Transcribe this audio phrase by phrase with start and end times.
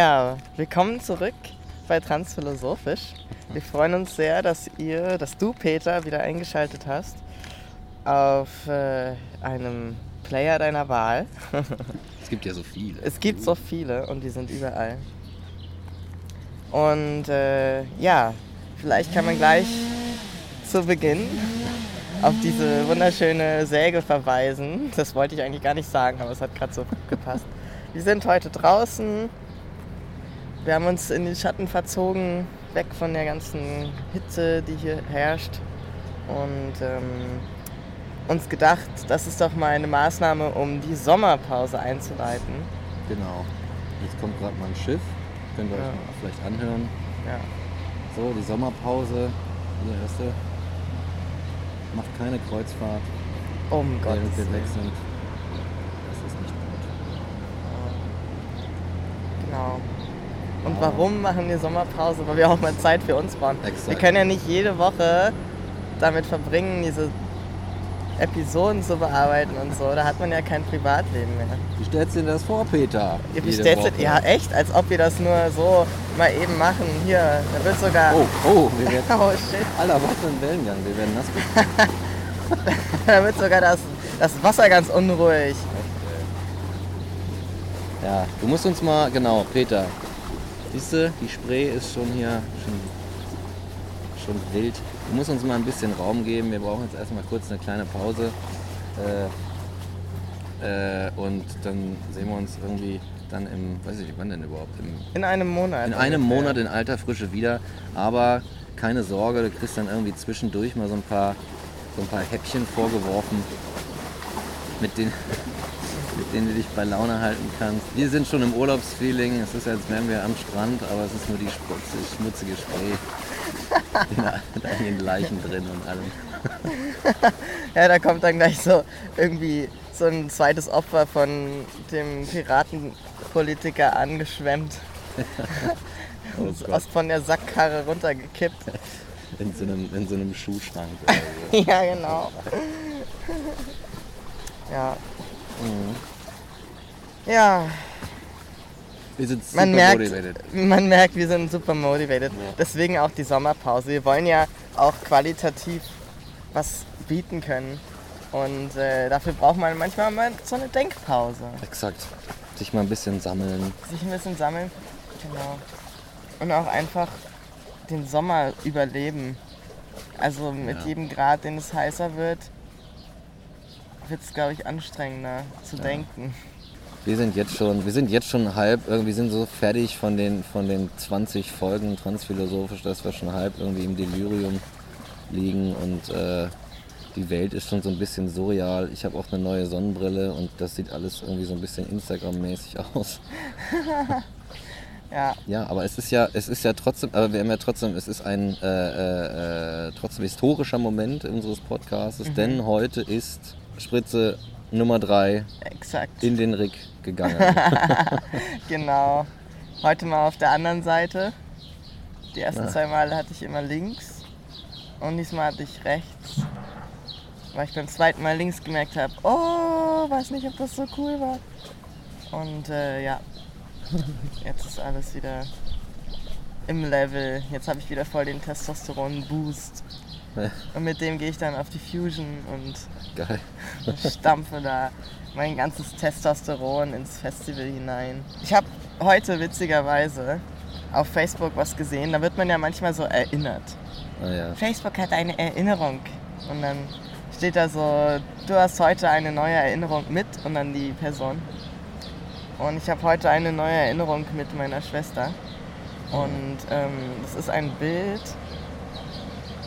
[0.00, 1.34] Ja, willkommen zurück
[1.86, 3.12] bei Transphilosophisch.
[3.52, 7.18] Wir freuen uns sehr, dass ihr, dass du, Peter, wieder eingeschaltet hast
[8.06, 11.26] auf äh, einem Player deiner Wahl.
[12.22, 12.98] Es gibt ja so viele.
[13.02, 14.96] Es gibt so viele und die sind überall.
[16.70, 18.32] Und äh, ja,
[18.78, 19.66] vielleicht kann man gleich
[20.66, 21.28] zu Beginn
[22.22, 24.90] auf diese wunderschöne Säge verweisen.
[24.96, 27.44] Das wollte ich eigentlich gar nicht sagen, aber es hat gerade so gepasst.
[27.92, 29.28] Wir sind heute draußen.
[30.64, 35.58] Wir haben uns in den Schatten verzogen, weg von der ganzen Hitze, die hier herrscht.
[36.28, 37.40] Und ähm,
[38.28, 42.54] uns gedacht, das ist doch mal eine Maßnahme, um die Sommerpause einzuleiten.
[43.08, 43.44] Genau.
[44.02, 45.00] Jetzt kommt gerade mal ein Schiff.
[45.56, 45.86] Könnt ihr euch Ja.
[45.88, 46.88] mal vielleicht anhören.
[47.26, 47.40] Ja.
[48.14, 49.30] So, die Sommerpause.
[49.84, 50.24] Hier erste.
[51.96, 53.00] Macht keine Kreuzfahrt.
[53.70, 54.66] Um Gottes wir weg Willen.
[54.66, 54.92] sind.
[56.10, 56.82] Das ist nicht gut.
[59.46, 59.80] Genau.
[60.64, 62.18] Und warum machen wir Sommerpause?
[62.26, 63.58] Weil wir auch mal Zeit für uns brauchen.
[63.62, 63.98] Wir Exakt.
[63.98, 65.32] können ja nicht jede Woche
[66.00, 67.08] damit verbringen, diese
[68.18, 69.94] Episoden zu bearbeiten und so.
[69.94, 71.46] Da hat man ja kein Privatleben mehr.
[71.78, 73.18] Wie stellst du dir das vor, Peter?
[73.34, 73.92] Ihr Jede bestellt Woche.
[73.98, 75.86] ja echt, als ob wir das nur so
[76.18, 76.84] mal eben machen.
[77.06, 78.14] Hier, da wird sogar.
[78.14, 79.04] Oh, oh, wir werden.
[79.10, 79.64] Oh shit.
[79.76, 80.76] Für ein Wellengang.
[80.84, 81.88] Wir werden nass.
[83.06, 83.78] Da wird sogar das,
[84.18, 85.54] das Wasser ganz unruhig.
[88.02, 89.84] Ja, du musst uns mal, genau, Peter.
[90.72, 92.74] Siehst du, die Spree ist schon hier schon,
[94.24, 94.74] schon wild.
[95.10, 96.52] Du musst uns mal ein bisschen Raum geben.
[96.52, 98.30] Wir brauchen jetzt erstmal kurz eine kleine Pause.
[100.62, 103.00] Äh, äh, und dann sehen wir uns irgendwie
[103.30, 104.78] dann im, weiß ich nicht, wann denn überhaupt?
[104.78, 105.88] Im, In einem Monat.
[105.88, 106.42] in einem ungefähr.
[106.42, 107.60] Monat in alter Frische wieder.
[107.94, 108.42] Aber
[108.76, 111.34] keine Sorge, du kriegst dann irgendwie zwischendurch mal so ein paar,
[111.96, 113.42] so ein paar Häppchen vorgeworfen,
[114.80, 115.12] mit denen,
[116.16, 117.79] mit denen du dich bei Laune halten kannst.
[117.94, 119.40] Wir sind schon im Urlaubsfeeling.
[119.40, 121.48] Es ist, als wären wir am Strand, aber es ist nur die
[122.16, 122.94] schmutzige, Spree.
[124.54, 126.04] Mit einigen Leichen drin und allem.
[127.74, 128.82] Ja, da kommt dann gleich so
[129.16, 134.74] irgendwie so ein zweites Opfer von dem Piratenpolitiker angeschwemmt.
[136.38, 138.54] Oh aus von der Sackkarre runtergekippt.
[139.40, 141.14] In so einem, in so einem Schuhschrank oder
[141.50, 141.58] so.
[141.70, 142.30] ja, genau.
[144.72, 144.96] Ja.
[145.62, 145.96] Mhm.
[147.30, 147.68] Ja,
[149.16, 150.54] Wir sind super man merkt, motivated.
[150.54, 152.32] man merkt, wir sind super motivated.
[152.32, 152.54] Ja.
[152.58, 153.88] Deswegen auch die Sommerpause.
[153.88, 154.46] Wir wollen ja
[154.76, 155.82] auch qualitativ
[156.52, 157.78] was bieten können.
[158.32, 161.44] Und äh, dafür braucht man manchmal mal so eine Denkpause.
[161.62, 162.04] Exakt.
[162.56, 163.72] Sich mal ein bisschen sammeln.
[163.90, 164.70] Sich ein bisschen sammeln.
[165.22, 165.58] Genau.
[166.40, 167.08] Und auch einfach
[167.90, 169.36] den Sommer überleben.
[170.18, 170.84] Also mit Ja.
[170.86, 172.38] jedem Grad, den es heißer wird,
[174.08, 176.34] wird es, glaube ich, anstrengender zu denken.
[177.06, 180.44] Wir sind jetzt schon, wir sind jetzt schon halb, irgendwie sind so fertig von den,
[180.44, 184.60] von den 20 Folgen transphilosophisch, dass wir schon halb irgendwie im Delirium
[185.30, 186.48] liegen und äh,
[187.16, 188.90] die Welt ist schon so ein bisschen surreal.
[188.92, 192.76] Ich habe auch eine neue Sonnenbrille und das sieht alles irgendwie so ein bisschen Instagram-mäßig
[192.94, 193.20] aus.
[195.10, 197.96] Ja, Ja, aber es ist ja, es ist ja trotzdem, aber wir haben ja trotzdem,
[197.96, 204.38] es ist ein äh, äh, äh, trotzdem historischer Moment unseres Podcasts, denn heute ist Spritze
[204.70, 206.22] Nummer 3 exakt.
[206.22, 206.72] in den Rick
[207.02, 207.36] gegangen.
[208.68, 209.26] Genau.
[209.82, 211.32] Heute mal auf der anderen Seite.
[212.34, 212.68] Die ersten Ah.
[212.68, 214.22] zwei Male hatte ich immer links
[215.00, 216.42] und diesmal hatte ich rechts.
[217.54, 221.18] Weil ich beim zweiten Mal links gemerkt habe, oh, weiß nicht, ob das so cool
[221.20, 221.38] war.
[222.38, 223.20] Und äh, ja,
[224.44, 225.44] jetzt ist alles wieder
[226.68, 227.42] im Level.
[227.50, 229.82] Jetzt habe ich wieder voll den Testosteron-Boost.
[230.74, 232.74] Und mit dem gehe ich dann auf die Fusion und
[233.16, 233.40] Geil.
[234.10, 234.90] stampfe da
[235.34, 238.24] mein ganzes Testosteron ins Festival hinein.
[238.42, 238.66] Ich habe
[239.00, 240.40] heute witzigerweise
[240.92, 243.62] auf Facebook was gesehen, da wird man ja manchmal so erinnert.
[244.20, 244.54] Naja.
[244.54, 246.00] Facebook hat eine Erinnerung
[246.50, 246.76] und dann
[247.36, 251.40] steht da so, du hast heute eine neue Erinnerung mit und dann die Person.
[252.58, 255.32] Und ich habe heute eine neue Erinnerung mit meiner Schwester.
[256.12, 256.90] Und ähm,
[257.22, 258.20] das ist ein Bild,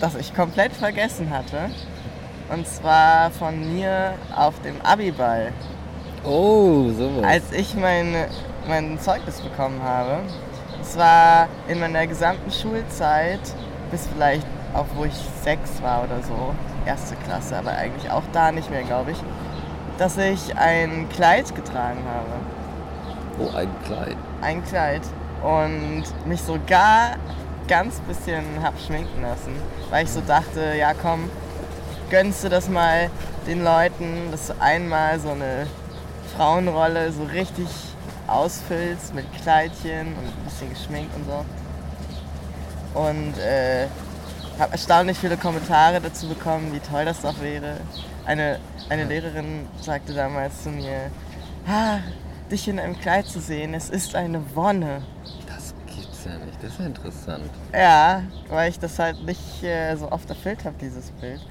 [0.03, 1.69] das ich komplett vergessen hatte.
[2.50, 5.53] Und zwar von mir auf dem Abiball,
[6.25, 7.23] Oh, sowas.
[7.25, 8.13] als ich mein,
[8.67, 10.19] mein Zeugnis bekommen habe.
[10.81, 13.39] Es war in meiner gesamten Schulzeit,
[13.91, 16.53] bis vielleicht auch wo ich sechs war oder so,
[16.85, 19.17] erste Klasse, aber eigentlich auch da nicht mehr, glaube ich,
[19.97, 23.39] dass ich ein Kleid getragen habe.
[23.39, 24.17] oh, ein Kleid.
[24.41, 25.03] Ein Kleid.
[25.44, 27.11] Und mich sogar
[27.68, 29.56] ganz bisschen hab schminken lassen,
[29.89, 31.30] weil ich so dachte, ja komm,
[32.10, 33.10] gönnst du das mal
[33.48, 35.68] den Leuten, dass du einmal so eine
[36.36, 37.68] Frauenrolle so richtig
[38.27, 43.00] ausfüllst mit Kleidchen und ein bisschen geschminkt und so.
[43.00, 43.88] Und äh,
[44.60, 47.77] habe erstaunlich viele Kommentare dazu bekommen, wie toll das doch wäre.
[48.25, 51.12] Eine, eine Lehrerin sagte damals zu mir,
[51.68, 52.00] ah,
[52.51, 55.01] dich in einem Kleid zu sehen, es ist eine Wonne.
[56.23, 56.63] Gibt's ja nicht.
[56.63, 57.49] Das ist ja interessant.
[57.73, 61.41] Ja, weil ich das halt nicht äh, so oft erfüllt habe, dieses Bild.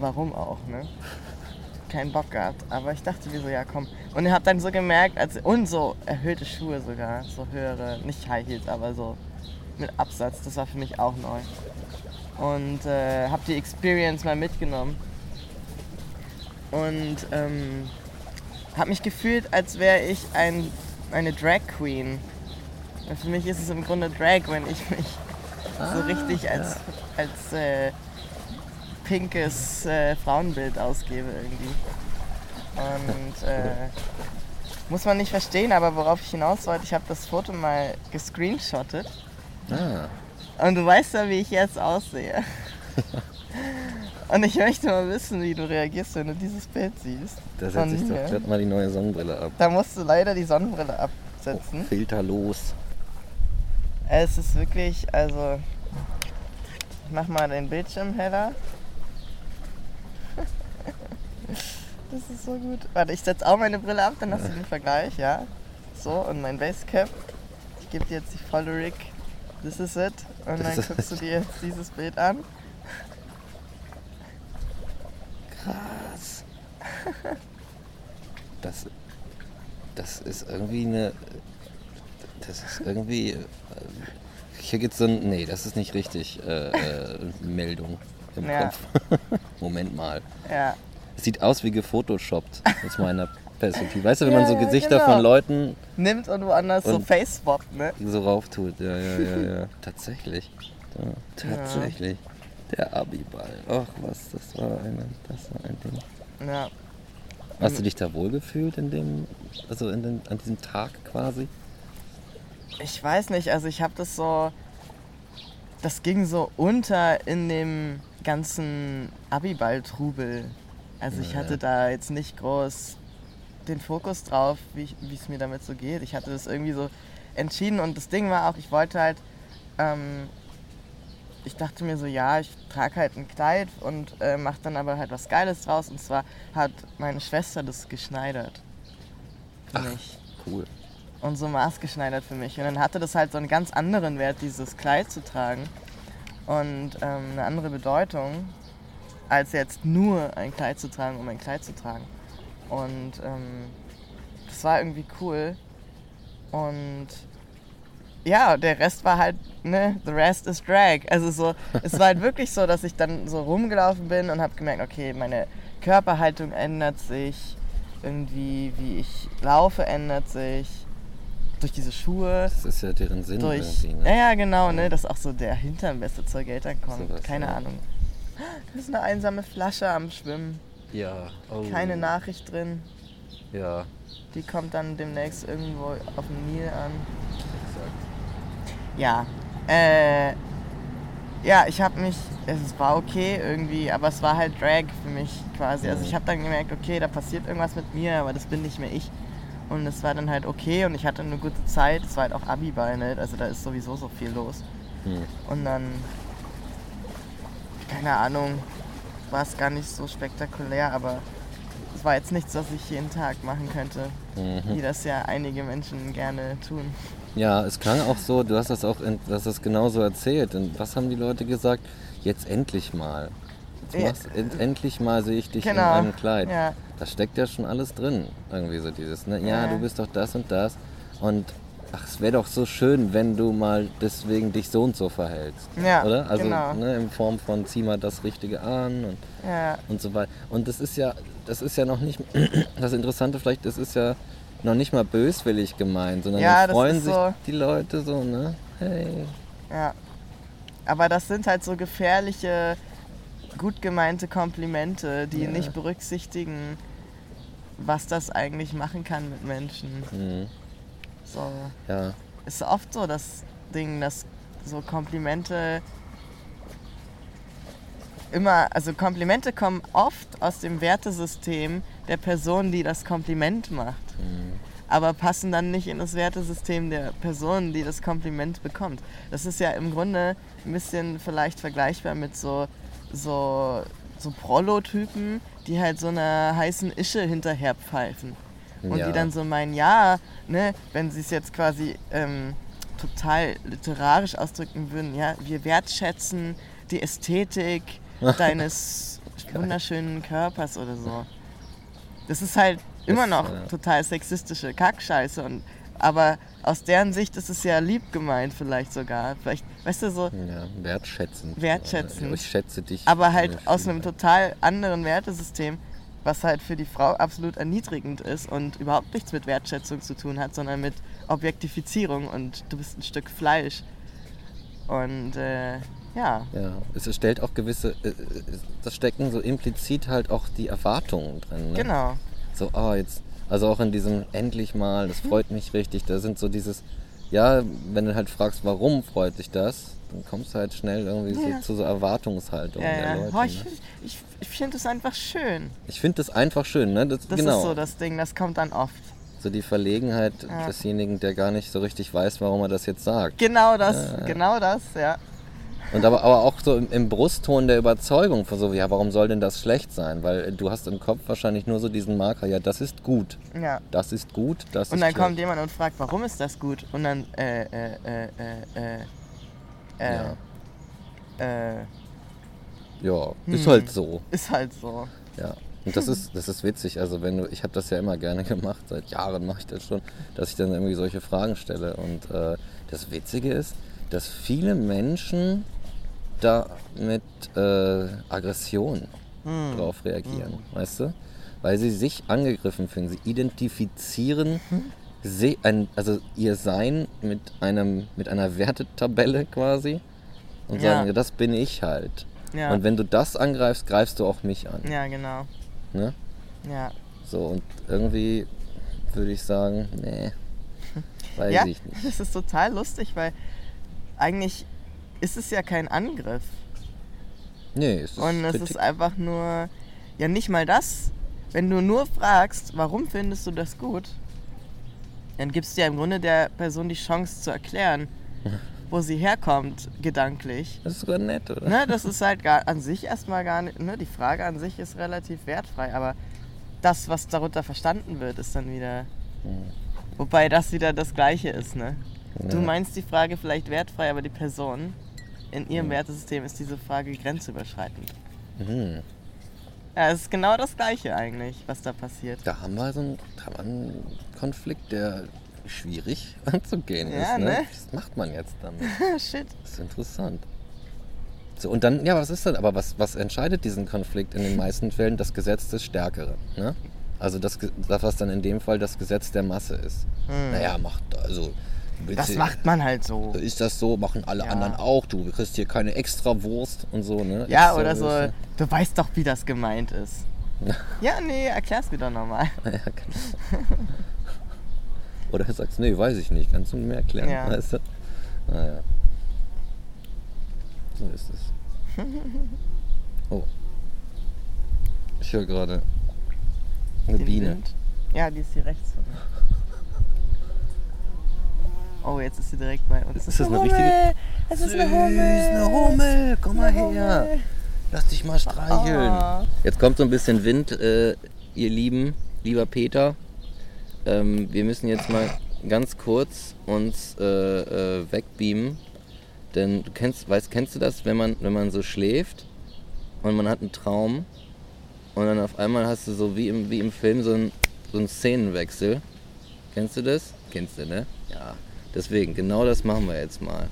[0.00, 0.86] Warum auch, ne?
[1.88, 2.64] Keinen Bock gehabt.
[2.70, 3.86] Aber ich dachte mir so, ja komm.
[4.14, 8.28] Und ich habe dann so gemerkt, als, und so erhöhte Schuhe sogar, so höhere, nicht
[8.28, 9.16] High Heels, aber so
[9.78, 10.42] mit Absatz.
[10.42, 11.40] Das war für mich auch neu.
[12.44, 14.96] Und äh, habe die Experience mal mitgenommen.
[16.70, 17.88] Und ähm,
[18.76, 20.70] habe mich gefühlt, als wäre ich ein,
[21.10, 22.18] eine Drag Queen.
[23.20, 25.06] Für mich ist es im Grunde Drag, wenn ich mich
[25.78, 26.76] so richtig als,
[27.16, 27.92] als äh,
[29.04, 31.74] pinkes äh, Frauenbild ausgebe irgendwie.
[32.76, 33.88] Und äh,
[34.88, 39.06] muss man nicht verstehen, aber worauf ich hinaus wollte, ich habe das Foto mal gescreenshottet.
[39.70, 42.42] Ah, Und du weißt ja, wie ich jetzt aussehe.
[44.28, 47.36] Und ich möchte mal wissen, wie du reagierst, wenn du dieses Bild siehst.
[47.58, 49.52] da setze ich doch gerade mal die neue Sonnenbrille ab.
[49.58, 51.84] Da musst du leider die Sonnenbrille absetzen.
[51.84, 52.74] Filterlos.
[54.14, 55.58] Es ist wirklich, also.
[57.06, 58.54] Ich mach mal den Bildschirm heller.
[62.10, 62.80] Das ist so gut.
[62.92, 65.46] Warte, ich setze auch meine Brille ab, dann hast du den Vergleich, ja.
[65.98, 67.08] So, und mein Basecap.
[67.80, 68.92] Ich gebe dir jetzt die volle Rig.
[69.62, 70.12] This is it.
[70.44, 72.44] Und dann guckst du dir jetzt dieses Bild an.
[75.64, 76.44] Krass.
[78.60, 78.86] Das,
[79.94, 81.12] das ist irgendwie eine.
[82.46, 83.30] Das ist irgendwie.
[83.32, 83.36] äh,
[84.58, 85.28] Hier gibt's so ein.
[85.28, 86.40] Nee, das ist nicht richtig.
[86.46, 87.98] Äh, äh, Meldung
[88.36, 88.64] im Ja.
[88.64, 88.78] Kopf.
[89.60, 90.20] Moment mal.
[90.50, 90.74] Ja.
[91.16, 93.28] Es sieht aus wie gefotoshoppt aus meiner
[93.60, 94.04] Perspektive.
[94.04, 95.12] Weißt du, wenn Ja, man so Gesichter genau.
[95.12, 97.92] von Leuten Nimmt und woanders so Und- Face-Swap, ne?
[98.04, 98.80] so rauftut.
[98.80, 99.68] Ja, ja, ja, ja.
[99.82, 100.50] Tatsächlich.
[101.36, 102.16] Tatsächlich.
[102.76, 103.50] Der Abiball.
[103.68, 106.48] Ach was, das war, eine, das war ein Ding.
[106.48, 106.68] Ja.
[107.60, 109.26] Hast du dich da wohlgefühlt in dem,
[109.68, 111.48] also in den, an diesem Tag quasi?
[112.78, 114.52] Ich weiß nicht, also ich habe das so.
[115.82, 120.48] Das ging so unter in dem ganzen Abiball-Trubel.
[121.00, 122.96] Also ich hatte da jetzt nicht groß
[123.66, 126.02] den Fokus drauf, wie es mir damit so geht.
[126.02, 126.88] Ich hatte das irgendwie so
[127.34, 129.18] entschieden und das Ding war auch, ich wollte halt.
[129.78, 130.28] Ähm,
[131.44, 134.96] ich dachte mir so, ja, ich trage halt ein Kleid und äh, mache dann aber
[134.96, 135.88] halt was Geiles draus.
[135.88, 136.24] Und zwar
[136.54, 138.62] hat meine Schwester das geschneidert.
[139.72, 139.84] Für Ach.
[139.90, 140.64] mich Cool.
[141.22, 142.58] Und so maßgeschneidert für mich.
[142.58, 145.64] Und dann hatte das halt so einen ganz anderen Wert, dieses Kleid zu tragen.
[146.46, 148.48] Und ähm, eine andere Bedeutung,
[149.28, 152.04] als jetzt nur ein Kleid zu tragen, um ein Kleid zu tragen.
[152.68, 153.70] Und ähm,
[154.48, 155.56] das war irgendwie cool.
[156.50, 157.06] Und
[158.24, 161.00] ja, der Rest war halt, ne, the rest is drag.
[161.10, 164.54] Also so, es war halt wirklich so, dass ich dann so rumgelaufen bin und habe
[164.54, 165.46] gemerkt, okay, meine
[165.80, 167.56] Körperhaltung ändert sich,
[168.02, 170.81] irgendwie wie ich laufe ändert sich,
[171.62, 174.08] durch diese Schuhe, Das ist ja deren Sinn durch, irgendwie.
[174.08, 174.18] ja, Ne?
[174.18, 177.54] ja genau, ne, dass auch so der Hintern besser zur Geltung kommt, Sowas, keine ja.
[177.56, 177.78] Ahnung.
[178.74, 180.58] Das ist eine einsame Flasche am Schwimmen,
[180.92, 181.28] Ja.
[181.50, 181.62] Oh.
[181.70, 182.82] keine Nachricht drin,
[183.52, 183.84] Ja.
[184.34, 186.90] die kommt dann demnächst irgendwo auf dem Nil an.
[188.96, 189.24] Ja,
[189.68, 190.32] äh,
[191.44, 192.16] ja, ich habe mich,
[192.46, 195.88] es war okay irgendwie, aber es war halt Drag für mich quasi.
[195.88, 198.78] Also ich habe dann gemerkt, okay, da passiert irgendwas mit mir, aber das bin nicht
[198.78, 199.10] mehr ich.
[199.72, 202.02] Und es war dann halt okay und ich hatte eine gute Zeit.
[202.04, 203.16] Es war halt auch Abiball, ne?
[203.18, 204.62] also da ist sowieso so viel los.
[205.04, 205.22] Hm.
[205.48, 205.84] Und dann,
[207.88, 208.58] keine Ahnung,
[209.30, 211.18] war es gar nicht so spektakulär, aber
[211.96, 214.76] es war jetzt nichts, was ich jeden Tag machen könnte, Mhm.
[214.76, 216.94] wie das ja einige Menschen gerne tun.
[217.34, 220.54] Ja, es klang auch so, du hast das auch in, du hast das genauso erzählt.
[220.54, 221.82] Und was haben die Leute gesagt?
[222.22, 223.30] Jetzt endlich mal.
[223.92, 224.08] Jetzt Ja.
[224.08, 226.48] machst, end, endlich mal sehe ich dich in Genau, einem Kleid.
[226.50, 226.72] ja.
[226.98, 228.26] Da steckt ja schon alles drin.
[228.50, 229.38] Irgendwie so dieses, ne?
[229.40, 229.66] Ja, Ja.
[229.68, 230.76] du bist doch das und das.
[231.20, 231.46] Und
[231.92, 235.68] ach, es wäre doch so schön, wenn du mal deswegen dich so und so verhältst.
[235.82, 236.30] Ja, Oder?
[236.30, 236.74] Also genau.
[236.74, 240.30] ne, in Form von zieh mal das Richtige an und Ja, und so weiter.
[240.50, 241.14] Und das ist ja,
[241.46, 242.20] das ist ja noch nicht,
[242.80, 244.14] das Interessante vielleicht, das ist ja
[244.62, 248.54] noch nicht mal böswillig gemeint, sondern Ja, freuen sich so- die Leute so, ne?
[248.78, 249.26] Hey.
[249.70, 249.92] ja.
[250.86, 252.76] Aber das sind halt so gefährliche,
[253.58, 255.50] gut gemeinte Komplimente, die Ja.
[255.50, 256.76] nicht berücksichtigen,
[257.78, 260.02] was das eigentlich machen kann mit Menschen.
[260.12, 260.46] Mhm.
[261.24, 261.50] So.
[261.88, 262.14] Ja,
[262.46, 263.44] ist oft so das
[263.74, 264.26] Ding, dass
[264.64, 265.80] so Komplimente
[268.32, 274.18] immer, also Komplimente kommen oft aus dem Wertesystem der Person, die das Kompliment macht.
[274.18, 274.52] mhm.
[274.88, 279.00] aber passen dann nicht in das Wertesystem der Person, die das Kompliment bekommt.
[279.30, 282.68] Das ist ja im Grunde ein bisschen vielleicht vergleichbar mit so,
[283.12, 283.82] so,
[284.18, 288.36] so Prolotypen, die halt so einer heißen Ische hinterher pfeifen.
[288.82, 289.06] Und Ja.
[289.06, 292.54] die dann so meinen, ja, ne, wenn sie es jetzt quasi ähm,
[292.98, 296.56] total literarisch ausdrücken würden, ja, wir wertschätzen
[296.90, 297.82] die Ästhetik
[298.38, 299.20] deines
[299.52, 301.26] wunderschönen Körpers oder so.
[302.28, 303.60] Das ist halt immer noch ja.
[303.68, 305.42] total sexistische Kackscheiße.
[305.42, 305.62] Und,
[306.02, 309.36] aber aus deren Sicht ist es ja lieb gemeint vielleicht sogar.
[309.36, 311.60] Vielleicht, weißt du, so, Ja, wertschätzend.
[311.60, 312.34] Wertschätzend.
[312.34, 313.02] Ich schätze dich.
[313.06, 315.78] aber halt aus einem total anderen Wertesystem,
[316.24, 320.38] was halt für die Frau absolut erniedrigend ist und überhaupt nichts mit Wertschätzung zu tun
[320.38, 320.94] hat, sondern mit
[321.28, 323.82] Objektifizierung und du bist ein Stück Fleisch.
[324.88, 325.78] Und äh,
[326.14, 328.14] ja, Ja, es stellt auch gewisse, äh, äh,
[328.82, 331.72] das stecken so implizit halt auch die Erwartungen drin.
[331.72, 331.76] Ne?
[331.76, 332.16] genau.
[332.54, 336.38] So, ah, jetzt, also auch in diesem endlich mal, das freut mich richtig, da sind
[336.38, 336.82] so dieses,
[337.30, 341.34] ja, wenn du halt fragst, warum freut dich das, dann kommst du halt schnell irgendwie
[341.34, 341.56] Ja.
[341.58, 343.14] so zu so Erwartungshaltung der Ja, ja.
[343.24, 343.36] Leute.
[343.36, 343.70] Oh, ich ne?
[344.04, 345.70] ich, ich finde es einfach schön.
[345.86, 347.06] Ich finde das einfach schön, ne?
[347.06, 347.58] Das, Das genau.
[347.58, 348.94] ist so das Ding, das kommt dann oft.
[349.42, 350.66] so die Verlegenheit Ja.
[350.66, 353.36] desjenigen, der gar nicht so richtig weiß, warum er das jetzt sagt.
[353.38, 355.16] Genau das, genau das, ja.
[355.92, 359.28] Und aber, aber auch so im, im Brustton der Überzeugung, von so, ja, warum soll
[359.28, 360.22] denn das schlecht sein?
[360.22, 363.80] Weil du hast im Kopf wahrscheinlich nur so diesen Marker, ja, das ist gut, ja.
[363.90, 365.16] das ist gut, das Und ist dann schlecht.
[365.18, 366.86] kommt jemand und fragt, warum ist das gut?
[366.92, 368.98] Und dann, äh, äh, äh, äh, äh,
[369.98, 370.36] äh, Ja.
[371.38, 371.84] äh,
[373.02, 373.54] Ja, Hm.
[373.54, 374.20] ist halt so.
[374.30, 375.08] ist halt so.
[375.36, 375.54] Ja.
[375.84, 377.00] Und das ist, das ist witzig.
[377.00, 379.84] Also wenn du, ich habe das ja immer gerne gemacht, seit Jahren mache ich das
[379.84, 380.00] schon,
[380.36, 381.96] dass ich dann irgendwie solche Fragen stelle.
[381.96, 382.56] Und äh,
[382.90, 383.74] das Witzige ist,
[384.10, 385.64] dass viele Menschen
[386.44, 387.22] da mit
[387.56, 389.08] äh, Aggression
[389.44, 389.76] Hm.
[389.76, 391.14] drauf reagieren, weißt du?
[391.62, 393.08] Weil sie sich angegriffen fühlen.
[393.08, 394.82] Sie identifizieren Hm.
[395.24, 400.00] se ein, also ihr Sein mit, einem, mit einer Wertetabelle quasi
[400.68, 400.98] und Ja.
[400.98, 402.26] sagen, das bin ich halt.
[402.54, 402.72] Ja.
[402.72, 404.82] Und wenn du das angreifst, greifst du auch mich an.
[404.90, 405.46] Ja, genau.
[405.92, 406.12] Ne?
[406.70, 406.90] Ja.
[407.28, 408.46] So, und irgendwie
[409.14, 410.32] würde ich sagen, nee,
[411.36, 411.96] weiß ja, ich nicht.
[412.04, 413.32] das ist total lustig, weil
[414.16, 414.66] eigentlich
[415.22, 416.42] ist es ja kein Angriff.
[417.74, 418.70] Nee, es ist Und es Kritik.
[418.70, 419.68] ist einfach nur,
[420.18, 421.10] ja nicht mal das.
[421.52, 424.08] Wenn du nur fragst, warum findest du das gut,
[425.38, 428.08] dann gibst du ja im Grunde der Person die Chance zu erklären,
[428.90, 430.80] wo sie herkommt, gedanklich.
[430.84, 431.68] das ist sogar nett, oder?
[431.68, 434.78] Ne, das ist halt gar, an sich erstmal gar nicht, ne, die Frage an sich
[434.78, 436.14] ist relativ wertfrei, aber
[436.82, 439.06] das, was darunter verstanden wird, ist dann wieder,
[440.18, 441.96] wobei das wieder das Gleiche ist, ne?
[442.38, 442.62] Du Ja.
[442.62, 444.94] meinst die Frage vielleicht wertfrei, aber die Person
[445.52, 448.12] in ihrem Wertesystem ist diese Frage grenzüberschreitend.
[448.58, 449.02] Mhm.
[449.94, 452.40] Ja, es ist genau das Gleiche eigentlich, was da passiert.
[452.44, 454.04] Da haben wir so einen, wir einen
[454.40, 455.24] Konflikt, der
[455.66, 457.38] schwierig anzugehen Ja, ist.
[457.38, 457.44] Ne?
[457.44, 457.58] ne?
[457.70, 458.80] Was macht man jetzt damit?
[459.20, 459.46] Shit.
[459.62, 460.42] Das ist interessant.
[461.58, 464.56] So, und dann, ja, was ist denn, aber was, was entscheidet diesen Konflikt in den
[464.56, 465.16] meisten Fällen?
[465.16, 466.34] Das Gesetz des Stärkeren.
[466.56, 466.74] Ne?
[467.18, 470.06] Also das, das, was dann in dem Fall das Gesetz der Masse ist.
[470.26, 471.52] Naja, macht, also.
[472.06, 472.16] Hm.
[472.16, 473.32] Das macht man halt so.
[473.32, 473.96] Ist das so?
[473.96, 474.50] Machen alle Ja.
[474.50, 475.06] anderen auch.
[475.06, 477.46] Du kriegst hier keine extra Wurst und so, ne?
[477.48, 480.24] Ja, Ist oder so, ist du weißt doch, wie das gemeint ist.
[481.00, 482.50] Ja, nee, erklär's mir doch nochmal.
[482.64, 483.64] Ja, genau.
[485.32, 487.48] Oder sagst, nee, weiß ich nicht, kannst du mir erklären, Ja.
[487.50, 487.78] weißt du?
[488.48, 488.80] Naja.
[490.98, 491.52] So ist es.
[493.30, 493.44] Oh.
[495.20, 495.80] Ich höre gerade
[497.08, 497.48] eine Den Biene.
[497.50, 497.74] Wind.
[498.12, 499.18] Ja, die ist hier rechts von mir.
[502.04, 503.26] Oh, jetzt ist sie direkt bei uns.
[503.28, 504.12] Ist das eine richtige- Hummel!
[504.50, 505.20] Es ist eine Hummel!
[505.20, 507.22] eine Hummel, komm mal Eine her.
[507.24, 507.40] Hummel.
[507.92, 509.12] Lass dich mal streicheln.
[509.12, 509.44] Oh.
[509.64, 511.12] Jetzt kommt so ein bisschen Wind, äh,
[511.54, 513.14] ihr Lieben, lieber Peter.
[514.06, 515.30] Ähm, wir müssen jetzt mal
[515.68, 517.24] ganz kurz uns äh,
[518.00, 518.78] äh, wegbeamen.
[519.54, 522.46] Denn du kennst, weißt, kennst du das, wenn man, wenn man so schläft
[523.22, 524.24] und man hat einen Traum
[525.14, 527.52] und dann auf einmal hast du so wie im, wie im Film so einen,
[527.92, 529.02] so einen Szenenwechsel.
[529.74, 530.32] Kennst du das?
[530.50, 531.06] Kennst du, ne?
[531.28, 531.54] Ja.
[531.94, 533.68] Deswegen, genau das machen wir jetzt mal.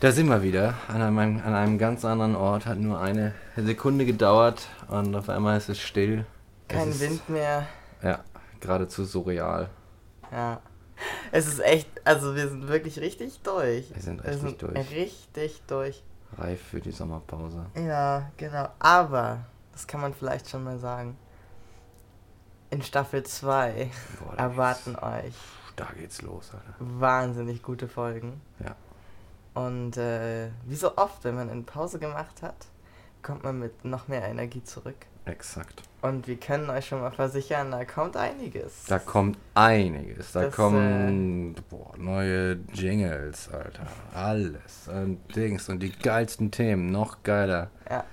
[0.00, 2.64] Da sind wir wieder, an einem, an einem ganz anderen Ort.
[2.64, 6.24] Hat nur eine Sekunde gedauert und auf einmal ist es still.
[6.68, 7.66] Kein es ist, Wind mehr.
[8.02, 8.24] Ja,
[8.60, 9.68] geradezu surreal.
[10.32, 10.62] Ja.
[11.32, 13.94] Es ist echt, also wir sind wirklich richtig durch.
[13.94, 14.90] Wir sind Wir richtig sind durch.
[14.90, 16.02] Richtig durch.
[16.38, 17.66] Reif für die Sommerpause.
[17.74, 18.68] Ja, genau.
[18.78, 21.18] Aber, das kann man vielleicht schon mal sagen.
[22.70, 25.34] In Staffel 2 Boah, da erwarten euch
[25.80, 26.74] Da geht's los, Alter.
[26.78, 28.40] wahnsinnig gute Folgen.
[28.62, 28.74] Ja.
[29.54, 32.66] Und äh, wie so oft, wenn man eine Pause gemacht hat,
[33.22, 35.06] kommt man mit noch mehr Energie zurück.
[35.24, 35.82] Exakt.
[36.02, 38.84] Und wir können euch schon mal versichern, da kommt einiges.
[38.86, 40.32] Da kommt einiges.
[40.32, 43.86] Da Das, kommen boah, neue Jingles, Alter.
[44.14, 44.88] Alles.
[44.88, 45.68] Und Dings.
[45.68, 46.90] Und die geilsten Themen.
[46.90, 47.70] Noch geiler.
[47.88, 48.04] Ja.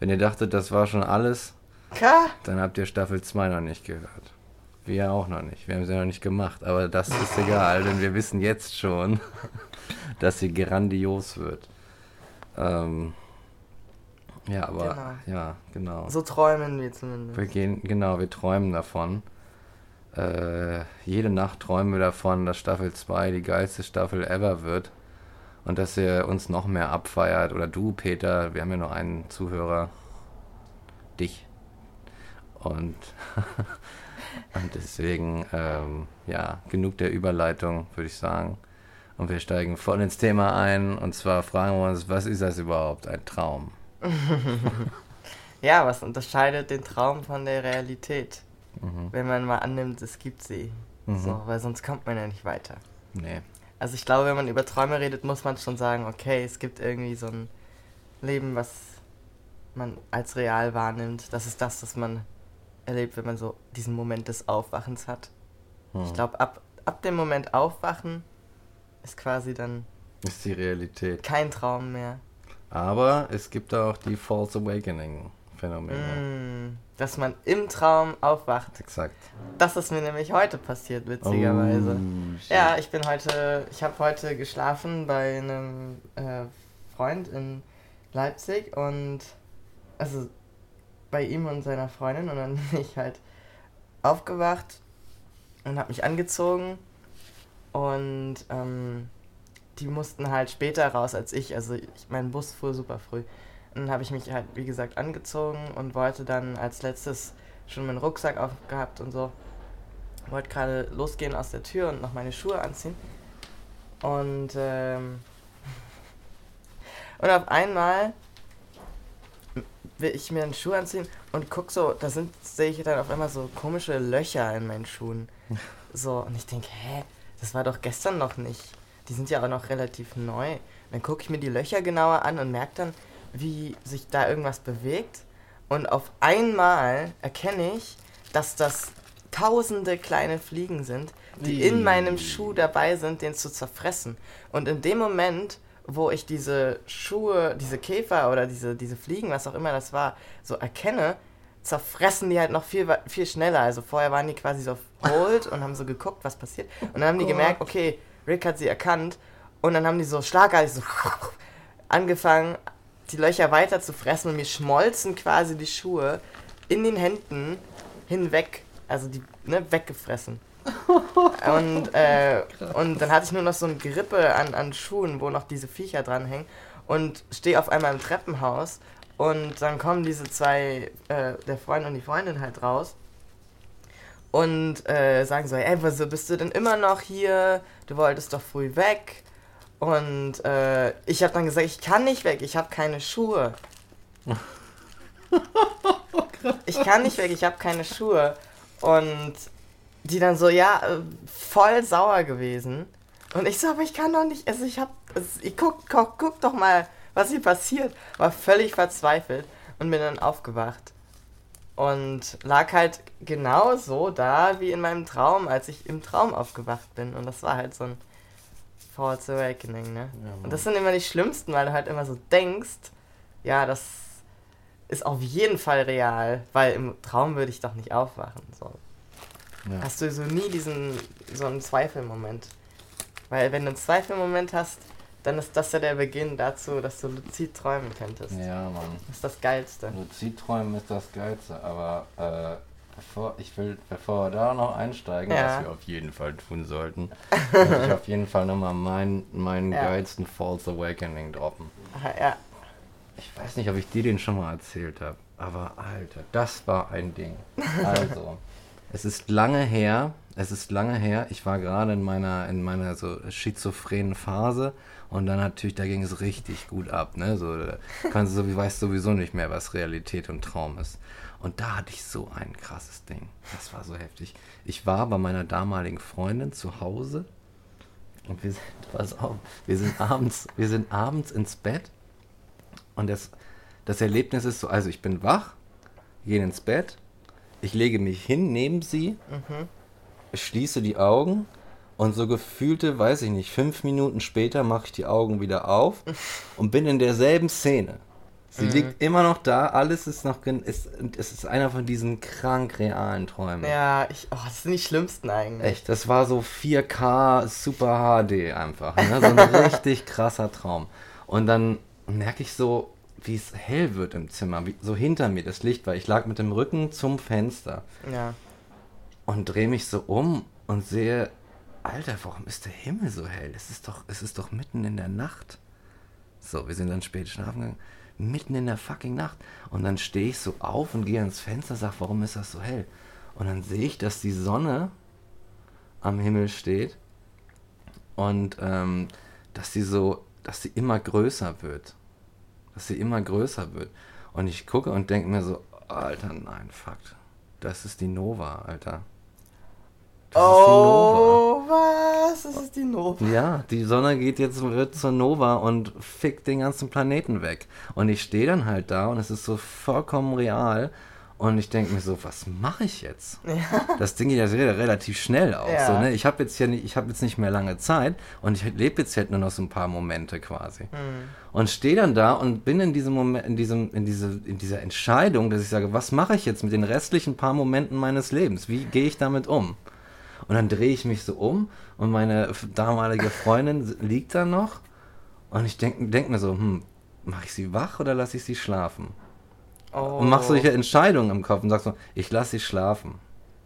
[0.00, 1.54] Wenn ihr dachtet, das war schon alles,
[1.94, 2.26] Ka?
[2.44, 4.32] dann habt ihr Staffel 2 noch nicht gehört.
[4.86, 5.66] Wir auch noch nicht.
[5.66, 6.62] Wir haben sie noch nicht gemacht.
[6.62, 9.20] Aber das ist egal, denn wir wissen jetzt schon,
[10.20, 11.68] dass sie grandios wird.
[12.56, 13.14] Ähm,
[14.46, 15.38] ja, aber Genau.
[15.38, 16.08] ja, genau.
[16.10, 17.38] So träumen wir zumindest.
[17.38, 19.22] Wir gehen, genau, wir träumen davon.
[20.16, 24.90] Äh, jede Nacht träumen wir davon, dass Staffel 2 die geilste Staffel ever wird.
[25.64, 27.54] Und dass ihr uns noch mehr abfeiert.
[27.54, 29.88] Oder du, Peter, wir haben ja noch einen Zuhörer.
[31.18, 31.46] Dich.
[32.60, 32.94] Und,
[34.54, 38.58] und deswegen, ähm, ja, genug der Überleitung, würde ich sagen.
[39.16, 40.98] Und wir steigen voll ins Thema ein.
[40.98, 43.06] Und zwar fragen wir uns, was ist das überhaupt?
[43.06, 43.70] Ein Traum.
[45.64, 48.42] Ja, was unterscheidet den Traum von der Realität?
[48.82, 49.08] Mhm.
[49.12, 50.70] Wenn man mal annimmt, es gibt sie.
[51.06, 51.18] Mhm.
[51.18, 52.76] So, weil sonst kommt man ja nicht weiter.
[53.14, 53.40] Nee.
[53.78, 56.80] Also ich glaube, wenn man über Träume redet, muss man schon sagen, okay, es gibt
[56.80, 57.48] irgendwie so ein
[58.20, 58.72] Leben, was
[59.74, 61.32] man als real wahrnimmt.
[61.32, 62.26] Das ist das, was man
[62.86, 65.30] erlebt, wenn man so diesen Moment des Aufwachens hat.
[65.92, 66.02] Hm.
[66.02, 68.24] Ich glaube, ab, ab dem Moment Aufwachen
[69.02, 69.84] ist quasi dann
[70.22, 71.22] Ist die Realität.
[71.22, 72.18] kein Traum mehr.
[72.70, 75.98] Aber es gibt auch die False Awakening Phänomene.
[75.98, 78.80] Mm, dass man im Traum aufwacht.
[78.80, 79.14] Exakt.
[79.56, 81.96] Das ist mir nämlich heute passiert, witzigerweise.
[81.96, 82.52] Oh.
[82.52, 86.44] Ja, ich bin heute, ich habe heute geschlafen bei einem äh,
[86.96, 87.62] Freund in
[88.12, 89.20] Leipzig und
[89.98, 90.28] also
[91.14, 93.20] bei ihm und seiner Freundin und dann bin ich halt
[94.02, 94.80] aufgewacht
[95.62, 96.76] und habe mich angezogen
[97.70, 99.08] und ähm,
[99.78, 103.22] die mussten halt später raus als ich, also ich, mein Bus fuhr super früh.
[103.74, 107.32] Und dann habe ich mich halt, wie gesagt, angezogen und wollte dann als letztes
[107.68, 109.30] schon meinen Rucksack aufgehabt und so
[110.26, 112.96] wollte gerade losgehen aus der Tür und noch meine Schuhe anziehen.
[114.02, 115.20] Und, ähm,
[117.18, 118.12] und auf einmal
[120.04, 123.10] will ich mir einen Schuh anziehen und guck so, da sind, sehe ich dann auf
[123.10, 125.28] einmal so komische Löcher in meinen Schuhen.
[125.96, 127.04] So, und ich denke, hä,
[127.40, 128.60] das war doch gestern noch nicht.
[129.08, 130.56] Die sind ja auch noch relativ neu.
[130.90, 132.94] Dann gucke ich mir die Löcher genauer an und merke dann,
[133.32, 135.20] wie sich da irgendwas bewegt.
[135.68, 137.96] Und auf einmal erkenne ich,
[138.32, 138.90] dass das
[139.30, 144.16] tausende kleine Fliegen sind, die in meinem Schuh dabei sind, den zu zerfressen.
[144.50, 149.46] Und in dem Moment, wo ich diese Schuhe, diese Käfer oder diese, diese Fliegen, was
[149.46, 151.16] auch immer das war, so erkenne,
[151.62, 153.60] zerfressen die halt noch viel, viel schneller.
[153.60, 156.68] Also vorher waren die quasi so auf Hold und haben so geguckt, was passiert.
[156.80, 159.18] Und dann haben die gemerkt, okay, Rick hat sie erkannt.
[159.60, 160.82] Und dann haben die so schlagartig so
[161.88, 162.56] angefangen,
[163.10, 166.20] die Löcher weiter zu fressen und mir schmolzen quasi die Schuhe
[166.68, 167.58] in den Händen
[168.06, 170.40] hinweg, also die, ne, weggefressen.
[170.86, 172.42] Und, äh,
[172.74, 175.68] und dann hatte ich nur noch so ein Gerippe an, an Schuhen, wo noch diese
[175.68, 176.46] Viecher dranhängen
[176.86, 178.80] und stehe auf einmal im Treppenhaus
[179.16, 182.94] und dann kommen diese zwei, äh, der Freund und die Freundin halt raus
[184.34, 187.60] und äh, sagen so, ey, wieso bist du denn immer noch hier?
[187.86, 189.22] Du wolltest doch früh weg.
[189.78, 193.54] Und äh, ich habe dann gesagt, ich kann nicht weg, ich habe keine Schuhe.
[196.66, 198.34] ich kann nicht weg, ich habe keine Schuhe.
[198.80, 199.34] Und
[200.04, 202.86] die dann so, ja, äh, voll sauer gewesen.
[203.34, 206.18] Und ich so, aber ich kann doch nicht, also ich hab, also ich guck, guck,
[206.18, 207.94] guck doch mal, was hier passiert.
[208.18, 209.46] War völlig verzweifelt
[209.78, 210.92] und bin dann aufgewacht.
[211.76, 217.14] Und lag halt genauso da wie in meinem Traum, als ich im Traum aufgewacht bin.
[217.14, 217.98] Und das war halt so ein
[218.94, 220.08] False Awakening, ne?
[220.24, 222.92] Ja, und das sind immer die schlimmsten, weil du halt immer so denkst,
[223.42, 223.82] ja, das
[224.86, 228.42] ist auf jeden Fall real, weil im Traum würde ich doch nicht aufwachen.
[228.56, 228.70] So.
[229.70, 229.80] Ja.
[229.82, 230.98] Hast du so nie diesen,
[231.32, 232.48] so einen Zweifelmoment.
[233.30, 234.78] Weil wenn du einen Zweifelmoment hast,
[235.22, 238.32] dann ist das ja der Beginn dazu, dass du luzid träumen könntest.
[238.38, 238.96] ja, Mann.
[239.06, 239.90] Das ist das Geilste.
[239.96, 242.56] Luzidträumen ist das Geilste, aber äh,
[242.94, 245.56] bevor, ich will, bevor wir da noch einsteigen, Ja.
[245.58, 247.10] was wir auf jeden Fall tun sollten,
[247.52, 249.84] will ich auf jeden Fall nochmal meinen, meinen Ja.
[249.84, 251.70] geilsten False Awakening droppen.
[252.20, 252.36] Ja.
[253.16, 256.90] Ich weiß nicht, ob ich dir den schon mal erzählt habe, aber Alter, das war
[256.90, 257.34] ein Ding.
[257.82, 258.36] Also,
[258.94, 262.94] es ist lange her, es ist lange her, ich war gerade in meiner, in meiner
[262.94, 264.72] so schizophrenen Phase
[265.10, 267.58] und dann natürlich, da ging es richtig gut ab, ne, so,
[268.12, 271.00] kannst du, weißt sowieso nicht mehr, was Realität und Traum ist.
[271.40, 273.28] Und da hatte ich so ein krasses Ding.
[273.52, 274.34] Das war so heftig.
[274.64, 277.24] Ich war bei meiner damaligen Freundin zu Hause
[278.28, 281.90] und wir sind, pass auf, wir sind abends, wir sind abends ins Bett
[282.94, 283.32] und das,
[283.86, 285.54] das Erlebnis ist so, also ich bin wach,
[286.24, 286.96] gehe ins Bett,
[287.64, 289.16] ich lege mich hin neben sie,
[290.32, 291.46] ich schließe die Augen
[291.96, 296.02] und so gefühlte, weiß ich nicht, fünf Minuten später mache ich die Augen wieder auf
[296.56, 297.98] und bin in derselben Szene.
[298.56, 302.78] Sie liegt immer noch da, alles ist noch, ist, es ist einer von diesen krank
[302.78, 303.68] realen Träumen.
[303.68, 305.72] Ja, ich, oh, das sind die schlimmsten eigentlich.
[305.72, 308.94] Echt, das war so 4K Super HD einfach.
[308.94, 309.20] Ne?
[309.20, 310.86] So ein richtig krasser Traum.
[311.26, 312.93] Und dann merke ich so,
[313.24, 316.26] wie es hell wird im Zimmer, wie, so hinter mir das Licht, weil ich lag
[316.26, 318.34] mit dem Rücken zum Fenster Ja.
[319.26, 321.30] und drehe mich so um und sehe,
[321.82, 323.52] Alter, warum ist der Himmel so hell?
[323.54, 325.58] Es ist doch, es ist doch mitten in der Nacht.
[326.40, 327.76] So, wir sind dann spät schlafen gegangen.
[328.16, 329.36] Mitten in der fucking Nacht.
[329.70, 332.52] Und dann stehe ich so auf und gehe ans Fenster und sage, warum ist das
[332.52, 332.86] so hell?
[333.34, 334.90] Und dann sehe ich, dass die Sonne
[336.00, 336.96] am Himmel steht
[338.16, 339.08] und ähm,
[339.52, 341.94] dass sie so, dass sie immer größer wird.
[342.74, 343.90] Dass sie immer größer wird.
[344.32, 346.98] Und ich gucke und denke mir so, Alter, nein, fuck.
[347.60, 349.02] Das ist die Nova, Alter.
[350.30, 352.42] Das Oh, was?
[352.42, 353.24] Das ist die Nova.
[353.26, 357.68] ja, die Sonne geht jetzt wird zur Nova und fickt den ganzen Planeten weg.
[357.94, 360.90] Und ich stehe dann halt da und es ist so vollkommen real.
[361.44, 363.38] Und ich denke mir so, was mache ich jetzt?
[363.98, 365.68] Das Ding geht ja re- relativ schnell auch.
[365.70, 365.86] Ja.
[365.86, 366.12] So, ne?
[366.12, 369.14] Ich habe jetzt ja ich habe jetzt nicht mehr lange Zeit und ich lebe jetzt
[369.18, 370.84] halt nur noch so ein paar Momente quasi.
[371.52, 374.80] Und stehe dann da und bin in diesem Moment, in diesem, in diese, in dieser
[374.80, 378.70] Entscheidung, dass ich sage, was mache ich jetzt mit den restlichen paar Momenten meines Lebens?
[378.70, 379.76] Wie gehe ich damit um?
[380.48, 384.80] Und dann drehe ich mich so um und meine damalige Freundin liegt da noch
[385.50, 386.82] und ich denke denk mir so, hm,
[387.24, 389.08] mache ich sie wach oder lasse ich sie schlafen?
[389.94, 390.18] Oh.
[390.18, 393.14] Und machst solche Entscheidungen im Kopf und sagst so, ich lasse sie schlafen.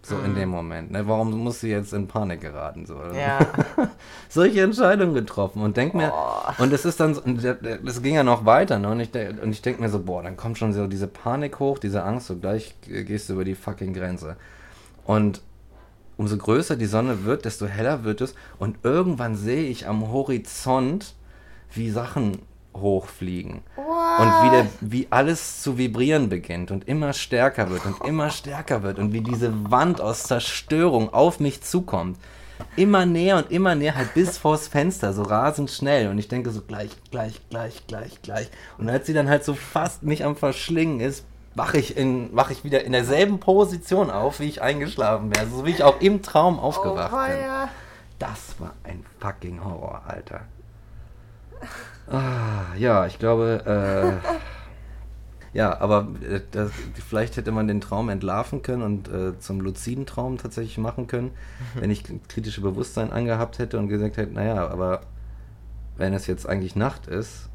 [0.03, 0.91] So in dem Moment.
[0.93, 1.07] Ne?
[1.07, 2.87] Warum muss sie jetzt in Panik geraten?
[2.87, 2.95] So?
[3.15, 3.41] Ja.
[4.29, 6.63] solche Entscheidungen getroffen und denk mir, Oh.
[6.63, 7.23] und es ist dann, so-
[7.85, 8.89] das ging ja noch weiter, ne?
[8.91, 11.79] Und ich, und ich denke mir so, boah, dann kommt schon so diese Panik hoch,
[11.79, 14.37] diese Angst, so gleich gehst du über die fucking Grenze.
[15.05, 15.43] Und
[16.17, 18.35] umso größer die Sonne wird, desto heller wird es.
[18.59, 21.15] Und irgendwann sehe ich am Horizont,
[21.75, 22.39] wie Sachen
[22.81, 23.63] hochfliegen.
[23.77, 28.83] Und wie, der, wie alles zu vibrieren beginnt und immer stärker wird und immer stärker
[28.83, 32.19] wird und wie diese Wand aus Zerstörung auf mich zukommt.
[32.75, 36.09] Immer näher und immer näher, halt bis vors Fenster, so rasend schnell.
[36.09, 38.51] Und ich denke so gleich, gleich, gleich, gleich, gleich.
[38.79, 42.51] Und als sie dann halt so fast mich am Verschlingen ist, wache ich, in, wach
[42.51, 45.47] ich wieder in derselben Position auf, wie ich eingeschlafen wäre.
[45.47, 47.37] So wie ich auch im Traum aufgewacht oh, bin.
[48.19, 50.41] Das war ein fucking Horror, Alter.
[52.11, 54.29] Ah, ja, ich glaube, äh,
[55.57, 56.71] ja, aber äh, das,
[57.07, 61.33] vielleicht hätte man den Traum entlarven können und äh, zum luziden Traum tatsächlich machen können,
[61.75, 65.03] wenn ich kritische Bewusstsein angehabt hätte und gesagt hätte, naja, aber
[65.97, 67.49] wenn es jetzt eigentlich Nacht ist,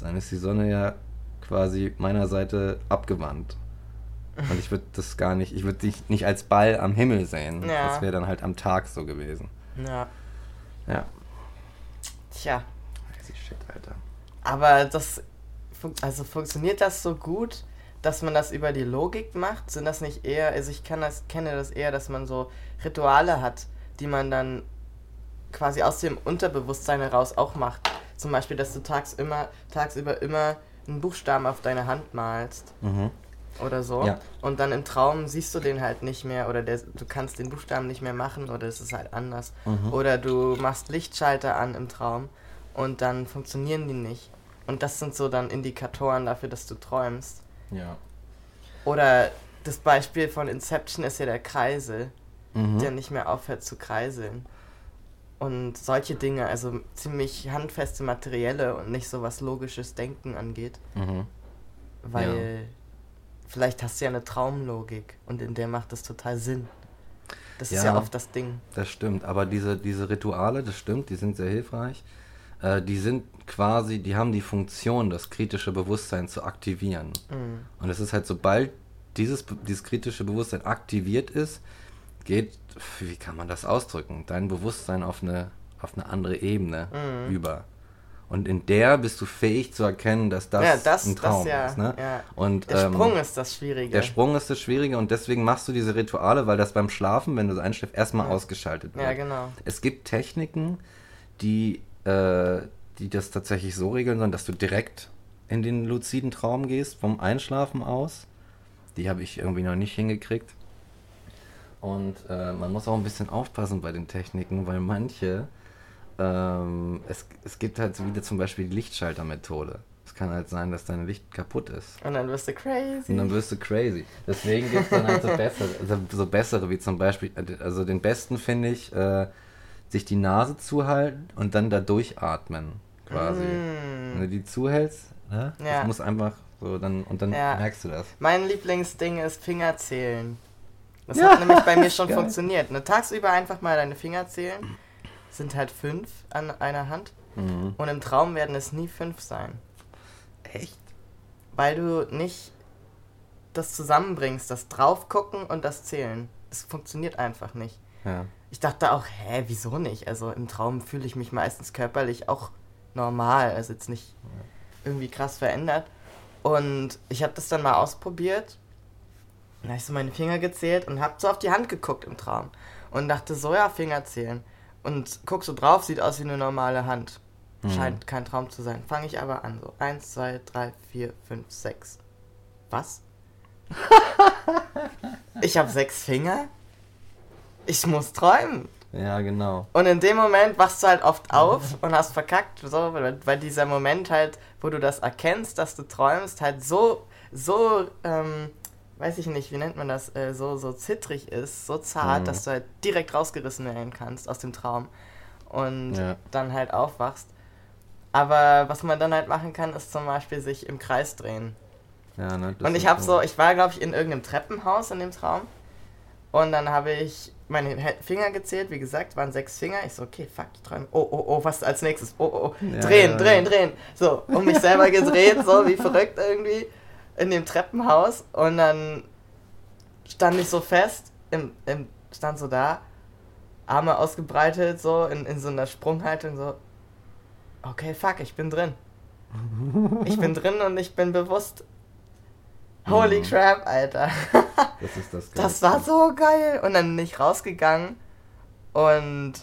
[0.00, 0.94] dann ist die Sonne ja
[1.40, 3.56] quasi meiner Seite abgewandt.
[4.38, 7.62] Und ich würde das gar nicht, ich würde dich nicht als Ball am Himmel sehen.
[7.68, 7.88] Ja.
[7.88, 9.48] Das wäre dann halt am Tag so gewesen.
[9.84, 10.06] Ja.
[10.86, 11.04] Ja.
[12.30, 12.62] Tja.
[13.48, 13.94] Shit, Alter.
[14.44, 15.22] Aber das,
[15.80, 17.64] fun also funktioniert das so gut,
[18.02, 19.70] dass man das über die Logik macht?
[19.70, 22.50] Sind das nicht eher, also ich kann das, kenne das eher, dass man so
[22.84, 23.66] Rituale hat,
[24.00, 24.62] die man dann
[25.52, 27.90] quasi aus dem Unterbewusstsein heraus auch macht.
[28.16, 30.56] Zum Beispiel, dass du tags immer, tagsüber immer
[30.86, 33.10] einen Buchstaben auf deine Hand malst Mhm.
[33.64, 34.04] oder so.
[34.04, 34.18] Ja.
[34.42, 37.50] Und dann im Traum siehst du den halt nicht mehr oder der, du kannst den
[37.50, 39.52] Buchstaben nicht mehr machen oder es ist halt anders.
[39.64, 39.92] Mhm.
[39.92, 42.28] Oder du machst Lichtschalter an im Traum
[42.78, 44.30] und dann funktionieren die nicht.
[44.68, 47.42] Und das sind so dann Indikatoren dafür, dass du träumst.
[47.70, 47.96] Ja.
[48.84, 49.30] Oder
[49.64, 52.10] das Beispiel von Inception ist ja der Kreisel,
[52.54, 52.78] Mhm.
[52.78, 54.46] der nicht mehr aufhört zu kreiseln.
[55.38, 60.78] Und solche Dinge, also ziemlich handfeste materielle und nicht so was logisches Denken angeht.
[60.94, 61.26] Mhm.
[62.02, 62.64] Weil
[63.48, 66.68] vielleicht hast du ja eine Traumlogik und in der macht das total Sinn.
[67.58, 67.92] Das ist Ja.
[67.92, 68.60] ja oft das Ding.
[68.74, 72.02] Das stimmt, aber diese, diese Rituale, das stimmt, die sind sehr hilfreich.
[72.62, 77.12] Äh, die sind quasi, die haben die Funktion, das kritische Bewusstsein zu aktivieren.
[77.30, 77.60] Mhm.
[77.80, 78.70] Und es ist halt, sobald
[79.16, 81.60] dieses, dieses kritische Bewusstsein aktiviert ist,
[82.24, 82.58] geht,
[83.00, 87.34] wie kann man das ausdrücken, dein Bewusstsein auf eine, auf eine andere Ebene Mhm.
[87.34, 87.64] über.
[88.28, 91.50] Und in der bist du fähig zu erkennen, dass das, ja, das, ein Traum das
[91.50, 91.78] ja, ist.
[91.78, 91.94] Ne?
[91.98, 92.20] ja.
[92.36, 93.90] Und, Der ähm, Sprung ist das Schwierige.
[93.90, 97.36] Der Sprung ist das Schwierige und deswegen machst du diese Rituale, weil das beim Schlafen,
[97.36, 99.06] wenn du so einschläfst, erstmal ausgeschaltet wird.
[99.06, 99.48] Ja, genau.
[99.64, 100.78] Es gibt Techniken,
[101.40, 102.62] die, äh,
[102.98, 105.10] die das tatsächlich so regeln sollen, dass du direkt
[105.48, 108.26] in den luziden Traum gehst, vom Einschlafen aus.
[108.96, 110.50] Die habe ich irgendwie noch nicht hingekriegt.
[111.80, 115.46] Und äh, man muss auch ein bisschen aufpassen bei den Techniken, weil manche,
[116.18, 119.78] ähm, es, es gibt halt wieder zum Beispiel die Lichtschaltermethode.
[120.04, 122.02] Es kann halt sein, dass dein Licht kaputt ist.
[122.04, 123.12] Und dann wirst du crazy.
[123.12, 124.06] Und dann wirst du crazy.
[124.26, 128.00] Deswegen gibt es dann halt so bessere, also so bessere, wie zum Beispiel, also den
[128.00, 129.28] besten finde ich, äh,
[129.88, 132.72] sich die Nase zuhalten und dann da durchatmen,
[133.06, 133.42] quasi.
[133.42, 134.12] Mm.
[134.14, 135.52] Wenn du die zuhältst, ne?
[135.58, 135.78] Ja.
[135.78, 137.56] Das muss einfach so, dann, und dann Ja.
[137.56, 138.06] merkst du das.
[138.18, 140.36] Mein Lieblingsding ist Fingerzählen.
[141.06, 142.16] Das Ja, hat nämlich bei mir schon geil.
[142.18, 142.70] funktioniert.
[142.70, 144.76] Ne, tagsüber einfach mal deine Finger zählen.
[145.30, 147.12] Sind halt fünf an einer Hand.
[147.36, 147.74] Mhm.
[147.78, 149.52] Und im Traum werden es nie fünf sein.
[150.52, 150.78] Echt?
[151.54, 152.52] Weil du nicht
[153.54, 156.28] das zusammenbringst, das Draufgucken und das Zählen.
[156.50, 157.78] Das funktioniert einfach nicht.
[158.04, 158.26] Ja.
[158.50, 160.08] Ich dachte auch, hä, wieso nicht?
[160.08, 162.50] Also im Traum fühle ich mich meistens körperlich auch
[162.94, 164.14] normal, also jetzt nicht
[164.84, 165.86] irgendwie krass verändert.
[166.42, 168.58] Und ich habe das dann mal ausprobiert.
[169.62, 172.16] Dann habe ich so meine Finger gezählt und habe so auf die Hand geguckt im
[172.16, 172.50] Traum.
[172.90, 174.42] Und dachte so, ja, Finger zählen.
[174.82, 177.20] Und guck so drauf, sieht aus wie eine normale Hand.
[177.62, 177.70] Mhm.
[177.70, 178.82] Scheint kein Traum zu sein.
[178.86, 179.74] Fange ich aber an, so.
[179.78, 181.98] Eins, zwei, drei, vier, fünf, sechs.
[182.70, 183.02] Was?
[185.42, 186.48] ich habe sechs Finger?
[187.68, 188.66] Ich muss träumen.
[188.92, 189.66] Ja, genau.
[189.74, 193.38] Und in dem Moment wachst du halt oft auf und hast verkackt, so, weil, weil
[193.38, 198.48] dieser Moment halt, wo du das erkennst, dass du träumst, halt so, so, ähm,
[198.96, 202.24] weiß ich nicht, wie nennt man das, äh, so, so zittrig ist, so zart, Mhm.
[202.24, 204.88] dass du halt direkt rausgerissen werden kannst aus dem Traum
[205.50, 206.16] und Ja.
[206.30, 207.26] dann halt aufwachst.
[208.12, 211.54] Aber was man dann halt machen kann, ist zum Beispiel sich im Kreis drehen.
[212.16, 215.10] Ja, ne, Und ich habe so, ich war glaube ich in irgendeinem Treppenhaus in dem
[215.10, 215.42] Traum.
[216.30, 219.78] Und dann habe ich meine Finger gezählt, wie gesagt, waren sechs Finger.
[219.86, 220.86] Ich so, okay, fuck, ich träume.
[220.92, 222.14] Oh, oh, oh, was als nächstes?
[222.18, 222.64] Oh, oh, oh.
[222.64, 223.72] Ja, drehen, ja, drehen, drehen.
[223.94, 226.66] So, um mich selber gedreht, so wie verrückt irgendwie
[227.16, 228.24] in dem Treppenhaus.
[228.32, 229.04] Und dann
[230.06, 232.82] stand ich so fest, im, im, stand so da,
[233.66, 236.54] Arme ausgebreitet, so in, in so einer Sprunghaltung, so,
[237.62, 238.74] okay, fuck, ich bin drin.
[240.06, 241.64] Ich bin drin und ich bin bewusst.
[242.88, 243.24] Holy Mhm.
[243.24, 244.10] crap, Alter.
[244.80, 245.66] Das ist das Das Geilste.
[245.66, 246.60] war so geil.
[246.64, 247.96] Und dann bin ich rausgegangen
[248.72, 249.34] und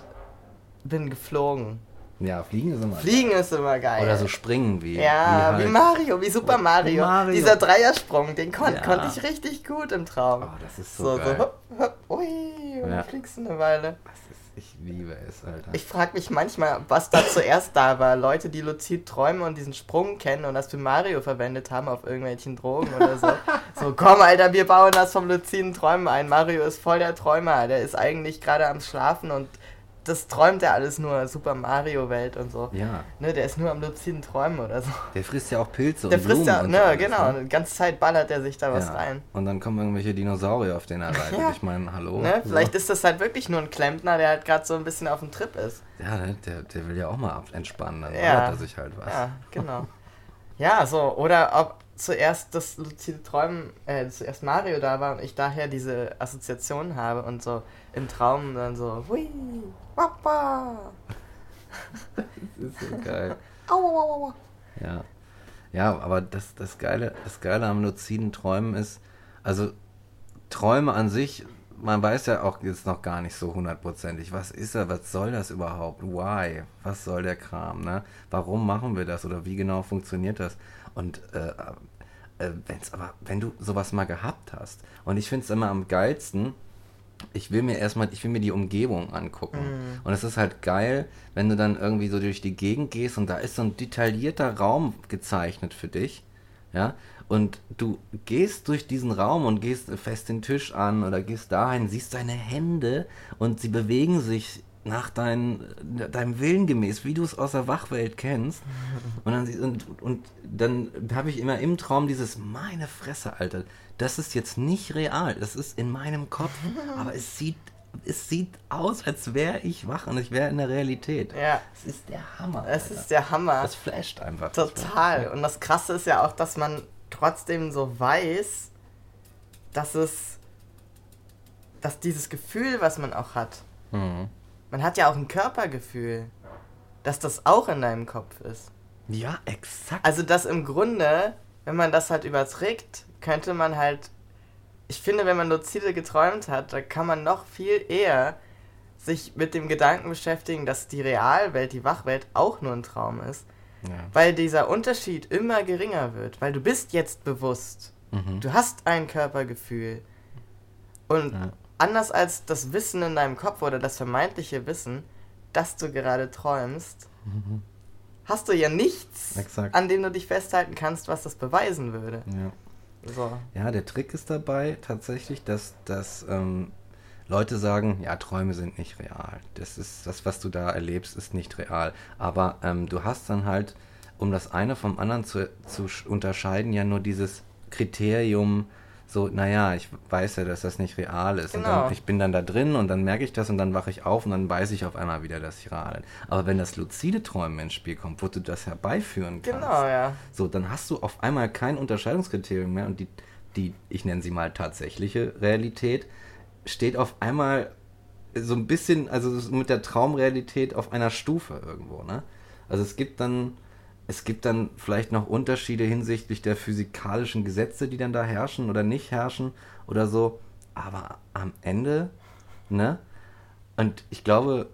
[0.84, 1.80] bin geflogen.
[2.19, 4.04] Ja, fliegen ist immer Fliegen ist immer geil.
[4.04, 4.95] Oder so springen wie.
[4.95, 7.04] ja, wie, halt- Mario, wie Super Wie Mario.
[7.04, 7.34] Mario.
[7.34, 8.82] Dieser Dreiersprung, den kon Ja.
[8.82, 10.43] konnte ich richtig gut im Traum.
[10.43, 11.36] Oh, das ist so, so, so, geil.
[11.39, 12.25] hopp, hopp, ui,
[12.82, 12.95] und Ja.
[12.97, 13.97] dann fliegst du eine Weile.
[14.06, 14.13] Das
[14.55, 15.69] ich liebe es, Alter.
[15.73, 18.15] Ich frage mich manchmal, was da zuerst da war.
[18.15, 22.05] Leute, die luzid träumen und diesen Sprung kennen und das für Mario verwendet haben auf
[22.05, 23.27] irgendwelchen Drogen oder so.
[23.77, 26.29] So, komm, Alter, wir bauen das vom luziden Träumen ein.
[26.29, 27.67] Mario ist voll der Träumer.
[27.67, 29.49] Der ist eigentlich gerade am Schlafen und
[30.05, 31.27] das träumt er alles nur.
[31.27, 32.69] Super Mario-Welt und so.
[32.71, 34.89] ja, Ne, der ist nur am luziden Träumen oder so.
[35.13, 37.31] der frisst ja auch Pilze Der und frisst Blumen ja, und ne, genau.
[37.31, 37.43] Ne?
[37.43, 38.93] Die ganze Zeit ballert er sich da was ja.
[38.93, 39.21] rein.
[39.33, 41.39] Und dann kommen irgendwelche Dinosaurier auf den er reitet.
[41.39, 41.51] Ja.
[41.51, 42.21] Ich meine, hallo.
[42.21, 42.41] Ne?
[42.43, 42.49] So.
[42.51, 45.19] Vielleicht ist das halt wirklich nur ein Klempner, der halt gerade so ein bisschen auf
[45.19, 45.83] dem Trip ist.
[45.99, 48.47] Ja, ne, der, der will ja auch mal entspannen, dann Ja.
[48.47, 49.11] er sich halt was.
[49.11, 49.87] Ja, genau.
[50.57, 51.15] ja, so.
[51.17, 56.15] Oder ob zuerst das luzide Träumen, äh, zuerst Mario da war und ich daher diese
[56.19, 59.29] Assoziationen habe und so im Traum dann so, hui,
[59.95, 60.91] wappa,
[62.15, 62.25] Das
[62.58, 63.36] ist so geil.
[63.69, 64.34] au, au, au, au.
[64.81, 65.03] Ja.
[65.73, 69.01] Ja, aber das, das, Geile, das Geile am luziden Träumen ist,
[69.43, 69.73] also
[70.49, 74.75] Träume an sich, man weiß ja auch jetzt noch gar nicht so hundertprozentig, was ist
[74.75, 78.05] er, was soll das überhaupt, why, was soll der Kram, ne?
[78.31, 80.55] Warum machen wir das oder wie genau funktioniert das?
[80.95, 81.49] Und äh,
[82.43, 85.88] äh, wenn's aber, wenn du sowas mal gehabt hast, und ich finde es immer am
[85.88, 86.53] geilsten,
[87.34, 89.60] ich will mir erstmal, ich will mir die Umgebung angucken.
[89.60, 90.01] Mhm.
[90.03, 93.29] Und es ist halt geil, wenn du dann irgendwie so durch die Gegend gehst und
[93.29, 96.23] da ist so ein detaillierter Raum gezeichnet für dich.
[96.73, 96.95] Ja.
[97.27, 101.89] Und du gehst durch diesen Raum und gehst fest den Tisch an oder gehst dahin,
[101.89, 103.08] siehst deine Hände
[103.39, 105.61] und sie bewegen sich nach dein,
[106.11, 108.61] deinem Willen gemäß, wie du es aus der Wachwelt kennst.
[109.23, 113.63] Und dann, und, und dann habe ich immer im Traum dieses, meine Fresse, Alter,
[113.97, 116.51] das ist jetzt nicht real, das ist in meinem Kopf,
[116.97, 117.57] aber es sieht,
[118.05, 121.33] es sieht aus, als wäre ich wach und ich wäre in der Realität.
[121.33, 122.65] Ja, Es ist der Hammer.
[122.67, 123.63] es ist der Hammer.
[123.63, 124.51] das flasht einfach.
[124.51, 125.29] Total.
[125.29, 128.69] Und das Krasse ist ja auch, dass man trotzdem so weiß,
[129.73, 130.37] dass es,
[131.81, 133.57] dass dieses Gefühl, was man auch hat,
[133.91, 134.27] Mhm.
[134.71, 136.30] Man hat ja auch ein Körpergefühl,
[137.04, 138.71] dass das auch in deinem Kopf ist.
[139.08, 140.04] Ja, exakt.
[140.06, 141.34] Also, dass im Grunde,
[141.65, 144.10] wenn man das halt überträgt, könnte man halt,
[144.88, 148.38] ich finde, wenn man luzide geträumt hat, da kann man noch viel eher
[148.97, 153.45] sich mit dem Gedanken beschäftigen, dass die Realwelt, die Wachwelt auch nur ein Traum ist.
[153.84, 153.93] ja.
[154.13, 157.93] Weil dieser Unterschied immer geringer wird, weil du bist jetzt bewusst.
[158.12, 158.39] Mhm.
[158.39, 160.01] Du hast ein Körpergefühl.
[161.08, 161.51] Und Ja.
[161.77, 165.03] Anders als das Wissen in deinem Kopf oder das vermeintliche Wissen,
[165.53, 167.07] dass du gerade träumst,
[168.25, 169.75] hast du ja nichts, Exakt.
[169.75, 172.23] an dem du dich festhalten kannst, was das beweisen würde.
[172.27, 172.51] Ja.
[173.13, 173.38] So.
[173.53, 176.71] Ja, der Trick ist dabei tatsächlich, dass, dass ähm,
[177.27, 179.39] Leute sagen, ja, Träume sind nicht real.
[179.53, 181.93] Das ist das, was du da erlebst, ist nicht real.
[182.17, 183.75] Aber ähm, du hast dann halt,
[184.17, 188.67] um das eine vom anderen zu, zu sch- unterscheiden, ja nur dieses Kriterium,
[189.07, 191.55] so, naja, ich weiß ja, dass das nicht real ist.
[191.55, 191.83] Und Genau.
[191.83, 194.05] dann, ich bin dann da drin und dann merke ich das und dann wache ich
[194.05, 196.03] auf und dann weiß ich auf einmal wieder, dass ich real bin.
[196.27, 200.13] Aber wenn das luzide Träumen ins Spiel kommt, wo du das herbeiführen kannst, Genau, ja.
[200.31, 203.07] so, dann hast du auf einmal kein Unterscheidungskriterium mehr und die,
[203.55, 206.07] die, ich nenne sie mal tatsächliche Realität,
[206.65, 207.71] steht auf einmal
[208.33, 212.23] so ein bisschen, also so mit der Traumrealität auf einer Stufe irgendwo, ne?
[212.67, 213.53] Also es gibt dann,
[214.07, 218.83] es gibt dann vielleicht noch Unterschiede hinsichtlich der physikalischen Gesetze, die dann da herrschen oder
[218.83, 219.51] nicht herrschen
[219.87, 220.39] oder so,
[220.73, 222.09] aber am Ende,
[222.69, 222.99] ne?
[223.77, 224.67] Und ich glaube,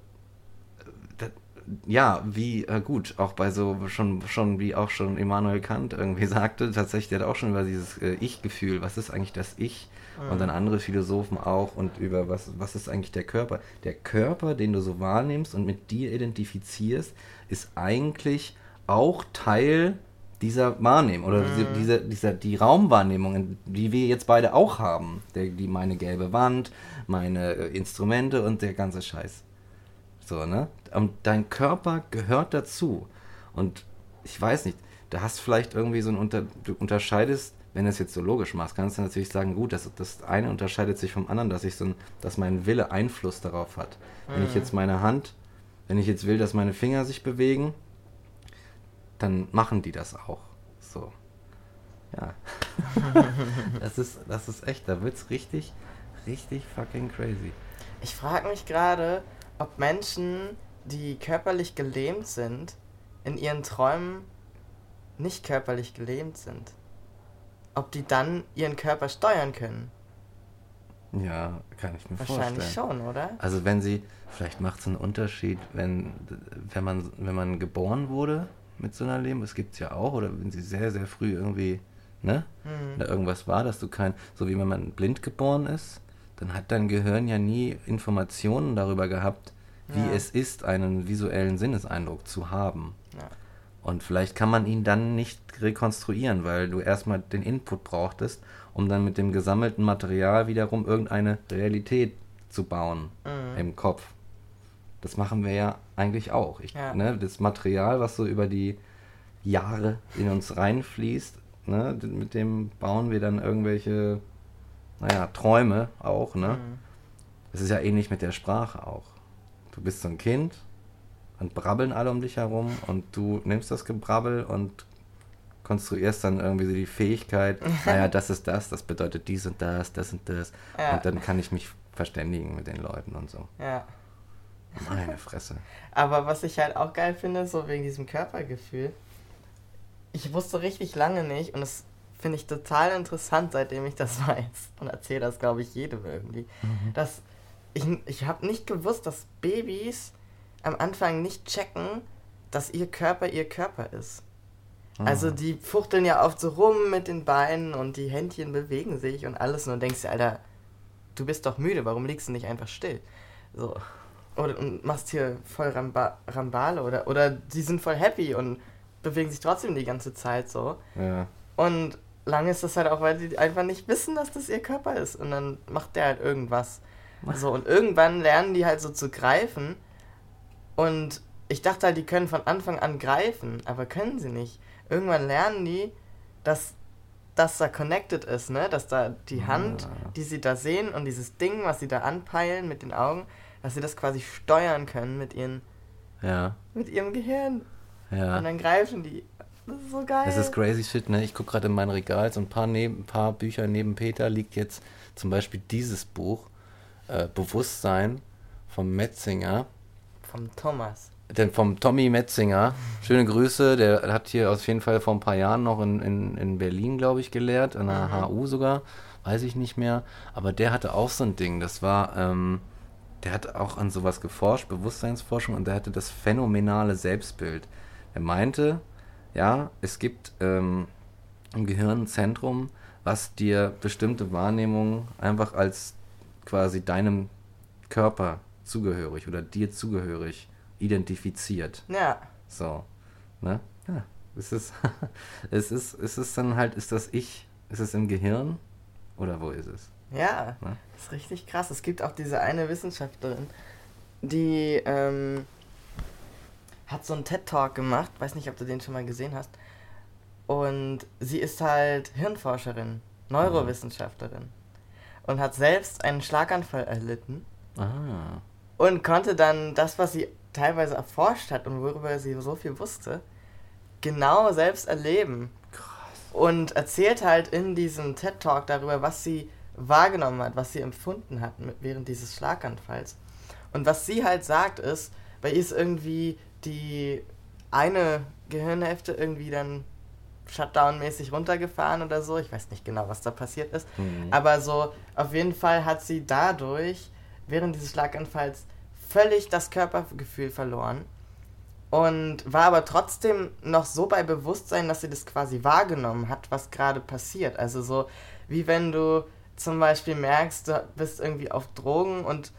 [1.85, 6.25] ja, wie, äh, gut, auch bei so, schon, schon, wie auch schon Immanuel Kant irgendwie
[6.27, 9.89] sagte, tatsächlich, der hat auch schon über dieses äh, Ich-Gefühl, was ist eigentlich das Ich?
[10.29, 13.59] Und dann andere Philosophen auch und über was, was ist eigentlich der Körper?
[13.85, 17.13] Der Körper, den du so wahrnimmst und mit dir identifizierst,
[17.49, 18.55] ist eigentlich
[18.91, 19.97] auch Teil
[20.41, 25.21] dieser Wahrnehmung oder diese, dieser, dieser, die Raumwahrnehmung, die wir jetzt beide auch haben.
[25.35, 26.71] Der, die, meine gelbe Wand,
[27.07, 29.43] meine äh, Instrumente und der ganze Scheiß.
[30.25, 30.67] So, ne?
[30.93, 33.07] Und dein Körper gehört dazu.
[33.53, 33.85] Und
[34.23, 34.77] ich weiß nicht,
[35.09, 38.53] da hast vielleicht irgendwie so ein Unter, du unterscheidest, wenn du es jetzt so logisch
[38.53, 41.75] machst, kannst du natürlich sagen, gut, das, das eine unterscheidet sich vom anderen, dass ich
[41.75, 43.97] so ein, dass mein Wille Einfluss darauf hat.
[44.27, 45.33] Wenn ich jetzt meine Hand,
[45.87, 47.73] wenn ich jetzt will, dass meine Finger sich bewegen,
[49.21, 50.39] dann machen die das auch.
[50.79, 51.11] So.
[52.17, 52.33] Ja.
[53.79, 55.73] das ist, das ist echt, da wird's richtig,
[56.25, 57.51] richtig fucking crazy.
[58.01, 59.23] Ich frage mich gerade,
[59.59, 62.75] ob Menschen, die körperlich gelähmt sind,
[63.23, 64.23] in ihren Träumen
[65.17, 66.73] nicht körperlich gelähmt sind.
[67.75, 69.91] Ob die dann ihren Körper steuern können.
[71.13, 72.97] Ja, kann ich mir Wahrscheinlich vorstellen.
[72.97, 73.31] schon, oder?
[73.37, 76.13] Also wenn sie, vielleicht macht es einen Unterschied, wenn,
[76.73, 78.47] wenn, man, wenn man geboren wurde
[78.81, 81.33] mit so einer Leben, das gibt es ja auch, oder wenn sie sehr, sehr früh
[81.33, 81.79] irgendwie,
[82.21, 82.99] ne, Hm.
[82.99, 86.01] da irgendwas war, dass du kein, so wie wenn man blind geboren ist,
[86.37, 89.53] dann hat dein Gehirn ja nie Informationen darüber gehabt,
[89.87, 90.13] wie Ja.
[90.13, 92.95] es ist, einen visuellen Sinneseindruck zu haben.
[93.13, 93.27] Ja.
[93.83, 98.41] Und vielleicht kann man ihn dann nicht rekonstruieren, weil du erstmal den Input brauchtest,
[98.73, 102.13] um dann mit dem gesammelten Material wiederum irgendeine Realität
[102.49, 103.57] zu bauen Mhm.
[103.57, 104.10] im Kopf.
[105.01, 106.59] Das machen wir ja eigentlich auch.
[106.59, 106.93] Ich, Ja.
[106.93, 108.77] ne, das Material, was so über die
[109.43, 111.35] Jahre in uns reinfließt,
[111.65, 114.19] ne, mit dem bauen wir dann irgendwelche,
[114.99, 116.35] naja, Träume auch.
[116.35, 116.49] Ne?
[116.49, 116.79] Mhm.
[117.53, 119.03] Es ist ja ähnlich mit der Sprache auch.
[119.71, 120.55] Du bist so ein Kind
[121.39, 124.85] und brabbeln alle um dich herum und du nimmst das Gebrabbel und
[125.63, 129.91] konstruierst dann irgendwie so die Fähigkeit, naja, das ist das, das bedeutet dies und das,
[129.93, 130.51] das und das.
[130.77, 130.95] Ja.
[130.95, 133.47] Und dann kann ich mich verständigen mit den Leuten und so.
[133.59, 133.85] Ja.
[134.89, 135.57] Meine Fresse.
[135.91, 138.93] Aber was ich halt auch geil finde, so wegen diesem Körpergefühl,
[140.13, 141.83] ich wusste richtig lange nicht und das
[142.19, 146.45] finde ich total interessant, seitdem ich das weiß und erzähle das, glaube ich, jedem irgendwie,
[146.93, 147.21] dass
[147.73, 150.11] ich, ich habe nicht gewusst, dass Babys
[150.63, 152.01] am Anfang nicht checken,
[152.51, 154.23] dass ihr Körper ihr Körper ist.
[154.99, 155.31] Also Ah.
[155.31, 159.35] die fuchteln ja oft so rum mit den Beinen und die Händchen bewegen sich und
[159.35, 160.39] alles und du denkst Alter,
[161.15, 162.99] du bist doch müde, warum liegst du nicht einfach still?
[163.53, 163.75] So.
[164.35, 168.61] Oder und machst hier voll Ramba Rambale oder, oder die sind voll happy und
[169.03, 170.77] bewegen sich trotzdem die ganze Zeit so.
[170.95, 171.27] Ja.
[171.57, 174.95] Und lange ist das halt auch, weil die einfach nicht wissen, dass das ihr Körper
[174.95, 175.15] ist.
[175.15, 176.81] Und dann macht der halt irgendwas.
[177.35, 179.75] So, und irgendwann lernen die halt so zu greifen.
[180.75, 184.59] Und ich dachte halt, die können von Anfang an greifen, aber können sie nicht.
[184.89, 185.91] Irgendwann lernen die,
[186.43, 186.73] dass
[187.35, 188.69] das da connected ist, ne?
[188.69, 190.09] Dass da die Hand, Ah.
[190.15, 193.25] die sie da sehen und dieses Ding, was sie da anpeilen mit den Augen,
[193.63, 195.61] dass sie das quasi steuern können mit ihren,
[196.21, 196.55] Ja.
[196.73, 197.61] mit ihrem Gehirn.
[198.11, 198.41] Und Ja.
[198.41, 199.23] dann greifen die.
[199.67, 200.23] Das ist so geil.
[200.25, 201.23] Das ist crazy shit, ne?
[201.23, 204.55] Ich gucke gerade in mein Regal, so ein paar, neben, paar Bücher neben Peter liegt
[204.55, 204.83] jetzt
[205.15, 206.47] zum Beispiel dieses Buch,
[207.07, 208.21] äh, Bewusstsein
[208.67, 209.65] vom Metzinger.
[210.23, 211.11] Vom Thomas.
[211.29, 212.73] Denn vom Tommy Metzinger.
[213.03, 216.37] Schöne Grüße, der hat hier auf jeden Fall vor ein paar Jahren noch in, in,
[216.37, 218.81] in Berlin, glaube ich, gelehrt, an der HU sogar,
[219.23, 220.03] weiß ich nicht mehr.
[220.33, 222.59] Aber der hatte auch so ein Ding, das war, ähm,
[223.23, 227.67] der hat auch an sowas geforscht, Bewusstseinsforschung, und der hatte das phänomenale Selbstbild.
[228.13, 228.81] Er meinte,
[229.33, 230.87] ja, es gibt ähm,
[231.55, 232.69] im Gehirn ein Zentrum,
[233.03, 235.95] was dir bestimmte Wahrnehmungen einfach als
[236.45, 237.29] quasi deinem
[237.89, 240.47] Körper zugehörig oder dir zugehörig
[240.79, 241.83] identifiziert.
[241.87, 242.21] Ja.
[242.47, 242.83] So.
[243.41, 243.59] Ne?
[243.87, 244.03] Ja.
[244.35, 244.73] Es ist,
[245.51, 248.57] es ist, es ist dann halt, ist das Ich, ist es im Gehirn
[249.17, 249.89] oder wo ist es?
[250.11, 250.75] Ja, Ne?
[250.93, 251.71] das ist richtig krass.
[251.71, 253.47] Es gibt auch diese eine Wissenschaftlerin,
[254.21, 255.45] die ähm,
[256.87, 259.49] hat so einen TED-Talk gemacht, weiß nicht, ob du den schon mal gesehen hast.
[260.47, 264.49] Und sie ist halt Hirnforscherin, Neurowissenschaftlerin.
[265.23, 267.45] Und hat selbst einen Schlaganfall erlitten
[267.77, 268.41] Ah.
[268.77, 273.21] und konnte dann das, was sie teilweise erforscht hat und worüber sie so viel wusste,
[274.01, 275.49] genau selbst erleben.
[275.71, 276.19] Krass.
[276.33, 279.49] Und erzählt halt in diesem TED-Talk darüber, was sie
[279.87, 283.17] wahrgenommen hat, was sie empfunden hat während dieses Schlaganfalls.
[283.73, 287.23] Und was sie halt sagt ist, bei ihr ist irgendwie die
[287.71, 289.83] eine Gehirnhälfte irgendwie dann
[290.47, 292.37] Shutdown-mäßig runtergefahren oder so.
[292.37, 293.87] Ich weiß nicht genau, was da passiert ist.
[293.97, 294.27] Mhm.
[294.31, 297.09] Aber so, auf jeden Fall hat sie dadurch
[297.47, 298.65] während dieses Schlaganfalls
[299.09, 301.05] völlig das Körpergefühl verloren
[301.89, 306.71] und war aber trotzdem noch so bei Bewusstsein, dass sie das quasi wahrgenommen hat, was
[306.71, 307.59] gerade passiert.
[307.59, 308.07] Also so,
[308.47, 309.25] wie wenn du
[309.63, 312.51] zum Beispiel merkst, du bist irgendwie auf Drogen und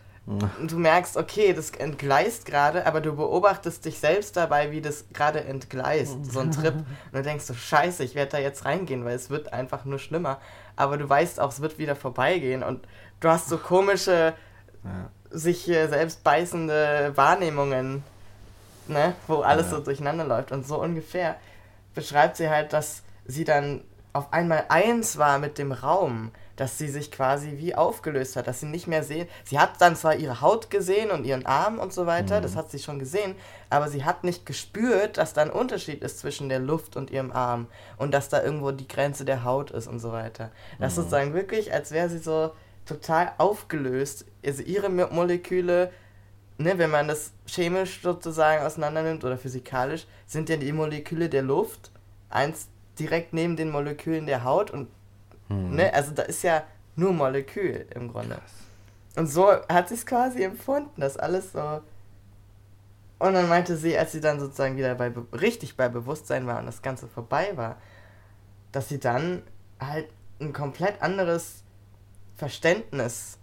[0.68, 5.42] du merkst, okay, das entgleist gerade, aber du beobachtest dich selbst dabei, wie das gerade
[5.44, 6.74] entgleist, so ein Trip.
[7.12, 9.98] Und du denkst so, scheiße, ich werde da jetzt reingehen, weil es wird einfach nur
[9.98, 10.38] schlimmer.
[10.76, 12.86] Aber du weißt auch, es wird wieder vorbeigehen und
[13.20, 14.32] du hast so komische,
[14.84, 15.10] Ja.
[15.30, 18.04] sich selbst beißende Wahrnehmungen,
[18.86, 19.78] ne, wo alles Ja.
[19.78, 20.52] so durcheinander läuft.
[20.52, 21.36] Und so ungefähr
[21.94, 23.82] beschreibt sie halt, dass sie dann
[24.12, 26.30] auf einmal eins war mit dem Raum,
[26.62, 29.26] dass sie sich quasi wie aufgelöst hat, dass sie nicht mehr sehen.
[29.44, 32.42] Sie hat dann zwar ihre Haut gesehen und ihren Arm und so weiter, Mhm.
[32.44, 33.34] das hat sie schon gesehen,
[33.68, 37.32] aber sie hat nicht gespürt, dass da ein Unterschied ist zwischen der Luft und ihrem
[37.32, 40.52] Arm und dass da irgendwo die Grenze der Haut ist und so weiter.
[40.78, 41.02] Das ist Mhm.
[41.02, 42.52] sozusagen wirklich, als wäre sie so
[42.86, 44.24] total aufgelöst.
[44.46, 45.90] Also ihre Mo- Moleküle
[46.58, 51.42] ne, wenn man das chemisch sozusagen auseinander nimmt oder physikalisch, sind ja die Moleküle der
[51.42, 51.90] Luft
[52.30, 52.68] eins
[53.00, 54.86] direkt neben den Molekülen der Haut und
[55.52, 55.76] Mhm.
[55.76, 56.62] ne, also da ist ja
[56.96, 58.38] nur Molekül im Grunde.
[59.16, 61.80] Und so hat sie es quasi empfunden, dass alles so.
[63.18, 66.58] Und dann meinte sie, als sie dann sozusagen wieder bei Be- richtig bei Bewusstsein war
[66.58, 67.76] und das Ganze vorbei war,
[68.72, 69.42] dass sie dann
[69.80, 70.08] halt
[70.40, 71.62] ein komplett anderes
[72.36, 73.38] Verständnis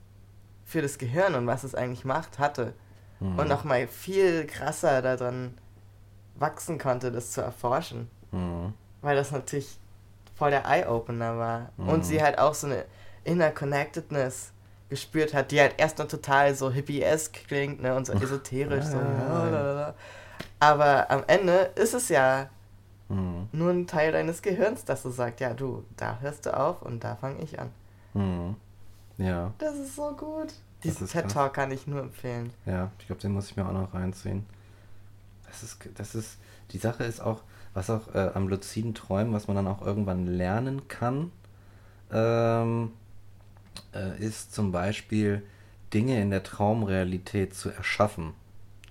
[0.66, 2.74] für das Gehirn und was es eigentlich macht hatte
[3.22, 3.38] Mhm.
[3.40, 5.58] und nochmal viel krasser daran
[6.36, 8.10] wachsen konnte, das zu erforschen.
[8.32, 8.74] Mhm.
[9.02, 9.78] Weil das natürlich
[10.40, 11.70] voll der Eye-Opener war.
[11.78, 11.90] Mhm.
[11.90, 12.86] Und sie halt auch so eine
[13.24, 14.52] Inner Connectedness
[14.90, 18.98] gespürt hat, die halt erst noch total so hippie-esque klingt, ne, und so esoterisch, so.
[18.98, 19.94] Lalalala.
[20.60, 22.50] Aber am Ende ist es ja
[23.10, 23.50] Mhm.
[23.52, 27.04] nur ein Teil deines Gehirns, das so sagt, ja, du, da hörst du auf und
[27.04, 27.70] da fange ich an.
[28.14, 28.56] Mhm.
[29.18, 30.54] Ja, Das ist so gut.
[30.84, 31.24] Diesen krass.
[31.24, 32.54] TED-Talk kann ich nur empfehlen.
[32.66, 34.46] ja, ich glaube, den muss ich mir auch noch reinziehen.
[35.48, 36.38] Das ist, das ist,
[36.72, 37.42] die Sache ist auch,
[37.74, 41.32] was auch äh, am luziden Träumen, was man dann auch irgendwann lernen kann,
[42.12, 42.92] ähm,
[43.94, 45.44] äh, ist zum Beispiel
[45.94, 48.34] Dinge in der Traumrealität zu erschaffen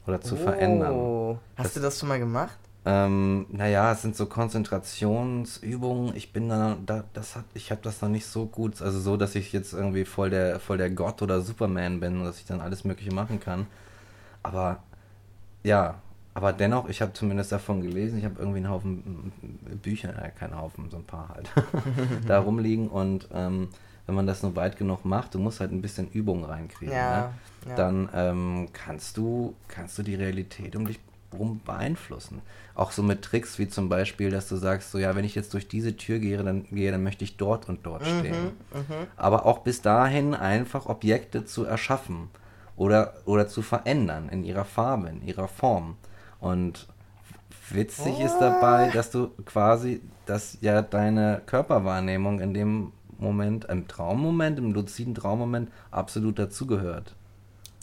[0.06, 0.94] oder zu verändern.
[0.94, 1.38] Oh.
[1.56, 2.56] Hast Das- du das schon mal gemacht?
[2.84, 6.16] Ähm, naja, es sind so Konzentrationsübungen.
[6.16, 9.16] Ich bin da, da das hat, ich habe das noch nicht so gut, also so,
[9.16, 12.46] dass ich jetzt irgendwie voll der, voll der Gott oder Superman bin und dass ich
[12.46, 13.66] dann alles Mögliche machen kann.
[14.42, 14.82] Aber
[15.64, 15.96] ja,
[16.39, 18.16] aber dennoch, ich habe zumindest davon gelesen.
[18.16, 21.51] Ich habe irgendwie einen Haufen mm, Bücher, äh, keinen Haufen, so ein paar halt,
[22.28, 23.70] da rumliegen und ähm,
[24.07, 26.95] wenn man das nur weit genug macht, du musst halt ein bisschen Übung reinkriegen.
[26.95, 27.32] Ja,
[27.64, 27.70] Ne?
[27.70, 27.74] ja.
[27.74, 31.01] Dann ähm, kannst du, kannst du die Realität um dich
[31.36, 32.41] rum beeinflussen.
[32.76, 35.53] Auch so mit Tricks wie zum Beispiel, dass du sagst, so ja, wenn ich jetzt
[35.55, 38.53] durch diese Tür gehe, dann gehe, dann möchte ich dort und dort stehen.
[38.72, 39.09] Mhm.
[39.16, 42.30] Aber auch bis dahin einfach Objekte zu erschaffen
[42.76, 45.97] oder, oder zu verändern in ihrer Farbe, in ihrer Form.
[46.41, 46.86] Und
[47.70, 54.59] witzig ist dabei, dass du quasi, dass ja deine Körperwahrnehmung in dem Moment, im Traummoment,
[54.59, 57.14] im luziden Traummoment absolut dazugehört.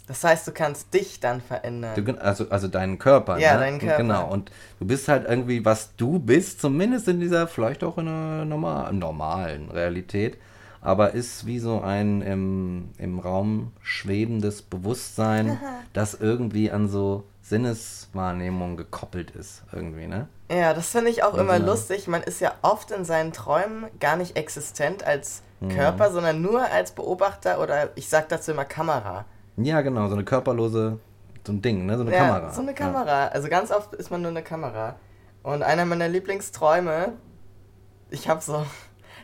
[0.07, 2.03] Das heißt, du kannst dich dann verändern.
[2.03, 3.39] Du, also, also deinen Körper.
[3.39, 3.59] Ja, ne?
[3.59, 3.97] deinen Körper.
[3.97, 4.31] Genau.
[4.31, 8.45] Und du bist halt irgendwie, was du bist, zumindest in dieser, vielleicht auch in einer
[8.45, 10.37] normal, normalen Realität,
[10.79, 15.57] aber ist wie so ein im, im Raum schwebendes Bewusstsein,
[15.93, 20.27] das irgendwie an so Sinneswahrnehmung gekoppelt ist, irgendwie, ne?
[20.51, 22.07] Ja, das finde ich auch immer Also- lustig.
[22.07, 25.69] Man ist ja oft in seinen Träumen gar nicht existent als Mhm.
[25.69, 29.25] Körper, sondern nur als Beobachter oder ich sag dazu immer Kamera.
[29.57, 30.99] Ja, genau, so eine körperlose,
[31.45, 31.95] so ein Ding, ne?
[31.97, 32.51] So eine ja, Kamera.
[32.53, 33.27] so eine Kamera.
[33.27, 34.95] Also ganz oft ist man nur eine Kamera.
[35.43, 37.13] Und einer meiner Lieblingsträume,
[38.09, 38.65] ich habe so,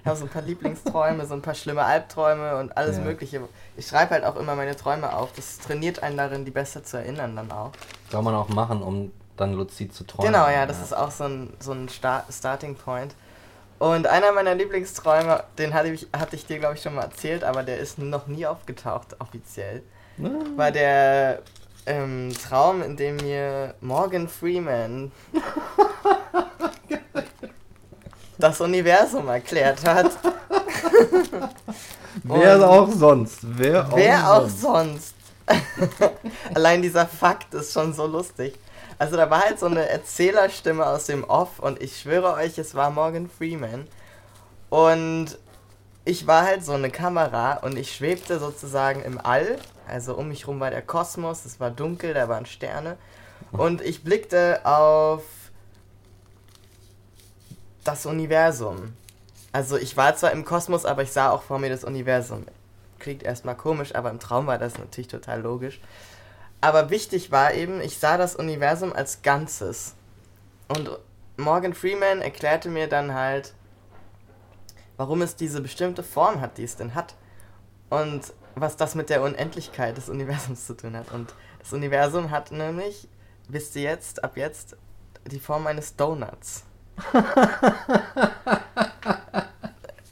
[0.02, 3.04] ich hab so ein paar Lieblingsträume, so ein paar schlimme Albträume und alles Ja.
[3.04, 3.41] Mögliche.
[3.78, 5.32] Ich schreibe halt auch immer meine Träume auf.
[5.34, 7.72] Das trainiert einen darin, die besser zu erinnern dann auch.
[8.12, 10.32] Soll man auch machen, um dann luzid zu träumen.
[10.34, 13.16] Genau, ja, das ist auch so ein, so ein Start Starting Point.
[13.80, 17.43] Und einer meiner Lieblingsträume, den hatte ich, hatte ich dir, glaube ich, schon mal erzählt,
[17.43, 19.82] aber der ist noch nie aufgetaucht, offiziell.
[20.56, 21.39] War der
[21.88, 25.12] ähm, Traum, in dem mir Morgan Freeman
[28.42, 30.12] das Universum erklärt hat.
[32.24, 33.39] Wer auch sonst?
[33.42, 34.62] Wer auch Wer auch sonst?
[34.62, 35.16] sonst?
[36.54, 38.58] Allein dieser Fakt ist schon so lustig.
[38.98, 42.76] Also da war halt so eine Erzählerstimme aus dem Off und ich schwöre euch, es
[42.76, 43.88] war Morgan Freeman.
[44.70, 45.38] Und
[46.06, 49.58] ich war halt so eine Kamera und ich schwebte sozusagen im All.
[49.88, 52.98] Also um mich rum war der Kosmos, es war dunkel, da waren Sterne.
[53.52, 55.24] Und ich blickte auf
[57.84, 58.94] das Universum.
[59.52, 62.46] Also ich war zwar im Kosmos, aber ich sah auch vor mir das Universum.
[63.00, 65.82] Klingt erstmal komisch, aber im Traum war das natürlich total logisch.
[66.62, 69.96] Aber wichtig war eben, ich sah das Universum als Ganzes.
[70.68, 70.90] Und
[71.38, 73.54] Morgan Freeman erklärte mir dann halt,
[74.98, 77.16] warum es diese bestimmte Form hat, die es denn hat.
[77.90, 81.12] Und was das mit der Unendlichkeit des Universums zu tun hat.
[81.12, 83.08] Und das Universum hat nämlich,
[83.48, 84.78] wisst ihr jetzt, ab jetzt,
[85.26, 86.64] die Form eines Donuts.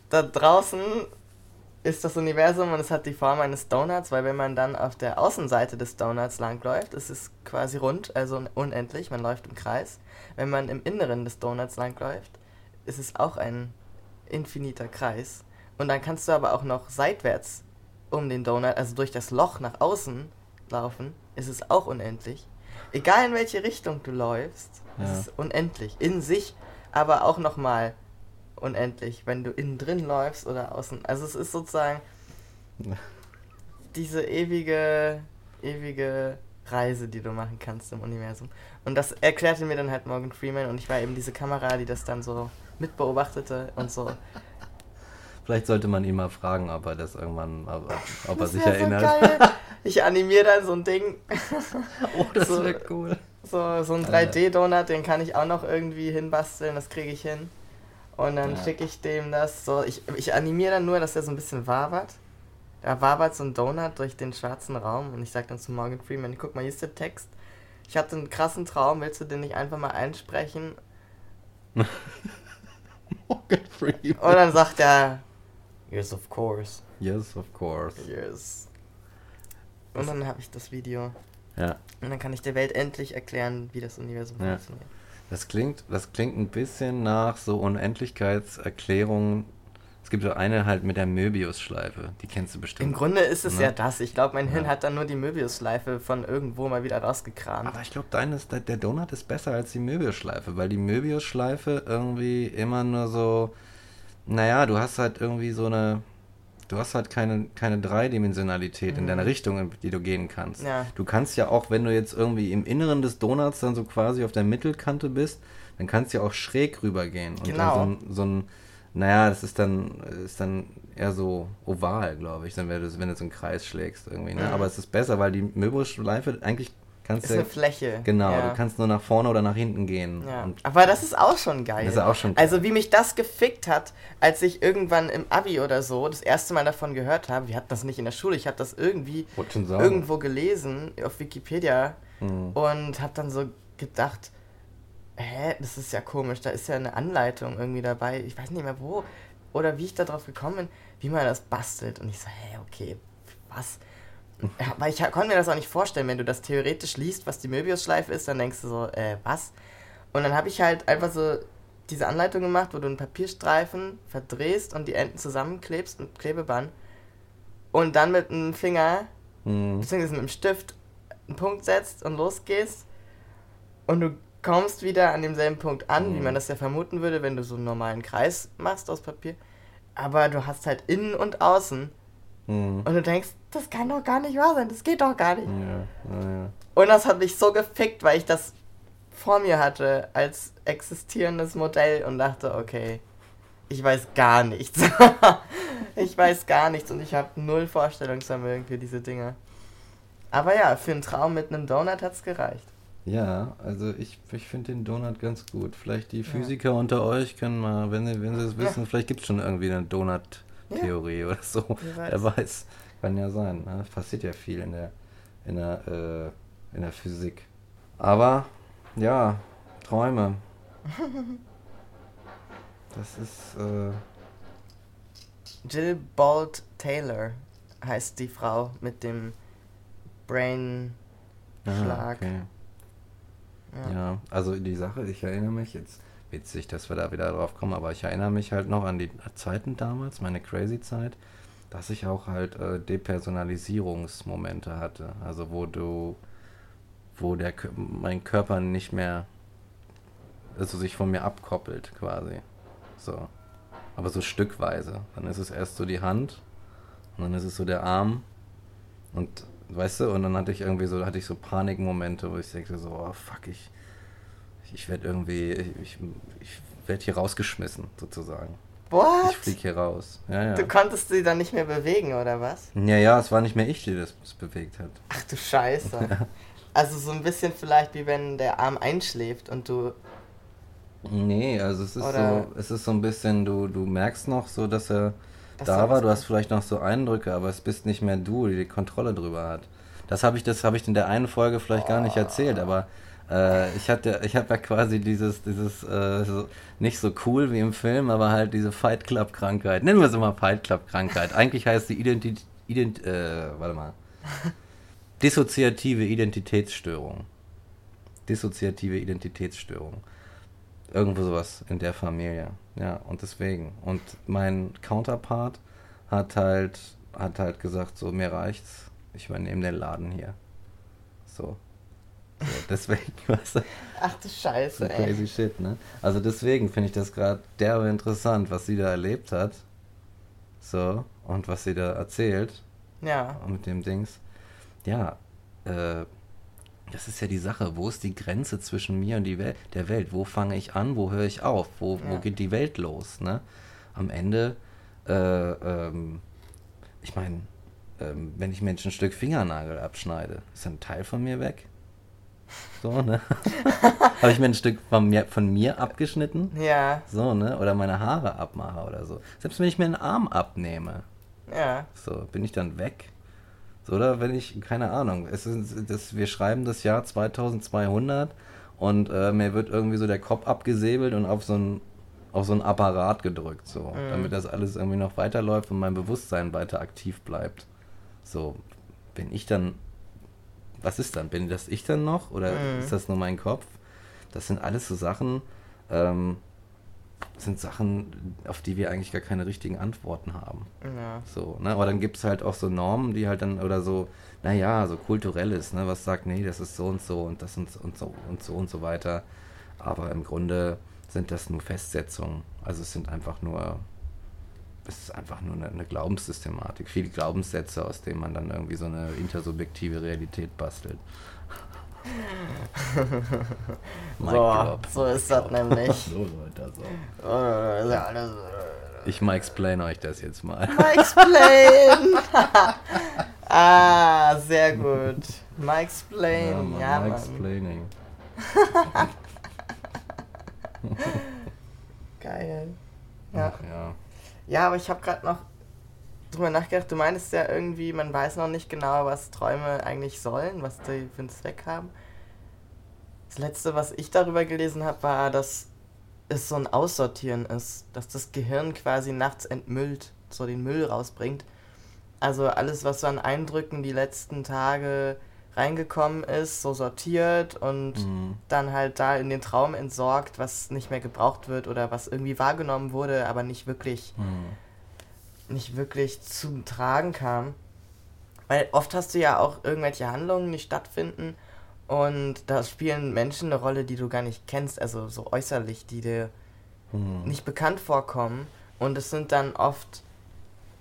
[0.10, 0.80] da draußen
[1.84, 4.96] ist das Universum und es hat die Form eines Donuts, weil wenn man dann auf
[4.96, 10.00] der Außenseite des Donuts langläuft, ist es quasi rund, also unendlich, man läuft im Kreis.
[10.36, 12.32] Wenn man im Inneren des Donuts langläuft,
[12.86, 13.74] ist es auch ein
[14.28, 15.44] infiniter Kreis.
[15.78, 17.64] Und dann kannst du aber auch noch seitwärts
[18.10, 20.30] um den Donut, also durch das Loch nach außen
[20.70, 22.46] laufen, ist es auch unendlich.
[22.92, 25.06] Egal in welche Richtung du läufst, Ja.
[25.06, 25.96] ist es unendlich.
[26.00, 26.56] In sich,
[26.92, 27.94] aber auch nochmal
[28.56, 31.06] unendlich, wenn du innen drin läufst oder außen.
[31.06, 32.02] Also es ist sozusagen
[33.96, 35.22] diese ewige,
[35.62, 36.38] ewige
[36.68, 38.50] Reise, die du machen kannst im Universum.
[38.86, 41.86] Und das erklärte mir dann halt Morgan Freeman und ich war eben diese Kamera, die
[41.86, 44.12] das dann so mitbeobachtete und so.
[45.46, 47.92] Vielleicht sollte man ihn mal fragen, ob er das irgendwann, ob,
[48.28, 49.02] ob er Das sich wär erinnert.
[49.02, 49.46] So.
[49.82, 51.16] Ich animiere dann so ein Ding,
[52.18, 53.18] Oh, das So- wäre cool.
[53.50, 54.40] So, so ein Alter.
[54.40, 57.50] 3D-Donut, den kann ich auch noch irgendwie hinbasteln, das kriege ich hin.
[58.18, 58.64] Und dann Ja.
[58.64, 59.84] schicke ich dem das so.
[59.84, 62.14] Ich, ich animiere dann nur, dass er so ein bisschen wabert.
[62.82, 66.00] Da wabert so ein Donut durch den schwarzen Raum und ich sage dann zu Morgan
[66.02, 67.28] Freeman, guck mal, hier ist der Text.
[67.88, 70.76] Ich hatte einen krassen Traum, willst du den nicht einfach mal einsprechen?
[73.28, 74.18] Morgan Freeman.
[74.20, 75.20] Und dann sagt er,
[75.92, 77.96] yes, of course, Yes, of course.
[78.10, 78.68] yes.
[79.94, 81.12] Und dann habe ich das Video.
[81.60, 84.54] Ja, Und dann kann ich der Welt endlich erklären, wie das Universum Ja.
[84.54, 84.86] funktioniert.
[85.30, 89.46] das klingt, das klingt ein bisschen nach so Unendlichkeitserklärungen.
[90.04, 92.90] Es gibt so eine halt mit der Möbius-Schleife, die kennst du bestimmt.
[92.90, 93.64] Im Grunde ist es Ne?
[93.66, 94.00] ja das.
[94.00, 94.72] Ich glaube, mein Hirn Ja.
[94.72, 97.68] hat dann nur die Möbius-Schleife von irgendwo mal wieder rausgekramt.
[97.68, 102.48] Aber ich glaube, ist, der Donut ist besser als die Möbius-Schleife, weil die Möbius-Schleife irgendwie
[102.48, 103.54] immer nur so,
[104.26, 106.02] naja, du hast halt irgendwie so eine,
[106.70, 110.62] du hast halt keine, keine Dreidimensionalität in deiner Richtung, in die du gehen kannst.
[110.62, 110.68] Mhm.
[110.68, 110.86] Ja.
[110.96, 114.24] Du kannst ja auch, wenn du jetzt irgendwie im Inneren des Donuts dann so quasi
[114.24, 115.42] auf der Mittelkante bist,
[115.78, 117.34] dann kannst du ja auch schräg rübergehen.
[117.34, 117.76] Und Genau.
[117.76, 118.44] dann so ein, so ein
[118.94, 119.92] naja, das ist dann,
[120.26, 120.66] ist dann
[120.96, 124.34] eher so oval, glaube ich, dann wenn du, wenn du so einen Kreis schlägst irgendwie.
[124.34, 124.44] Ne?
[124.44, 124.54] Mhm.
[124.54, 126.72] Aber es ist besser, weil die Möbius-Schleife eigentlich
[127.10, 128.02] kannst ist du eine Fläche.
[128.04, 128.50] Genau, ja.
[128.50, 130.24] du kannst nur nach vorne oder nach hinten gehen.
[130.26, 130.50] Ja.
[130.64, 131.86] Aber das ist auch schon geil.
[131.86, 132.44] Das ist auch schon geil.
[132.44, 136.54] Also wie mich das gefickt hat, als ich irgendwann im Abi oder so das erste
[136.54, 137.48] Mal davon gehört habe.
[137.48, 141.96] Wir hatten das nicht in der Schule, ich habe das irgendwie irgendwo gelesen auf Wikipedia
[142.22, 142.52] Mhm.
[142.52, 144.32] und habe dann so gedacht,
[145.16, 148.22] hä, das ist ja komisch, da ist ja eine Anleitung irgendwie dabei.
[148.22, 149.04] Ich weiß nicht mehr wo
[149.54, 150.68] oder wie ich darauf gekommen bin,
[151.00, 152.00] wie man das bastelt.
[152.00, 152.98] Und ich so, hä, okay,
[153.50, 153.80] was?
[154.60, 157.40] Ja, weil ich konnte mir das auch nicht vorstellen, wenn du das theoretisch liest, was
[157.40, 159.52] die Möbius-Schleife ist, dann denkst du so, äh, was?
[160.14, 161.38] Und dann habe ich halt einfach so
[161.90, 166.72] diese Anleitung gemacht, wo du einen Papierstreifen verdrehst und die Enden zusammenklebst mit Klebeband
[167.72, 169.06] und dann mit einem Finger,
[169.46, 169.80] Mhm.
[169.80, 170.76] beziehungsweise mit einem Stift,
[171.28, 172.86] einen Punkt setzt und losgehst
[173.88, 176.24] und du kommst wieder an demselben Punkt an, wie Mhm.
[176.24, 179.36] man das ja vermuten würde, wenn du so einen normalen Kreis machst aus Papier.
[179.96, 181.92] Aber du hast halt innen und außen
[182.50, 182.82] Mhm.
[182.84, 185.48] und du denkst, das kann doch gar nicht wahr sein, das geht doch gar nicht.
[185.48, 186.50] Ja, ja, ja.
[186.74, 188.54] Und das hat mich so gefickt, weil ich das
[189.12, 193.02] vor mir hatte als existierendes Modell und dachte, okay,
[193.68, 194.82] ich weiß gar nichts.
[195.96, 199.36] ich weiß gar nichts und ich habe null Vorstellungsvermögen für diese Dinge.
[200.32, 202.66] Aber ja, für einen Traum mit einem Donut hat's gereicht.
[203.06, 205.76] Ja, also ich, ich finde den Donut ganz gut.
[205.76, 209.22] Vielleicht die Physiker unter euch können mal, wenn sie, wenn sie es wissen, vielleicht gibt
[209.22, 209.70] es schon irgendwie
[210.70, 211.66] eine Donut-Theorie oder so.
[211.82, 212.66] Wer Wer weiß.
[213.02, 213.64] Kann ja sein.
[213.64, 213.86] Ne?
[213.94, 214.92] Passiert ja viel in der,
[215.46, 217.44] in der, äh, in der Physik.
[217.98, 218.46] Aber
[218.96, 219.40] Ja,
[219.84, 220.36] Träume.
[222.96, 223.56] Das ist.
[223.60, 223.92] Äh,
[225.70, 227.34] Jill Bolt Taylor
[227.86, 229.34] heißt die Frau mit dem
[230.26, 230.94] Brain
[231.66, 232.42] ah, okay.
[233.74, 233.92] Ja.
[233.92, 236.02] Ja, also die Sache, ich erinnere mich jetzt,
[236.32, 239.10] witzig, dass wir da wieder drauf kommen, aber ich erinnere mich halt noch an die
[239.36, 241.18] Zeiten damals, meine crazy Zeit,
[241.70, 245.14] dass ich auch halt äh, Depersonalisierungsmomente hatte.
[245.24, 246.16] Also wo du,
[247.18, 249.26] wo der mein Körper nicht mehr,
[250.58, 252.42] also sich von mir abkoppelt quasi.
[252.98, 253.28] So.
[253.96, 255.02] Aber so stückweise.
[255.16, 256.42] Dann ist es erst so die Hand
[257.18, 258.24] und dann ist es so der Arm
[259.14, 262.52] und weißt du, und dann hatte ich irgendwie so, hatte ich so Panikmomente, wo ich
[262.52, 263.70] denke so, oh fuck, ich,
[264.74, 265.52] ich werde irgendwie,
[265.82, 265.98] ich,
[266.40, 268.56] ich werde hier rausgeschmissen, sozusagen.
[268.90, 269.32] What?
[269.32, 270.20] Ich fliege hier raus.
[270.28, 270.54] Ja, ja.
[270.56, 272.70] Du konntest sie dann nicht mehr bewegen, oder was?
[272.74, 274.90] Ja, ja, es war nicht mehr ich, die das bewegt hat.
[275.10, 275.90] Ach du Scheiße.
[276.72, 279.92] Also so ein bisschen vielleicht wie wenn der Arm einschläft und du.
[281.10, 284.48] Nee, also es ist Oder- so, es ist so ein bisschen, du, du merkst noch
[284.48, 285.14] so, dass er
[285.58, 288.48] Dass da war, du hast vielleicht noch so Eindrücke, aber es bist nicht mehr du,
[288.48, 289.62] die die Kontrolle drüber hat.
[290.08, 292.88] Das habe ich, das habe ich in der einen Folge vielleicht gar nicht erzählt, aber
[293.30, 296.50] äh, ich hatte, ich habe ja quasi dieses, dieses, äh, so,
[296.80, 299.84] nicht so cool wie im Film, aber halt diese Fight Club Krankheit.
[299.84, 301.34] Nennen wir es immer Fight Club Krankheit.
[301.34, 303.94] Eigentlich heißt sie Identität, Ident, äh, warte mal.
[305.22, 307.26] Dissoziative Identitätsstörung.
[308.28, 310.04] Dissoziative Identitätsstörung.
[310.94, 312.52] Irgendwo sowas in der Familie.
[312.76, 313.74] Ja, und deswegen.
[313.82, 315.60] Und mein Counterpart
[316.10, 316.80] hat halt,
[317.14, 318.86] hat halt gesagt, so, mir reicht's.
[319.14, 320.34] Ich übernehme den Laden hier.
[321.26, 321.58] So.
[322.40, 323.62] So deswegen, weißt du,
[324.02, 325.06] Ach du so Scheiße, ey.
[325.06, 325.78] crazy shit, ne?
[326.02, 329.54] Also deswegen finde ich das gerade derbe interessant, was sie da erlebt hat.
[330.62, 332.62] So, und was sie da erzählt
[333.02, 333.40] Ja.
[333.48, 334.20] mit dem Dings.
[334.86, 335.18] Ja,
[335.66, 336.06] äh,
[336.92, 337.76] das ist ja die Sache.
[337.76, 340.12] Wo ist die Grenze zwischen mir und die Welt, der Welt?
[340.12, 340.96] Wo fange ich an?
[340.96, 341.68] Wo höre ich auf?
[341.80, 342.20] Wo, wo Ja.
[342.20, 343.22] geht die Welt los?
[343.22, 343.42] Ne?
[343.94, 344.56] Am Ende,
[345.08, 346.22] äh, ähm,
[347.02, 347.42] ich meine,
[348.00, 351.66] ähm, wenn ich jetzt ein Stück Fingernagel abschneide, ist ein Teil von mir weg.
[352.82, 353.22] So, ne?
[354.22, 356.52] Habe ich mir ein Stück von mir, von mir abgeschnitten?
[356.60, 357.58] Ja, So, ne?
[357.60, 359.22] Oder meine Haare abmache oder so.
[359.40, 361.04] Selbst wenn ich mir einen Arm abnehme,
[361.54, 361.86] ja.
[361.94, 363.10] so, bin ich dann weg?
[363.84, 368.30] So, oder wenn ich, keine Ahnung, es ist, das, wir schreiben das Jahr 2200
[368.78, 371.82] und äh, mir wird irgendwie so der Kopf abgesäbelt und auf so ein
[372.32, 374.10] auf so ein Apparat gedrückt, so, Mhm.
[374.12, 377.66] damit das alles irgendwie noch weiterläuft und mein Bewusstsein weiter aktiv bleibt.
[378.24, 378.56] So,
[379.16, 379.74] bin ich dann,
[380.82, 381.30] was ist dann?
[381.30, 382.80] Bin das ich dann noch oder Mhm.
[382.80, 383.66] ist das nur mein Kopf?
[384.32, 385.42] Das sind alles so Sachen,
[385.90, 386.38] ähm,
[387.38, 390.66] sind Sachen, auf die wir eigentlich gar keine richtigen Antworten haben.
[390.84, 391.22] Ja.
[391.26, 391.72] So, ne?
[391.72, 394.08] Aber dann gibt es halt auch so Normen, die halt dann, oder so,
[394.44, 397.76] naja, so kulturelles, ne, was sagt, nee, das ist so und so und das und,
[397.78, 399.24] und so und so und so weiter.
[399.80, 400.78] Aber im Grunde
[401.08, 402.44] sind das nur Festsetzungen.
[402.64, 403.80] Also es sind einfach nur,
[404.90, 408.86] es ist einfach nur eine, eine Glaubenssystematik, viele Glaubenssätze, aus denen man dann irgendwie so
[408.86, 410.98] eine intersubjektive Realität bastelt.
[414.20, 414.86] So, drop.
[414.92, 415.90] so ist das nämlich.
[416.12, 416.82] So, Leute, so.
[417.24, 418.32] Oh, ist ja alles.
[419.06, 420.68] Ich mal explain euch das jetzt mal.
[420.94, 422.18] Explain!
[423.50, 425.24] ah, sehr gut.
[426.10, 427.12] Plane, Mann, ja, Mike Mann.
[427.12, 427.86] explaining.
[432.20, 432.68] Geil.
[433.34, 433.54] Ja.
[433.54, 433.96] Ach, ja.
[434.50, 435.38] Ja, aber ich habe gerade noch
[436.32, 436.92] drüber nachgedacht.
[436.92, 441.08] Du meinst ja irgendwie, man weiß noch nicht genau, was Träume eigentlich sollen, was die
[441.16, 441.90] für einen Zweck haben.
[443.30, 445.68] Das letzte, was ich darüber gelesen habe, war, dass
[446.30, 451.46] es so ein Aussortieren ist, dass das Gehirn quasi nachts entmüllt, so den Müll rausbringt.
[452.20, 455.18] Also alles, was so an Eindrücken die letzten Tage
[455.60, 458.38] reingekommen ist, so sortiert und Mhm.
[458.48, 462.40] dann halt da in den Traum entsorgt, was nicht mehr gebraucht wird oder was irgendwie
[462.40, 465.54] wahrgenommen wurde, aber nicht wirklich, Mhm.
[465.54, 467.54] nicht wirklich zum Tragen kam.
[468.48, 471.36] Weil oft hast du ja auch irgendwelche Handlungen, die stattfinden
[471.88, 476.02] und da spielen Menschen eine Rolle, die du gar nicht kennst, also so äußerlich, die
[476.02, 476.30] dir
[476.92, 477.24] Mhm.
[477.26, 478.48] nicht bekannt vorkommen.
[478.80, 480.02] Und es sind dann oft,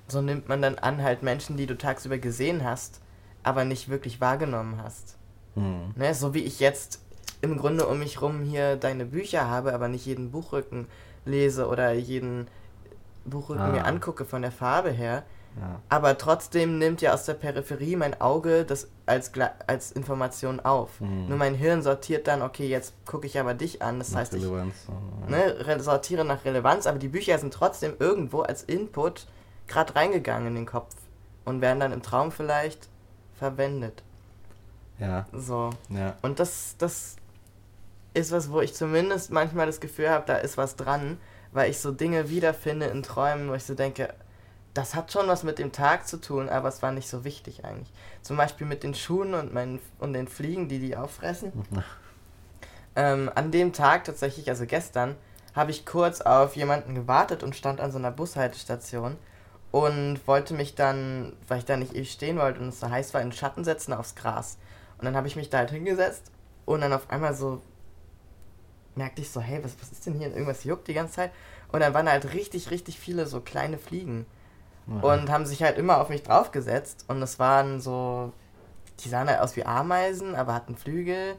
[0.07, 3.01] so nimmt man dann an, halt Menschen, die du tagsüber gesehen hast,
[3.49, 5.17] aber nicht wirklich wahrgenommen hast.
[5.55, 5.93] Mhm.
[5.97, 7.01] Ne, so wie ich jetzt
[7.41, 10.87] im Grunde um mich rum hier deine Bücher habe, aber nicht jeden Buchrücken
[11.25, 12.49] lese oder jeden
[13.25, 13.69] Buchrücken Ah.
[13.69, 15.23] mir angucke von der Farbe her.
[15.61, 15.81] Ja.
[15.89, 19.33] Aber trotzdem nimmt ja aus der Peripherie mein Auge das als,
[19.67, 21.01] als Information auf.
[21.01, 21.29] Mhm.
[21.29, 23.99] Nur mein Hirn sortiert dann, okay, jetzt gucke ich aber dich an.
[23.99, 24.75] Das Nach heißt, ich Relevanz,
[25.29, 25.31] ja.
[25.37, 29.27] ne, re- sortiere nach Relevanz, aber die Bücher sind trotzdem irgendwo als Input
[29.67, 30.95] gerade reingegangen in den Kopf
[31.45, 32.89] und werden dann im Traum vielleicht
[33.39, 34.03] verwendet.
[34.99, 35.71] Ja, So.
[35.91, 36.17] ja.
[36.23, 37.17] Und das, das
[38.15, 41.19] ist was, wo ich zumindest manchmal das Gefühl habe, da ist was dran,
[41.53, 44.13] weil ich so Dinge wiederfinde in Träumen, wo ich so denke,
[44.75, 47.65] das hat schon was mit dem Tag zu tun, aber es war nicht so wichtig
[47.65, 47.93] eigentlich.
[48.23, 51.53] Zum Beispiel mit den Schuhen und, meinen, und den Fliegen, die die auffressen.
[52.97, 55.15] ähm, an dem Tag tatsächlich, also gestern,
[55.55, 59.17] habe ich kurz auf jemanden gewartet und stand an so einer Bushaltestation
[59.71, 63.13] und wollte mich dann, weil ich da nicht ewig stehen wollte und es so heiß
[63.15, 64.59] war, in den Schatten setzen aufs Gras.
[64.99, 66.31] Und dann habe ich mich da halt hingesetzt
[66.65, 67.63] und dann auf einmal so
[68.99, 70.29] merkte ich so, hey, was, was ist denn hier?
[70.29, 71.31] Irgendwas juckt die ganze Zeit.
[71.73, 74.27] Und dann waren halt richtig, richtig viele so kleine Fliegen.
[74.87, 75.05] Mhm.
[75.05, 77.05] Und haben sich halt immer auf mich draufgesetzt.
[77.09, 78.33] Und es waren so,
[79.01, 81.37] die sahen halt aus wie Ameisen, aber hatten Flügel,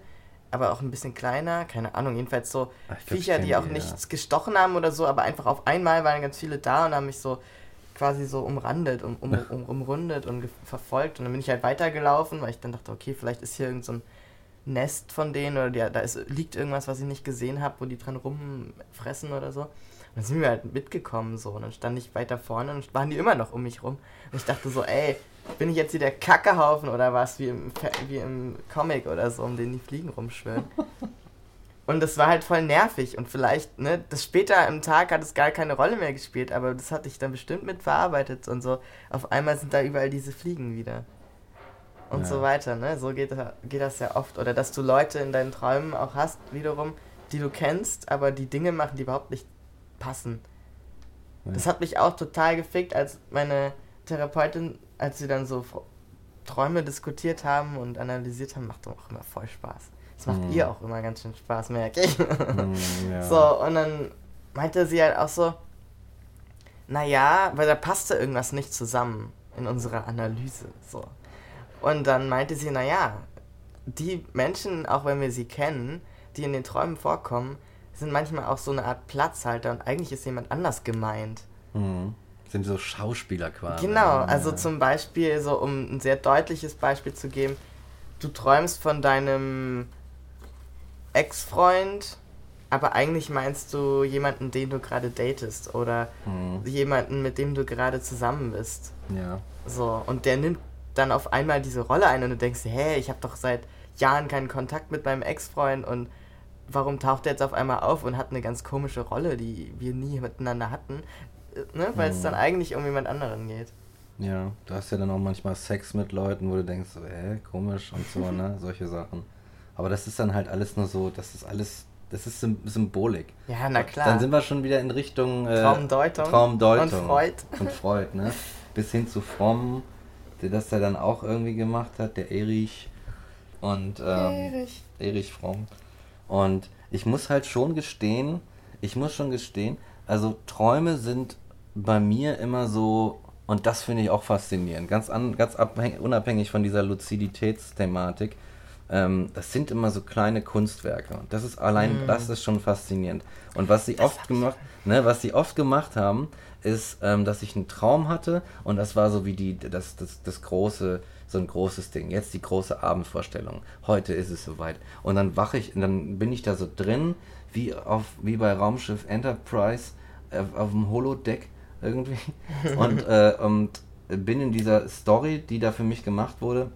[0.50, 1.66] aber auch ein bisschen kleiner.
[1.66, 4.10] Keine Ahnung, jedenfalls so Ach, Viecher, die auch die, nichts ja.
[4.10, 7.20] gestochen haben oder so, aber einfach auf einmal waren ganz viele da und haben mich
[7.20, 7.40] so
[8.00, 11.20] quasi so umrandet, um, um, um, umrundet und verfolgt.
[11.20, 13.84] Und dann bin ich halt weitergelaufen, weil ich dann dachte, okay, vielleicht ist hier irgend
[13.86, 14.02] so ein
[14.66, 17.86] Nest von denen oder die, da ist, liegt irgendwas, was ich nicht gesehen habe, wo
[17.86, 19.64] die dran rumfressen oder so.
[19.64, 19.70] Und
[20.16, 23.18] dann sind wir halt mitgekommen so und dann stand ich weiter vorne und waren die
[23.18, 23.98] immer noch um mich rum.
[24.32, 25.18] Und ich dachte so, ey,
[25.58, 27.72] bin ich jetzt hier der Kackehaufen oder was, wie im,
[28.08, 30.64] wie im Comic oder so, um den die Fliegen rumschwirren.
[31.90, 35.34] Und das war halt voll nervig und vielleicht, ne, das später im Tag hat es
[35.34, 38.78] gar keine Rolle mehr gespielt, aber das hatte ich dann bestimmt mit verarbeitet und so.
[39.10, 41.04] Auf einmal sind da überall diese Fliegen wieder
[42.12, 42.26] und ja.
[42.28, 42.76] so weiter.
[42.76, 43.00] Ne?
[43.00, 44.38] So geht, geht das ja oft.
[44.38, 46.94] Oder dass du Leute in deinen Träumen auch hast, wiederum,
[47.32, 49.48] die du kennst, aber die Dinge machen, die überhaupt nicht
[49.98, 50.42] passen.
[51.44, 51.54] Ja.
[51.54, 53.74] Das hat mich auch total gefickt, als meine
[54.06, 55.66] Therapeutin, als sie dann so
[56.46, 59.90] Träume diskutiert haben und analysiert haben, macht auch immer voll Spaß.
[60.20, 60.52] Das macht mhm.
[60.52, 62.20] ihr auch immer ganz schön Spaß, merke ich.
[62.20, 62.76] Mhm,
[63.10, 63.22] ja.
[63.22, 64.12] So, und dann
[64.54, 65.54] meinte sie halt auch so,
[66.90, 70.66] naja, weil da passte irgendwas nicht zusammen in unserer Analyse.
[70.86, 71.06] So.
[71.80, 73.14] Und dann meinte sie, naja,
[73.86, 76.02] die Menschen, auch wenn wir sie kennen,
[76.36, 77.58] die in den Träumen vorkommen,
[77.94, 81.44] sind manchmal auch so eine Art Platzhalter und eigentlich ist jemand anders gemeint.
[81.74, 82.14] Mhm.
[82.50, 83.86] Sind so Schauspieler quasi.
[83.88, 87.56] Genau, also zum Beispiel, so um ein sehr deutliches Beispiel zu geben,
[88.20, 89.88] du träumst von deinem
[91.14, 92.18] Ex-Freund,
[92.70, 96.66] aber eigentlich meinst du jemanden, den du gerade datest oder mhm.
[96.66, 98.94] jemanden, mit dem du gerade zusammen bist.
[99.16, 99.40] Ja.
[99.66, 100.60] So, und der nimmt
[100.94, 103.62] dann auf einmal diese Rolle ein und du denkst, hä, ich habe doch seit
[103.98, 106.10] Jahren keinen Kontakt mit meinem Ex-Freund und
[106.68, 109.94] warum taucht er jetzt auf einmal auf und hat eine ganz komische Rolle, die wir
[109.94, 111.02] nie miteinander hatten,
[111.74, 111.92] ne?
[111.96, 112.16] weil mhm.
[112.16, 113.68] es dann eigentlich um jemand anderen geht.
[114.20, 117.40] Ja, du hast ja dann auch manchmal Sex mit Leuten, wo du denkst, so, hä,
[117.50, 119.24] komisch und so, ne, solche Sachen.
[119.80, 123.28] Aber das ist dann halt alles nur so, das ist alles, das ist Symbolik.
[123.48, 124.06] Ja, na klar.
[124.06, 127.34] Dann sind wir schon wieder in Richtung äh, Traumdeutung, Traumdeutung und Freud.
[127.60, 128.32] Und Freud, ne?
[128.74, 129.82] Bis hin zu Fromm
[130.42, 132.90] der das da dann auch irgendwie gemacht hat, der Erich
[133.62, 134.84] und ähm, Erich.
[135.00, 135.68] Erich Fromm.
[136.28, 138.40] Und ich muss halt schon gestehen,
[138.82, 139.78] ich muss schon gestehen,
[140.08, 141.38] also Träume sind
[141.76, 145.58] bei mir immer so, und das finde ich auch faszinierend, ganz, an, ganz
[146.00, 148.36] unabhängig von dieser Luziditätsthematik,
[148.90, 151.16] ähm, das sind immer so kleine Kunstwerke.
[151.16, 152.08] Und das ist allein, mm.
[152.08, 153.24] das ist schon faszinierend.
[153.56, 156.30] Und was sie das oft gemacht, ne, was sie oft gemacht haben,
[156.64, 160.22] ist, ähm, dass ich einen Traum hatte und das war so wie die, das, das,
[160.24, 162.10] das große, so ein großes Ding.
[162.10, 163.62] Jetzt die große Abendvorstellung.
[163.88, 164.78] Heute ist es soweit.
[165.04, 167.16] Und dann wache ich, und dann bin ich da so drin,
[167.54, 169.92] wie auf, wie bei Raumschiff Enterprise
[170.32, 171.48] äh, auf dem Holodeck
[171.82, 172.18] irgendwie.
[172.78, 176.72] und, äh, und bin in dieser Story, die da für mich gemacht wurde,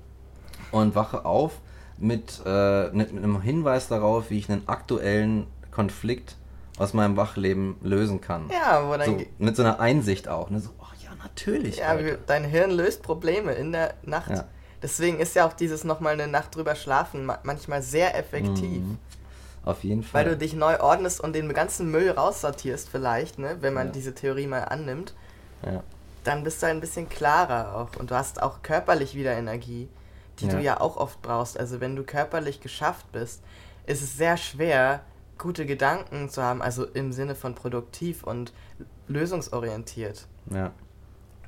[0.72, 1.60] und wache auf
[2.04, 6.36] mit, äh, mit, mit einem Hinweis darauf, wie ich einen aktuellen Konflikt
[6.78, 8.50] aus meinem Wachleben lösen kann.
[8.52, 10.50] Ja, wo dann so, mit so einer Einsicht auch.
[10.50, 10.60] Ne?
[10.60, 11.78] So, oh ja, natürlich.
[11.78, 12.18] Ja, Alter.
[12.28, 14.32] dein Hirn löst Probleme in der Nacht.
[14.32, 14.46] Ja.
[14.82, 18.82] Deswegen ist ja auch dieses nochmal eine Nacht drüber schlafen manchmal sehr effektiv.
[18.82, 18.98] Mhm.
[19.64, 20.26] Auf jeden Fall.
[20.26, 23.58] Weil du dich neu ordnest und den ganzen Müll raussortierst vielleicht, ne?
[23.62, 23.94] wenn man ja.
[23.94, 25.14] diese Theorie mal annimmt.
[25.66, 25.84] Ja.
[26.26, 27.98] Dann bist du ein bisschen klarer auch.
[27.98, 29.88] Und du hast auch körperlich wieder Energie,
[30.40, 30.52] die ja.
[30.54, 31.60] du ja auch oft brauchst.
[31.60, 33.44] Also wenn du körperlich geschafft bist,
[33.86, 35.02] ist es sehr schwer,
[35.38, 38.54] gute Gedanken zu haben, also im Sinne von produktiv und
[39.08, 40.28] lösungsorientiert.
[40.50, 40.72] Ja.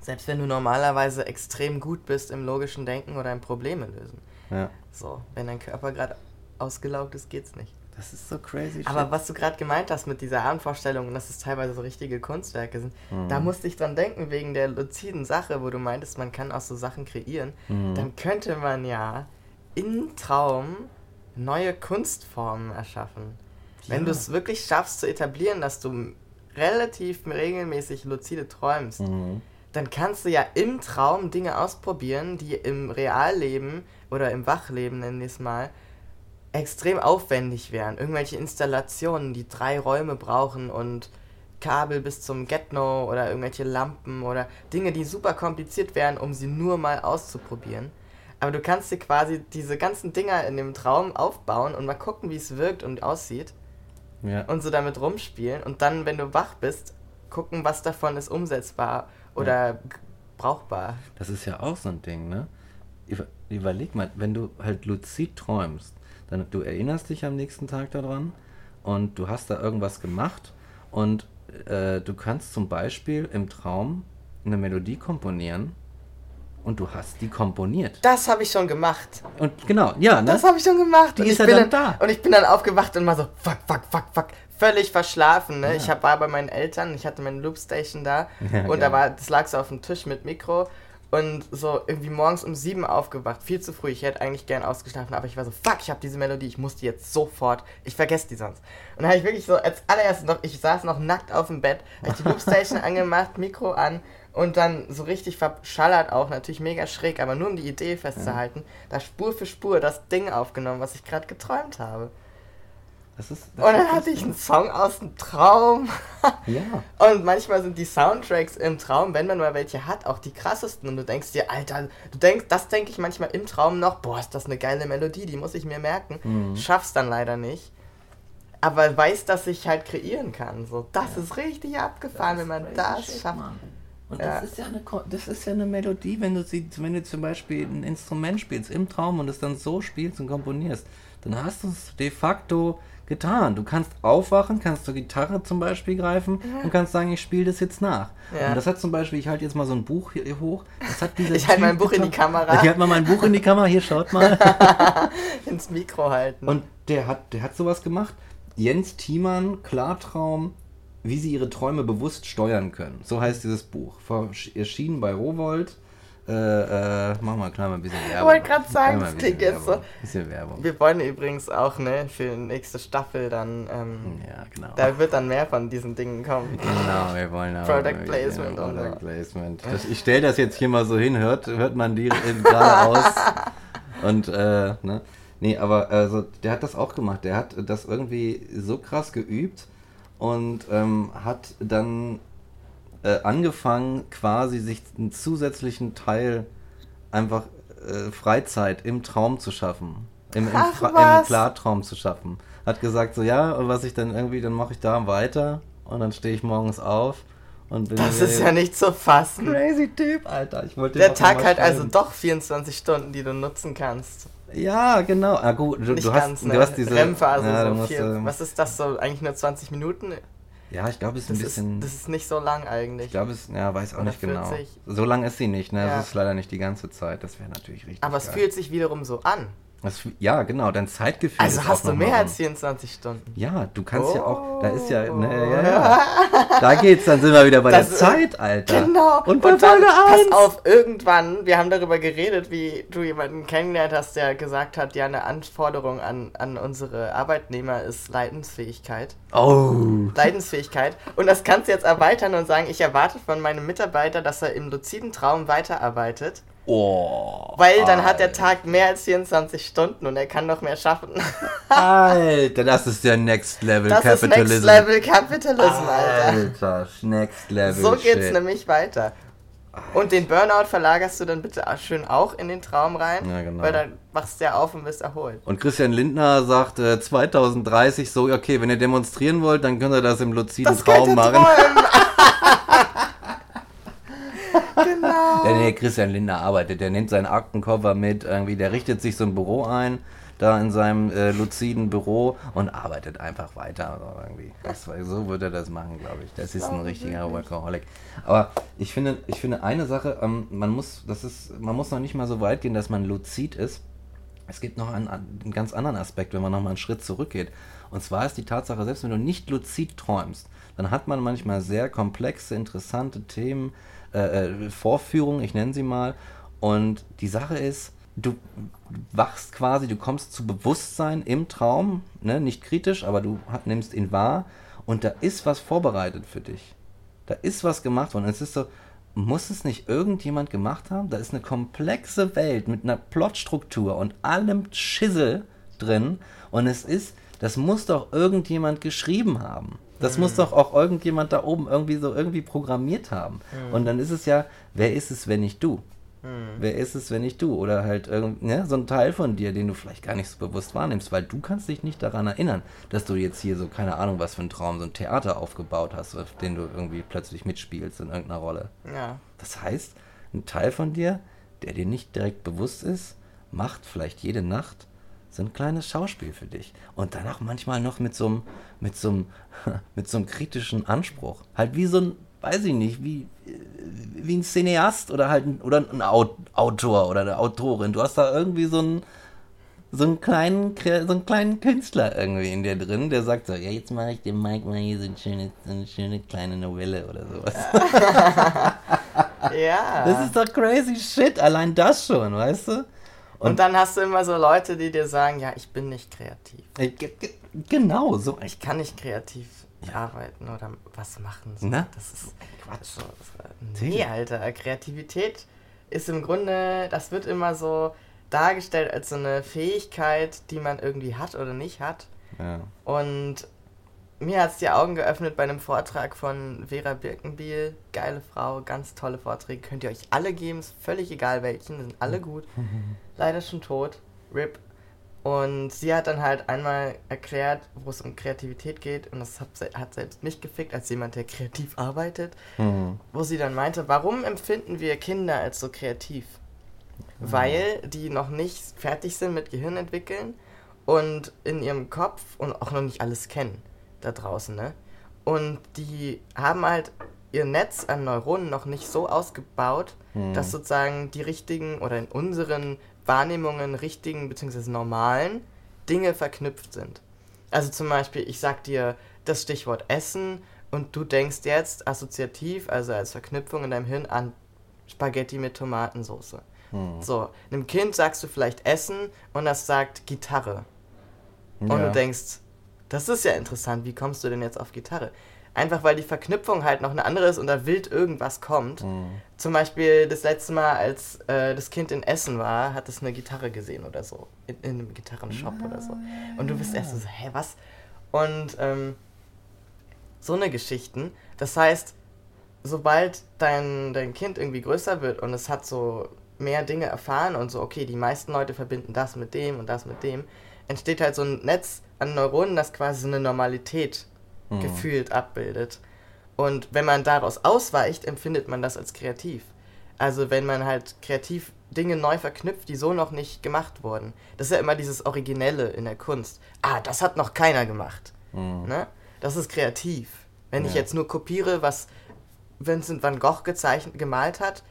[0.01, 4.19] Selbst wenn du normalerweise extrem gut bist im logischen Denken oder im Probleme lösen.
[4.49, 4.69] Ja.
[4.91, 6.15] So, wenn dein Körper gerade
[6.59, 7.73] ausgelaugt ist, geht's nicht.
[7.95, 8.81] Das ist so crazy.
[8.85, 9.11] Aber shit.
[9.11, 12.79] was du gerade gemeint hast mit dieser Abendvorstellung und dass es teilweise so richtige Kunstwerke
[12.79, 13.29] sind, mhm.
[13.29, 16.61] da musste ich dran denken, wegen der luziden Sache, wo du meintest, man kann auch
[16.61, 17.53] so Sachen kreieren.
[17.69, 17.95] Mhm.
[17.95, 19.27] Dann könnte man ja
[19.75, 20.75] im Traum
[21.35, 23.37] neue Kunstformen erschaffen.
[23.87, 24.05] Wenn ja.
[24.05, 26.13] du es wirklich schaffst zu etablieren, dass du
[26.55, 29.41] relativ regelmäßig luzide träumst, mhm.
[29.73, 35.19] dann kannst du ja im Traum Dinge ausprobieren, die im Realleben oder im Wachleben, nennen
[35.19, 35.69] wir es mal,
[36.55, 37.97] extrem aufwendig wären.
[37.97, 41.09] Irgendwelche Installationen, die drei Räume brauchen und
[41.61, 46.47] Kabel bis zum Get-No oder irgendwelche Lampen oder Dinge, die super kompliziert wären, um sie
[46.47, 47.91] nur mal auszuprobieren.
[48.39, 52.29] Aber du kannst dir quasi diese ganzen Dinger in dem Traum aufbauen und mal gucken,
[52.29, 53.53] wie es wirkt und aussieht.
[54.21, 54.41] Ja.
[54.45, 55.63] Und so damit rumspielen.
[55.63, 56.93] Und dann, wenn du wach bist,
[57.29, 59.79] gucken, was davon ist umsetzbar oder g-
[60.37, 60.95] brauchbar.
[61.17, 62.47] Das ist ja auch so ein Ding, ne?
[63.07, 65.93] Über, überleg mal, wenn du halt luzid träumst,
[66.37, 68.33] dann du erinnerst dich am nächsten Tag daran
[68.83, 70.53] und du hast da irgendwas gemacht
[70.91, 71.27] und
[71.65, 74.03] äh, du kannst zum Beispiel im Traum
[74.45, 75.73] eine Melodie komponieren
[76.63, 77.99] und du hast die komponiert.
[78.01, 79.23] Das habe ich schon gemacht.
[79.37, 80.31] Und genau, ja, ne?
[80.31, 81.17] Das habe ich schon gemacht.
[81.17, 81.95] Die und ist ich ja bin dann da.
[81.99, 84.27] Und ich bin dann aufgewacht und mal so, fuck, fuck, fuck, fuck.
[84.57, 85.67] Völlig verschlafen, ne?
[85.67, 85.73] Ja.
[85.73, 88.91] Ich hab, war bei meinen Eltern, ich hatte meine Loopstation da Ja, und da geil.
[88.91, 90.67] war, das lag so auf dem Tisch mit Mikro
[91.15, 93.89] und so irgendwie morgens um sieben aufgewacht, viel zu früh.
[93.89, 96.57] Ich hätte eigentlich gern ausgeschlafen, aber ich war so, fuck, ich habe diese Melodie, ich
[96.57, 98.61] muss die jetzt sofort, ich vergesse die sonst.
[98.95, 101.61] Und dann habe ich wirklich so als allererstes noch, ich saß noch nackt auf dem
[101.61, 104.01] Bett, habe ich die Loopstation angemacht, Mikro an
[104.33, 108.63] und dann so richtig verschallert auch, natürlich mega schräg, aber nur um die Idee festzuhalten,
[108.89, 112.11] da Spur für Spur das Ding aufgenommen, was ich gerade geträumt habe.
[113.17, 115.89] Das ist, Und dann hatte ich einen Song aus dem Traum.
[116.47, 116.61] Ja.
[116.97, 120.89] Und manchmal sind die Soundtracks im Traum, wenn man mal welche hat, auch die krassesten.
[120.89, 124.19] Und du denkst dir, Alter, du denkst, das denke ich manchmal im Traum noch, boah,
[124.19, 126.19] ist das eine geile Melodie, die muss ich mir merken.
[126.23, 126.57] Mhm.
[126.57, 127.71] Schaff's dann leider nicht.
[128.59, 130.65] Aber weiß, dass ich halt kreieren kann.
[130.65, 133.37] So, das ist richtig abgefahren, wenn man das schafft.
[134.09, 134.39] Und Ja.
[134.41, 137.21] das ist ja eine das ist ja eine Melodie, wenn du sie, wenn du zum
[137.21, 140.85] Beispiel ein Instrument spielst im Traum und es dann so spielst und komponierst,
[141.21, 143.55] dann hast du es de facto getan.
[143.55, 147.59] Du kannst aufwachen, kannst zur Gitarre zum Beispiel greifen und kannst sagen, ich spiele das
[147.59, 148.09] jetzt nach.
[148.39, 148.49] Ja.
[148.49, 150.63] Und das hat zum Beispiel, ich halte jetzt mal so ein Buch hier hoch.
[150.79, 152.09] Das hat dieser Ich halte mein Buch in die.
[152.09, 152.53] Kamera.
[152.55, 154.37] Ich halte mal mein Buch in die Kamera, hier schaut mal.
[155.45, 156.47] Ins Mikro halten.
[156.47, 158.13] Und der hat, der hat sowas gemacht.
[158.55, 160.53] Jens Thiemann, Klartraum,
[161.05, 162.99] wie sie ihre Träume bewusst steuern können.
[163.03, 163.95] So heißt dieses Buch.
[164.55, 165.77] Erschienen bei Rowold.
[166.27, 166.31] Äh,
[167.11, 168.29] äh, mach mal klar mal ein bisschen Werbung.
[168.31, 169.83] wollte grad sagen, das klingt jetzt Werbung.
[169.83, 170.63] so- Bisschen Werbung.
[170.63, 173.97] wir wollen übrigens auch, ne, für die nächste Staffel dann, ähm,
[174.27, 174.69] Ja, genau.
[174.75, 176.57] da wird dann mehr von diesen Dingen kommen.
[176.57, 178.99] Genau, wir wollen auch Product ja, Placement und Product.
[179.01, 179.63] Placement.
[179.71, 182.11] Das, ich stelle das jetzt hier mal so hin, hört, hört man die äh,
[182.43, 183.05] gerade aus.
[184.01, 185.01] Und, äh, ne?
[185.39, 187.23] Nee, aber also, der hat das auch gemacht.
[187.23, 189.67] Der hat das irgendwie so krass geübt
[190.19, 192.19] und ähm, hat dann
[193.03, 196.45] äh, angefangen, quasi sich einen zusätzlichen Teil
[197.11, 197.43] einfach
[197.87, 200.07] äh, Freizeit im Traum zu schaffen.
[200.33, 201.25] Im, im, Ach, Fra- im?
[201.25, 202.37] Klartraum zu schaffen.
[202.65, 205.99] Hat gesagt, so ja, und was ich dann irgendwie, dann mache ich da weiter und
[205.99, 207.17] dann stehe ich morgens auf
[207.69, 209.45] und bin Das ist ja nicht zu fassen.
[209.45, 210.63] crazy Typ, Alter.
[210.65, 214.27] Ich wollte Der Tag hat also doch 24 Stunden, die du nutzen kannst.
[214.53, 215.35] Ja, genau.
[215.35, 216.53] Ah, gut, du, du, hast, ganz, ne?
[216.53, 218.19] du hast diese REM-Phase, ja, du so viel.
[218.23, 218.97] Was ist das so?
[218.97, 220.13] Eigentlich nur 20 Minuten?
[220.71, 221.81] Ja, ich glaube, es ist ein Das ist, bisschen.
[221.81, 223.07] das ist nicht so lang eigentlich.
[223.07, 223.47] ich glaube, es.
[223.53, 224.45] Ja, weiß auch Oder nicht genau.
[224.45, 224.67] 40.
[224.85, 225.85] So lang ist sie nicht, ne?
[225.85, 225.97] Ja.
[225.97, 227.23] Das ist leider nicht die ganze Zeit.
[227.23, 228.03] Das wäre natürlich richtig.
[228.03, 228.33] Aber es geil.
[228.39, 229.47] fühlt sich wiederum so an.
[229.85, 230.71] Das, ja, genau.
[230.71, 231.39] Dein Zeitgefühl.
[231.39, 233.31] Also hast du mehr als 24 Stunden.
[233.35, 234.59] Ja, du kannst ja auch.
[234.61, 235.05] Da ist ja.
[235.09, 235.15] Oh.
[235.15, 235.99] Ne, ja, ja.
[236.61, 238.81] Da geht's, dann sind wir wieder bei Das- der Zeit, Alter.
[238.81, 239.21] Genau.
[239.25, 240.31] Und bei dann, Folge pass 1.
[240.31, 245.05] auf, irgendwann, wir haben darüber geredet, wie du jemanden kennengelernt hast, der gesagt hat, ja,
[245.05, 249.15] eine Anforderung an, an unsere Arbeitnehmer ist Leidensfähigkeit.
[249.33, 249.73] Oh.
[250.15, 250.95] Leidensfähigkeit.
[251.15, 254.53] Und das kannst du jetzt erweitern und sagen, ich erwarte von meinem Mitarbeiter, dass er
[254.53, 256.41] im luziden Traum weiterarbeitet.
[256.67, 257.53] Oh.
[257.57, 261.09] Weil dann hat der Tag mehr als 24 Stunden und er kann noch mehr schaffen.
[261.69, 264.65] Alter, das ist der Next Level Das ist Capitalism.
[264.65, 266.25] Next Level Capitalism, Alter.
[266.25, 267.81] Alter, Next Level.
[267.83, 268.33] So geht's Shit.
[268.33, 269.13] nämlich weiter.
[269.93, 273.61] Und den Burnout verlagerst du dann bitte schön auch in den Traum rein, Ja, genau.
[273.61, 275.41] weil dann wachst du ja auf und bist erholt.
[275.45, 280.01] Und Christian Lindner sagt äh, 2030 so, okay, wenn ihr demonstrieren wollt, dann könnt ihr
[280.01, 281.45] das im luziden Das Traum machen.
[284.75, 285.45] genau.
[285.45, 289.23] Ja, nee, Christian Lindner arbeitet, der nimmt seinen Aktenkoffer mit, irgendwie, der richtet sich so
[289.23, 289.99] ein Büro ein,
[290.37, 293.91] da in seinem äh, luziden Büro und arbeitet einfach weiter.
[293.91, 294.51] Also irgendwie.
[294.63, 296.33] Das, so würde er das machen, glaube ich.
[296.35, 297.83] Das ist ein richtiger Workaholic.
[298.25, 301.99] Aber ich finde, ich finde eine Sache, ähm, man muss, das ist, man muss noch
[301.99, 303.81] nicht mal so weit gehen, dass man luzid ist.
[304.47, 307.51] Es gibt noch einen, einen ganz anderen Aspekt, wenn man noch mal einen Schritt zurückgeht.
[307.89, 311.61] Und zwar ist die Tatsache, selbst wenn du nicht luzid träumst, dann hat man manchmal
[311.61, 313.73] sehr komplexe, interessante Themen,
[314.15, 316.15] äh, äh, Vorführungen, ich nenne sie mal.
[316.59, 318.35] Und die Sache ist, du
[319.11, 322.39] wachst quasi, du kommst zu Bewusstsein im Traum, ne?
[322.39, 324.45] nicht kritisch, aber du nimmst ihn wahr
[324.85, 326.75] und da ist was vorbereitet für dich.
[327.25, 328.25] Da ist was gemacht worden.
[328.25, 328.65] Es ist so,
[329.15, 331.09] muss es nicht irgendjemand gemacht haben?
[331.09, 335.45] Da ist eine komplexe Welt mit einer Plotstruktur und allem Schissel,
[335.77, 336.19] drin
[336.51, 339.77] und es ist, das muss doch irgendjemand geschrieben haben.
[340.05, 343.39] Das muss doch auch irgendjemand da oben irgendwie so irgendwie programmiert haben.
[343.71, 345.81] Und dann ist es ja, wer ist es, wenn nicht du?
[346.59, 347.53] Wer ist es, wenn nicht du?
[347.53, 350.37] Oder halt irgend, ne, so ein Teil von dir, den du vielleicht gar nicht so
[350.39, 353.97] bewusst wahrnimmst, weil du kannst dich nicht daran erinnern, dass du jetzt hier so, keine
[353.97, 357.45] Ahnung, was für ein Traum, so ein Theater aufgebaut hast, auf den du irgendwie plötzlich
[357.45, 358.69] mitspielst in irgendeiner Rolle.
[358.91, 359.19] Ja.
[359.37, 359.93] Das heißt,
[360.33, 361.19] ein Teil von dir,
[361.61, 363.17] der dir nicht direkt bewusst ist,
[363.51, 364.87] macht vielleicht jede Nacht
[365.29, 366.73] so ein kleines Schauspiel für dich.
[366.95, 368.43] Und dann auch manchmal noch mit so einem,
[368.79, 369.25] mit so einem,
[369.95, 371.41] mit so einem kritischen Anspruch.
[371.55, 372.11] Halt wie so ein,
[372.41, 373.27] weiß ich nicht, wie,
[374.15, 377.93] wie ein Cineast oder halt ein, oder ein Au- Autor oder eine Autorin.
[377.93, 379.03] Du hast da irgendwie so einen,
[379.91, 383.69] so einen kleinen, so einen kleinen Künstler irgendwie in dir drin, der sagt so, ja,
[383.71, 387.05] jetzt mache ich dem Mike mal hier so, ein schöne, so eine schöne kleine Novelle
[387.07, 387.53] oder sowas.
[389.57, 390.03] Ja.
[390.05, 392.85] Das ist doch crazy shit, allein das schon, weißt du?
[393.39, 396.65] und dann hast du immer so Leute, die dir sagen, ja, ich bin nicht kreativ.
[397.55, 399.47] Ge- ge- Genau, so Ich kann nicht kreativ
[399.93, 401.55] arbeiten oder was machen.
[401.57, 401.67] So.
[401.67, 401.87] Na?
[401.93, 402.33] Das ist
[402.63, 402.97] Quatsch.
[402.97, 403.01] So,
[403.81, 405.45] nee, Alter, Kreativität
[405.91, 407.93] ist im Grunde, das wird immer so
[408.31, 412.07] dargestellt als so eine Fähigkeit, die man irgendwie hat oder nicht hat.
[412.39, 412.61] Ja.
[412.83, 413.47] Und
[414.19, 417.75] mir hat es die Augen geöffnet bei einem Vortrag von Vera Birkenbiel.
[417.93, 419.61] Geile Frau, ganz tolle Vorträge.
[419.61, 422.45] Könnt ihr euch alle geben, ist völlig egal welchen, sind alle gut.
[423.17, 423.99] Leider schon tot.
[424.33, 424.57] RIP.
[425.25, 429.11] Und sie hat dann halt einmal erklärt, wo es um Kreativität geht.
[429.11, 432.35] Und das hat, hat selbst mich gefickt, als jemand, der kreativ arbeitet.
[432.59, 432.99] Mhm.
[433.11, 436.27] Wo sie dann meinte, warum empfinden wir Kinder als so kreativ?
[437.17, 440.35] Weil die noch nicht fertig sind mit Gehirn entwickeln
[440.85, 443.63] und in ihrem Kopf und auch noch nicht alles kennen
[444.01, 444.73] da draußen, ne?
[445.23, 446.91] Und die haben halt
[447.31, 449.95] ihr Netz an Neuronen noch nicht so ausgebaut,
[450.33, 454.69] dass sozusagen die richtigen oder in unseren Wahrnehmungen richtigen bzw.
[454.69, 455.41] normalen
[455.89, 457.01] Dinge verknüpft sind.
[457.51, 458.95] Also zum Beispiel, ich sag dir
[459.25, 460.41] das Stichwort Essen
[460.71, 464.33] und du denkst jetzt assoziativ, also als Verknüpfung in deinem Hirn an
[464.87, 466.37] Spaghetti mit Tomatensauce.
[466.99, 470.65] So, einem Kind sagst du vielleicht Essen und das sagt Gitarre.
[471.61, 471.85] Und Ja.
[471.85, 472.39] du denkst,
[472.89, 475.11] das ist ja interessant, wie kommst du denn jetzt auf Gitarre?
[475.55, 478.83] Einfach weil die Verknüpfung halt noch eine andere ist und da wild irgendwas kommt.
[479.37, 483.13] Zum Beispiel das letzte Mal, als äh, das Kind in Essen war, hat es eine
[483.13, 484.27] Gitarre gesehen oder so.
[484.47, 485.97] In, in einem Gitarrenshop oder so.
[486.37, 487.55] Und du bist erst so, hä, was?
[488.11, 488.95] Und ähm,
[490.19, 491.11] so eine Geschichten.
[491.37, 491.93] Das heißt,
[492.63, 497.49] sobald dein, dein Kind irgendwie größer wird und es hat so mehr Dinge erfahren und
[497.49, 500.25] so, okay, die meisten Leute verbinden das mit dem und das mit dem,
[500.67, 504.05] entsteht halt so ein Netz an Neuronen, das quasi so eine Normalität
[504.49, 505.79] gefühlt abbildet.
[506.35, 509.43] Und wenn man daraus ausweicht, empfindet man das als kreativ.
[509.97, 514.13] Also wenn man halt kreativ Dinge neu verknüpft, die so noch nicht gemacht wurden.
[514.37, 516.39] Das ist ja immer dieses Originelle in der Kunst.
[516.61, 518.13] Ah, das hat noch keiner gemacht.
[518.33, 518.87] Ne?
[519.21, 520.09] Das ist kreativ.
[520.51, 520.81] Wenn ich Ja.
[520.81, 521.87] jetzt nur kopiere, was
[522.59, 524.63] Vincent van Gogh gezeichnet, gemalt hat,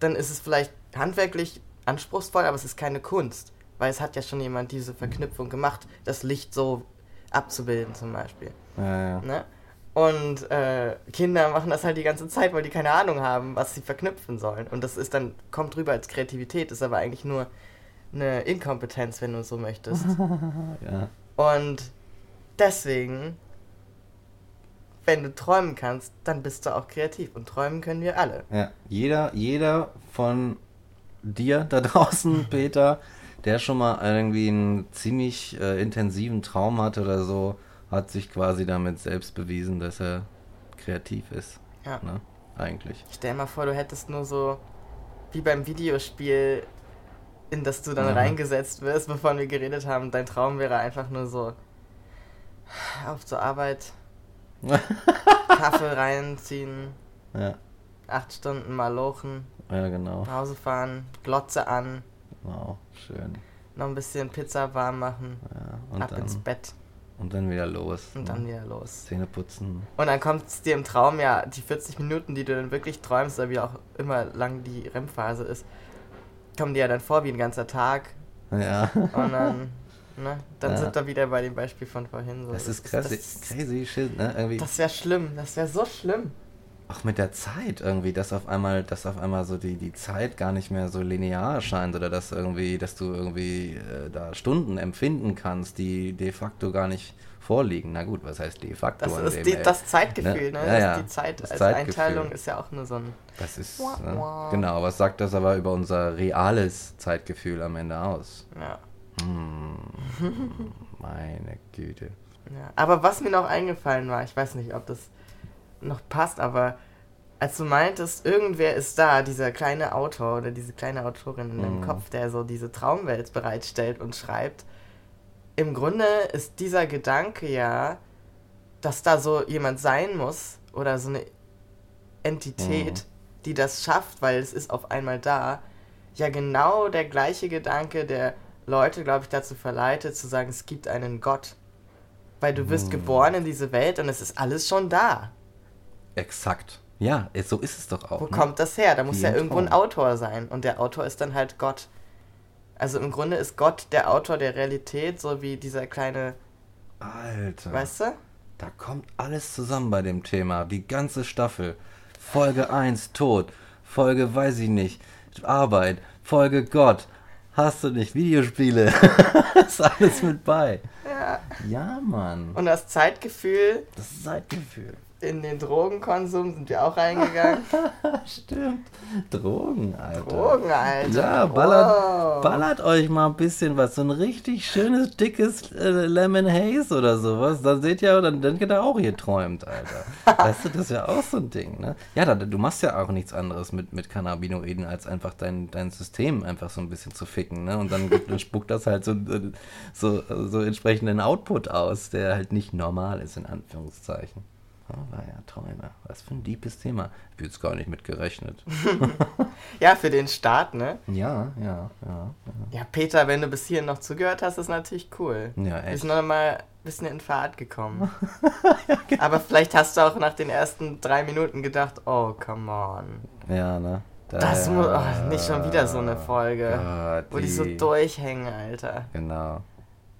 [0.00, 3.52] dann ist es vielleicht handwerklich anspruchsvoll, aber es ist keine Kunst.
[3.78, 6.82] Weil es hat ja schon jemand diese Verknüpfung gemacht, das Licht so
[7.30, 8.50] abzubilden zum Beispiel.
[8.76, 9.20] Ja, ja.
[9.20, 9.44] Ne?
[9.94, 13.74] Und äh, Kinder machen das halt die ganze Zeit, weil die keine Ahnung haben, was
[13.74, 14.66] sie verknüpfen sollen.
[14.68, 17.46] Und das ist dann, kommt rüber als Kreativität, ist aber eigentlich nur
[18.14, 20.06] eine Inkompetenz, wenn du so möchtest.
[20.90, 21.08] ja.
[21.36, 21.90] Und
[22.58, 23.36] deswegen,
[25.04, 27.30] wenn du träumen kannst, dann bist du auch kreativ.
[27.34, 28.44] Und träumen können wir alle.
[28.50, 30.56] Ja, jeder, jeder von
[31.22, 32.98] dir da draußen, Peter,
[33.44, 37.56] der schon mal irgendwie einen ziemlich äh, intensiven Traum hatte oder so,
[37.92, 40.22] hat sich quasi damit selbst bewiesen, dass er
[40.78, 41.60] kreativ ist.
[41.84, 42.00] Ja.
[42.02, 42.20] Ne?
[42.56, 43.04] Eigentlich.
[43.12, 44.58] Stell mal vor, du hättest nur so,
[45.32, 46.64] wie beim Videospiel,
[47.50, 48.12] in das du dann Ja.
[48.14, 50.10] reingesetzt wirst, bevor wir geredet haben.
[50.10, 51.52] Dein Traum wäre einfach nur so,
[53.06, 53.92] auf zur Arbeit,
[55.48, 56.88] Kaffee reinziehen,
[57.34, 57.54] Ja,
[58.06, 60.24] acht Stunden mal lochen, ja genau.
[60.24, 62.02] nach Hause fahren, Glotze an,
[62.42, 62.76] Wow,
[63.06, 63.34] schön.
[63.76, 66.74] noch ein bisschen Pizza warm machen, Ja, und, ab ins dann, Bett
[67.22, 68.10] und dann wieder los.
[68.14, 68.26] und ne?
[68.34, 69.06] dann wieder los.
[69.06, 69.82] Zähne putzen.
[69.96, 73.00] Und dann kommt es dir im Traum ja, die 40 Minuten, die du dann wirklich
[73.00, 75.64] träumst, oder wie auch immer lang die REM-Phase ist,
[76.58, 78.10] kommen dir ja dann vor wie ein ganzer Tag.
[78.50, 78.90] Ja.
[78.94, 79.70] Und dann,
[80.18, 80.76] ne, dann Ja.
[80.76, 82.44] sind wir wieder bei dem Beispiel von vorhin.
[82.44, 82.52] So.
[82.52, 84.34] Das ist crazy, Das, crazy shit, ne?
[84.36, 84.58] Irgendwie.
[84.58, 86.30] das wäre schlimm, das wäre so schlimm.
[86.92, 90.36] Auch mit der Zeit irgendwie, dass auf einmal, dass auf einmal so die, die Zeit
[90.36, 94.78] gar nicht mehr so linear erscheint oder dass irgendwie, dass du irgendwie äh, da Stunden
[94.78, 97.92] empfinden kannst, die de facto gar nicht vorliegen.
[97.92, 99.06] Na gut, was heißt de facto?
[99.06, 100.58] Das ist dem, die, äh, das Zeitgefühl, ne?
[100.58, 102.02] Ja, Das ja, die Zeit das als Zeitgefühl.
[102.02, 103.12] Einteilung ist ja auch nur so ein.
[103.38, 104.48] Das ist, ne?
[104.50, 108.46] genau, was sagt das aber über unser reales Zeitgefühl am Ende aus?
[108.58, 108.78] Ja.
[109.22, 109.76] Hm,
[110.98, 112.10] meine Güte.
[112.50, 114.98] Ja, aber was mir noch eingefallen war, ich weiß nicht, ob das
[115.82, 116.78] noch passt, aber
[117.40, 121.80] als du meintest, irgendwer ist da, dieser kleine Autor oder diese kleine Autorin in deinem
[121.80, 121.80] Mhm.
[121.80, 124.64] Kopf, der so diese Traumwelt bereitstellt und schreibt,
[125.56, 127.98] im Grunde ist dieser Gedanke ja,
[128.82, 131.26] dass da so jemand sein muss oder so eine
[132.22, 133.06] Entität,
[133.44, 135.62] die das schafft, weil es ist auf einmal da,
[136.14, 138.34] ja genau der gleiche Gedanke, der
[138.66, 141.56] Leute, glaube ich, dazu verleitet, zu sagen, es gibt einen Gott.
[142.40, 142.90] Weil du wirst Mhm.
[142.90, 145.32] geboren in diese Welt und es ist alles schon da.
[146.14, 146.80] Exakt.
[146.98, 148.20] Ja, so ist es doch auch.
[148.20, 148.30] Wo ne?
[148.30, 148.94] kommt das her?
[148.94, 149.72] Da muss Wie ja irgendwo ein.
[149.72, 150.46] Autor sein.
[150.48, 151.88] Und der Autor ist dann halt Gott.
[152.76, 156.34] Also im Grunde ist Gott der Autor der Realität, so wie dieser kleine,
[157.00, 157.72] Alter.
[157.72, 158.04] weißt du?
[158.58, 160.64] Da kommt alles zusammen bei dem Thema.
[160.64, 161.76] Die ganze Staffel.
[162.20, 163.52] Folge 1 Tod.
[163.82, 165.00] Folge weiß ich nicht.
[165.42, 165.98] Arbeit.
[166.22, 167.08] Folge Gott.
[167.54, 168.14] Hast du nicht.
[168.14, 168.92] Videospiele.
[169.66, 170.80] ist alles mit bei.
[171.04, 171.40] Ja.
[171.68, 172.52] Ja, Mann.
[172.54, 174.96] Und das Zeitgefühl Das Zeitgefühl.
[175.22, 177.62] In den Drogenkonsum sind wir auch reingegangen.
[178.26, 178.86] Stimmt.
[179.30, 180.22] Drogen, Alter.
[180.22, 181.08] Drogen, Alter.
[181.20, 182.42] Ja, ballert, Wow.
[182.42, 183.94] ballert euch mal ein bisschen was.
[183.94, 187.62] So ein richtig schönes, dickes äh, Lemon Haze oder sowas.
[187.62, 190.04] Dann seht ihr, dann denkt ihr auch, ihr träumt, Alter.
[190.44, 191.94] weißt du, das ist ja auch so ein Ding, ne?
[192.14, 195.90] Ja, da, du machst ja auch nichts anderes mit, mit Cannabinoiden, als einfach dein, dein
[195.90, 197.78] System einfach so ein bisschen zu ficken, ne?
[197.78, 199.14] Und dann, dann spuckt das halt so,
[199.92, 204.42] so, so entsprechenden Output aus, der halt nicht normal ist, in Anführungszeichen.
[204.92, 205.90] Aber ja, Träume.
[206.04, 207.10] Was für ein deepes Thema.
[207.30, 208.64] Ich bin jetzt gar nicht mit gerechnet.
[209.80, 210.98] Ja, für den Start, ne?
[211.06, 212.34] Ja, ja, ja.
[212.70, 215.52] Ja, Peter, wenn du bis hierhin noch zugehört hast, ist natürlich cool.
[215.56, 216.00] Ja, Wir echt.
[216.00, 218.10] sind noch mal ein bisschen in Fahrt gekommen.
[219.18, 223.20] Aber vielleicht hast du auch nach den ersten drei Minuten gedacht, oh, come on.
[223.48, 224.02] Ja, ne?
[224.28, 228.52] Da- Das muss oh, nicht schon wieder so eine Folge, Gott, wo die so durchhängen,
[228.52, 229.06] Alter.
[229.12, 229.62] Genau.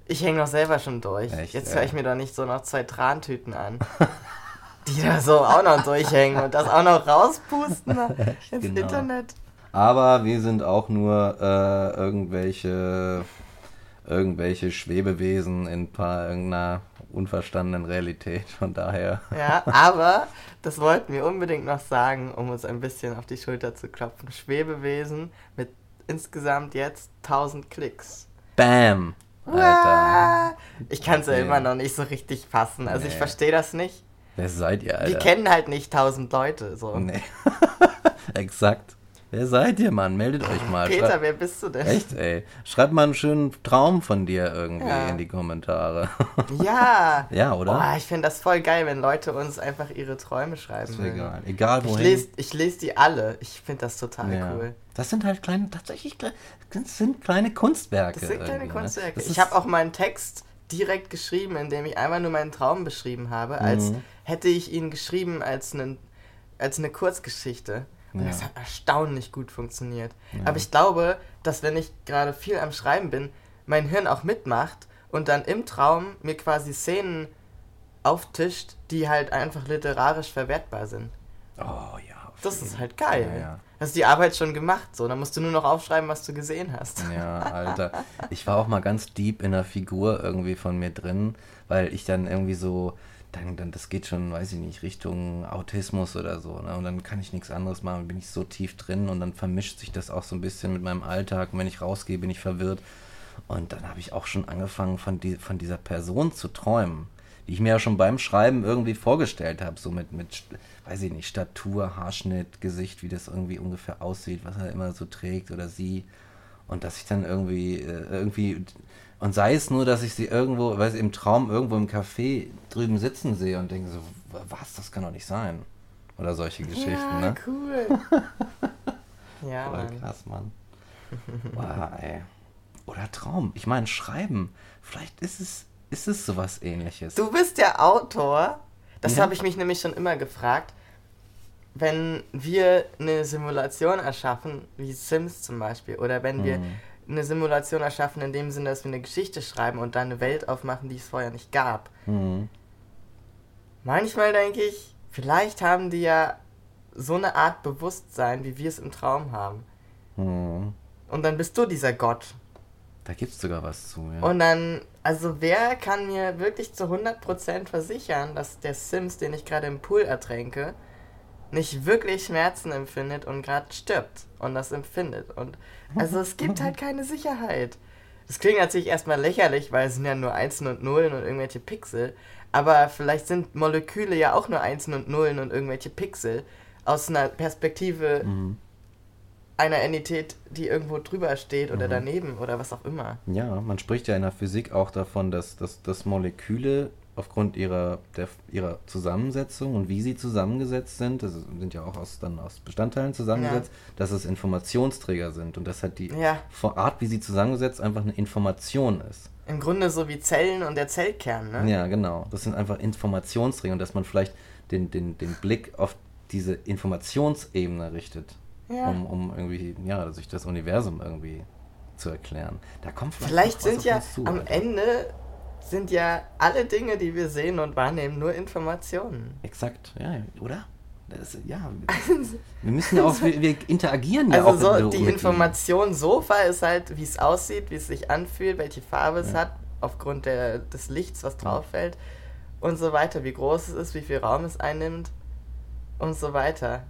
[0.07, 1.33] Ich hänge noch selber schon durch.
[1.33, 1.77] Echt, Jetzt ja.
[1.77, 3.79] höre ich mir doch nicht so noch zwei Trantüten an.
[4.89, 7.97] die da so auch noch durchhängen und das auch noch rauspusten
[8.51, 8.81] ins genau.
[8.81, 9.35] Internet.
[9.73, 13.25] Aber wir sind auch nur äh, irgendwelche
[14.05, 16.81] irgendwelche Schwebewesen in paar irgendeiner
[17.13, 18.49] unverstandenen Realität.
[18.51, 19.21] Von daher.
[19.37, 20.27] Ja, aber
[20.63, 24.31] das wollten wir unbedingt noch sagen, um uns ein bisschen auf die Schulter zu klopfen.
[24.33, 25.69] Schwebewesen mit
[26.09, 28.27] insgesamt jetzt 1000 Klicks.
[28.57, 29.15] Bam!
[29.47, 30.57] Alter.
[30.89, 31.43] Ich kann es ja Okay.
[31.43, 32.89] immer noch nicht so richtig fassen.
[32.89, 33.19] Also ich Nee.
[33.19, 34.05] verstehe das nicht.
[34.37, 35.11] Wer seid ihr, Alter?
[35.11, 36.77] Wir kennen halt nicht 1000 Leute.
[36.77, 36.97] So.
[36.99, 37.23] Nee.
[38.35, 38.97] Exakt.
[39.31, 40.17] Wer seid ihr, Mann?
[40.19, 40.89] Meldet euch mal.
[40.89, 41.87] Peter, Schreibt- wer bist du denn?
[41.87, 42.45] Echt, ey.
[42.65, 45.09] Schreibt mal einen schönen Traum von dir irgendwie Ja.
[45.09, 46.11] in die Kommentare.
[46.63, 47.27] Ja.
[47.31, 47.73] ja, oder?
[47.73, 50.91] Boah, ich finde das voll geil, wenn Leute uns einfach ihre Träume schreiben.
[50.91, 51.15] ist mögen.
[51.17, 51.43] egal.
[51.47, 52.03] Egal Ich wohin.
[52.05, 53.39] lese ich les die alle.
[53.41, 54.53] Ich finde das total Ja.
[54.55, 54.75] cool.
[54.95, 56.33] Das sind halt kleine, tatsächlich das
[56.99, 58.21] sind kleine Kunstwerke.
[58.21, 58.71] Das sind kleine ne?
[58.71, 59.15] Kunstwerke.
[59.21, 62.85] Das Ich habe auch meinen Text direkt geschrieben, in dem ich einmal nur meinen Traum
[62.85, 64.03] beschrieben habe, als Mhm.
[64.25, 65.99] Hätte ich ihn geschrieben als, einen,
[66.59, 67.87] als eine Kurzgeschichte.
[68.13, 68.27] Und Ja.
[68.27, 70.13] das hat erstaunlich gut funktioniert.
[70.45, 73.31] Aber ich glaube, dass wenn ich gerade viel am Schreiben bin,
[73.67, 77.29] mein Hirn auch mitmacht und dann im Traum mir quasi Szenen
[78.03, 81.11] auftischt, die halt einfach literarisch verwertbar sind.
[81.59, 81.63] Oh
[82.09, 82.33] ja.
[82.43, 83.31] Das jeden ist halt geil.
[83.35, 83.61] Ja, ja.
[83.79, 85.07] Hast die Arbeit schon gemacht, so.
[85.07, 87.05] Dann musst du nur noch aufschreiben, was du gesehen hast.
[87.15, 87.93] Ja, Alter.
[88.31, 91.37] Ich war auch mal ganz deep in der Figur irgendwie von mir drin,
[91.69, 92.99] weil ich dann irgendwie so,
[93.33, 96.61] dann, dann das geht schon, weiß ich nicht, Richtung Autismus oder so.
[96.61, 96.77] Ne?
[96.77, 99.79] Und dann kann ich nichts anderes machen, bin ich so tief drin und dann vermischt
[99.79, 101.53] sich das auch so ein bisschen mit meinem Alltag.
[101.53, 102.81] Und wenn ich rausgehe, bin ich verwirrt.
[103.49, 107.07] Und dann habe ich auch schon angefangen, von, die, von dieser Person zu träumen,
[107.47, 110.45] die ich mir ja schon beim Schreiben irgendwie vorgestellt habe, so mit, mit,
[110.87, 115.07] weiß ich nicht, Statur, Haarschnitt, Gesicht, wie das irgendwie ungefähr aussieht, was er immer so
[115.07, 116.05] trägt oder sie.
[116.69, 118.65] Und dass ich dann irgendwie, äh, irgendwie,
[119.23, 122.49] und sei es nur, dass ich sie irgendwo, weiß ich, im Traum irgendwo im Café
[122.71, 124.01] drüben sitzen sehe und denke so,
[124.49, 125.63] was, das kann doch nicht sein.
[126.19, 127.35] Oder solche Geschichten, ja, ne?
[127.47, 127.87] cool.
[129.49, 130.01] ja, Voll Mann.
[130.01, 130.53] krass, Mann.
[131.55, 132.23] Wow, ey.
[132.87, 133.53] Oder Traum.
[133.55, 134.53] Ich meine, Schreiben.
[134.83, 137.15] Vielleicht ist es, ist es sowas ähnliches.
[137.15, 138.59] Du bist der Autor.
[139.01, 139.23] Das Ja.
[139.23, 140.75] habe ich mich nämlich schon immer gefragt.
[141.75, 146.75] Wenn wir eine Simulation erschaffen, wie Sims zum Beispiel, oder wenn wir Mhm.
[147.09, 150.49] Eine Simulation erschaffen in dem Sinne, dass wir eine Geschichte schreiben und dann eine Welt
[150.49, 151.91] aufmachen, die es vorher nicht gab.
[152.05, 152.49] Hm.
[153.85, 156.39] Manchmal denke ich, vielleicht haben die ja
[156.95, 159.65] so eine Art Bewusstsein, wie wir es im Traum haben.
[160.17, 160.73] Hm.
[161.09, 162.35] Und dann bist du dieser Gott.
[163.05, 164.27] Da gibt's sogar was zu, ja.
[164.27, 169.45] Und dann, also wer kann mir wirklich zu 100% versichern, dass der Sims, den ich
[169.45, 170.75] gerade im Pool ertränke,
[171.53, 175.37] nicht wirklich Schmerzen empfindet und gerade stirbt und das empfindet.
[175.37, 175.59] Und
[175.95, 177.77] also es gibt halt keine Sicherheit.
[178.27, 181.61] Das klingt natürlich erstmal lächerlich, weil es sind ja nur Einsen und Nullen und irgendwelche
[181.61, 182.15] Pixel.
[182.51, 186.45] Aber vielleicht sind Moleküle ja auch nur Einsen und Nullen und irgendwelche Pixel
[186.85, 188.57] aus einer Perspektive mhm.
[189.57, 191.91] einer Entität, die irgendwo drüber steht oder mhm.
[191.91, 193.19] daneben oder was auch immer.
[193.27, 197.99] Ja, man spricht ja in der Physik auch davon, dass, dass, dass Moleküle aufgrund ihrer,
[198.17, 202.61] der, ihrer Zusammensetzung und wie sie zusammengesetzt sind, das sind ja auch aus, dann aus
[202.61, 203.93] Bestandteilen zusammengesetzt, ja.
[203.97, 206.41] dass es Informationsträger sind und dass halt die ja.
[206.63, 209.29] Art, wie sie zusammengesetzt, einfach eine Information ist.
[209.47, 211.71] Im Grunde so wie Zellen und der Zellkern, ne?
[211.71, 212.27] Ja, genau.
[212.31, 214.35] Das sind einfach Informationsträger und dass man vielleicht
[214.71, 215.97] den, den, den Blick auf
[216.31, 218.35] diese Informationsebene richtet,
[218.69, 218.89] ja.
[218.89, 221.45] um, um irgendwie, ja, sich das Universum irgendwie
[221.97, 222.59] zu erklären.
[222.81, 224.47] Da kommt vielleicht, vielleicht sind ja am.
[224.47, 225.13] Ende
[225.69, 229.39] sind ja alle Dinge, die wir sehen und wahrnehmen, nur Informationen.
[229.43, 230.67] Exakt, ja, oder?
[231.09, 231.71] Das, ja,
[232.63, 234.73] wir müssen ja auch, wir, wir interagieren ja also auch.
[234.75, 238.81] Also so, die Information Sofa ist halt, wie es aussieht, wie es sich anfühlt, welche
[238.81, 239.41] Farbe es ja.
[239.41, 239.53] hat,
[239.83, 241.99] aufgrund der, des Lichts, was drauf fällt
[242.63, 245.11] und so weiter, wie groß es ist, wie viel Raum es einnimmt
[245.99, 246.85] und so weiter.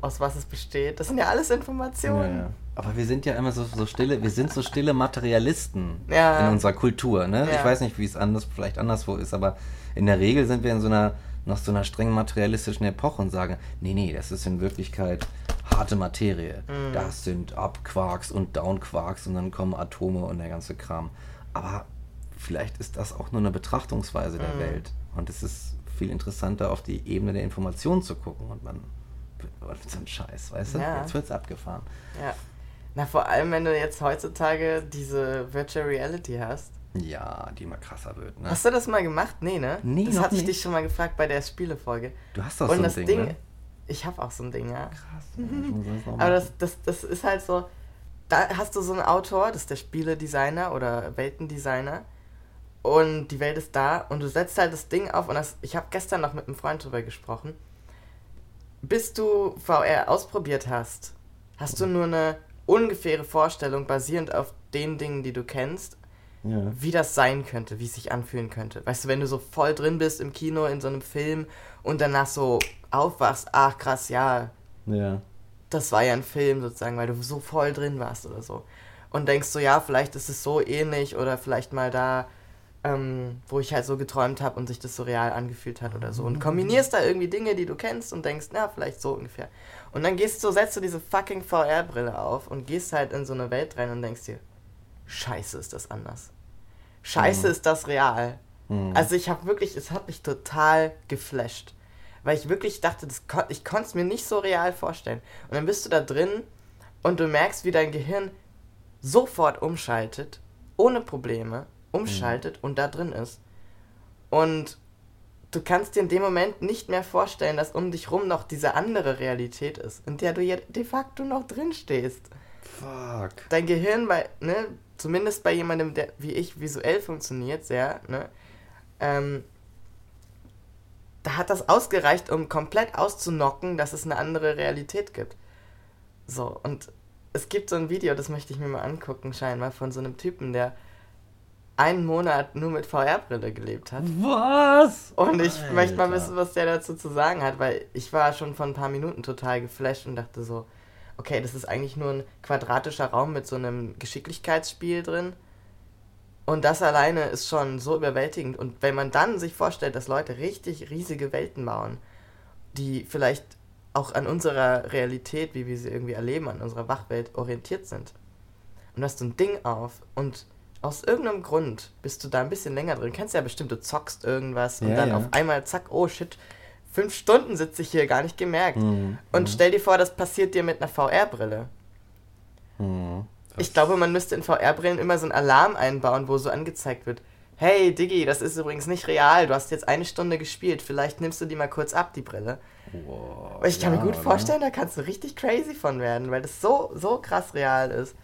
[0.00, 1.00] Aus was es besteht.
[1.00, 2.38] Das sind ja alles Informationen.
[2.38, 2.50] Ja.
[2.78, 6.38] Aber wir sind ja immer so, so stille, wir sind so stille Materialisten ja.
[6.46, 7.26] in unserer Kultur.
[7.26, 7.48] Ne?
[7.50, 9.56] Ich weiß nicht, wie es anders, vielleicht anderswo ist, aber
[9.96, 11.14] in der Regel sind wir in so einer
[11.44, 15.26] noch so einer streng materialistischen Epoche und sagen, nee, nee, das ist in Wirklichkeit
[15.74, 16.62] harte Materie.
[16.68, 16.92] Mhm.
[16.92, 21.10] Das sind Up-Quarks und Down-Quarks und dann kommen Atome und der ganze Kram.
[21.54, 21.84] Aber
[22.36, 24.60] vielleicht ist das auch nur eine Betrachtungsweise der mhm.
[24.60, 24.92] Welt.
[25.16, 28.84] Und es ist viel interessanter, auf die Ebene der Information zu gucken und man
[29.88, 30.78] so ein Scheiß, weißt du?
[30.78, 31.00] Ja.
[31.00, 31.82] Jetzt wird's abgefahren.
[32.20, 32.34] Ja.
[32.98, 36.72] Na, vor allem, wenn du jetzt heutzutage diese Virtual Reality hast.
[36.94, 38.50] Ja, die immer krasser wird, ne?
[38.50, 39.36] Hast du das mal gemacht?
[39.38, 39.78] Nee, ne?
[39.84, 42.10] Nee, Das hatte ich dich schon mal gefragt bei der Spielefolge.
[42.34, 43.36] Du hast doch Und so ein das Ding, Ding ne?
[43.86, 44.86] Ich habe auch so ein Ding, ja.
[44.88, 45.26] Krass.
[46.18, 47.68] Aber das, das, das ist halt so,
[48.28, 52.02] da hast du so einen Autor, das ist der Spieledesigner oder Weltendesigner
[52.82, 55.76] und die Welt ist da und du setzt halt das Ding auf und das, ich
[55.76, 57.54] habe gestern noch mit einem Freund drüber gesprochen.
[58.82, 61.14] Bis du VR ausprobiert hast,
[61.58, 62.38] hast du nur eine
[62.68, 65.96] ungefähre Vorstellung basierend auf den Dingen, die du kennst,
[66.44, 66.70] ja.
[66.78, 68.84] wie das sein könnte, wie es sich anfühlen könnte.
[68.84, 71.46] Weißt du, wenn du so voll drin bist im Kino in so einem Film
[71.82, 72.58] und danach so
[72.90, 74.50] aufwachst, ach krass, ja,
[74.86, 75.22] ja.
[75.70, 78.64] das war ja ein Film sozusagen, weil du so voll drin warst oder so.
[79.10, 82.28] Und denkst so, ja, vielleicht ist es so ähnlich oder vielleicht mal da
[82.84, 86.12] ähm, wo ich halt so geträumt habe und sich das so real angefühlt hat oder
[86.12, 86.22] so.
[86.22, 89.48] Und kombinierst da irgendwie Dinge, die du kennst und denkst, na, vielleicht so ungefähr.
[89.92, 93.32] Und dann gehst du, setzt du diese fucking VR-Brille auf und gehst halt in so
[93.32, 94.38] eine Welt rein und denkst dir,
[95.06, 96.30] scheiße ist das anders.
[97.02, 97.52] Scheiße mhm.
[97.52, 98.38] ist das real.
[98.68, 98.92] Mhm.
[98.94, 101.74] Also ich habe wirklich, es hat mich total geflasht.
[102.24, 105.22] Weil ich wirklich dachte, das, ich konnte es mir nicht so real vorstellen.
[105.48, 106.42] Und dann bist du da drin
[107.02, 108.30] und du merkst, wie dein Gehirn
[109.00, 110.40] sofort umschaltet,
[110.76, 112.68] ohne Probleme umschaltet mhm.
[112.68, 113.40] und da drin ist.
[114.30, 114.78] Und
[115.50, 118.74] du kannst dir in dem Moment nicht mehr vorstellen, dass um dich rum noch diese
[118.74, 122.22] andere Realität ist, in der du ja de facto noch drin stehst.
[122.62, 123.48] Fuck.
[123.48, 124.66] Dein Gehirn, bei, ne,
[124.98, 128.28] zumindest bei jemandem, der wie ich visuell funktioniert, sehr, ne,
[129.00, 129.44] ähm,
[131.22, 135.36] da hat das ausgereicht, um komplett auszunocken, dass es eine andere Realität gibt.
[136.26, 136.92] So, und
[137.32, 140.16] es gibt so ein Video, das möchte ich mir mal angucken, scheinbar, von so einem
[140.16, 140.76] Typen, der
[141.78, 144.02] einen Monat nur mit VR-Brille gelebt hat.
[144.20, 145.12] Was?
[145.14, 145.72] Und ich Alter.
[145.74, 148.74] möchte mal wissen, was der dazu zu sagen hat, weil ich war schon vor ein
[148.74, 150.66] paar Minuten total geflasht und dachte so,
[151.18, 155.34] okay, das ist eigentlich nur ein quadratischer Raum mit so einem Geschicklichkeitsspiel drin.
[156.46, 158.58] Und das alleine ist schon so überwältigend.
[158.58, 161.98] Und wenn man dann sich vorstellt, dass Leute richtig riesige Welten bauen,
[162.72, 163.44] die vielleicht
[163.94, 168.14] auch an unserer Realität, wie wir sie irgendwie erleben, an unserer Wachwelt orientiert sind.
[168.96, 170.46] Und du hast so ein Ding auf und
[170.80, 173.12] aus irgendeinem Grund bist du da ein bisschen länger drin.
[173.12, 175.16] Kennst ja bestimmt, du zockst irgendwas und ja, dann ja.
[175.16, 176.38] auf einmal zack, oh shit,
[176.92, 178.78] fünf Stunden sitze ich hier, gar nicht gemerkt.
[178.78, 179.18] Mhm.
[179.32, 179.46] Und mhm.
[179.46, 181.66] stell dir vor, das passiert dir mit einer VR-Brille.
[182.78, 183.26] Mhm.
[183.56, 187.22] Ich glaube, man müsste in VR-Brillen immer so einen Alarm einbauen, wo so angezeigt wird,
[187.56, 191.40] hey Diggi, das ist übrigens nicht real, du hast jetzt eine Stunde gespielt, vielleicht nimmst
[191.40, 192.58] du die mal kurz ab, die Brille.
[192.92, 196.40] Wow, ich kann ja, mir gut vorstellen, da kannst du richtig crazy von werden, weil
[196.40, 198.14] das so, so krass real ist.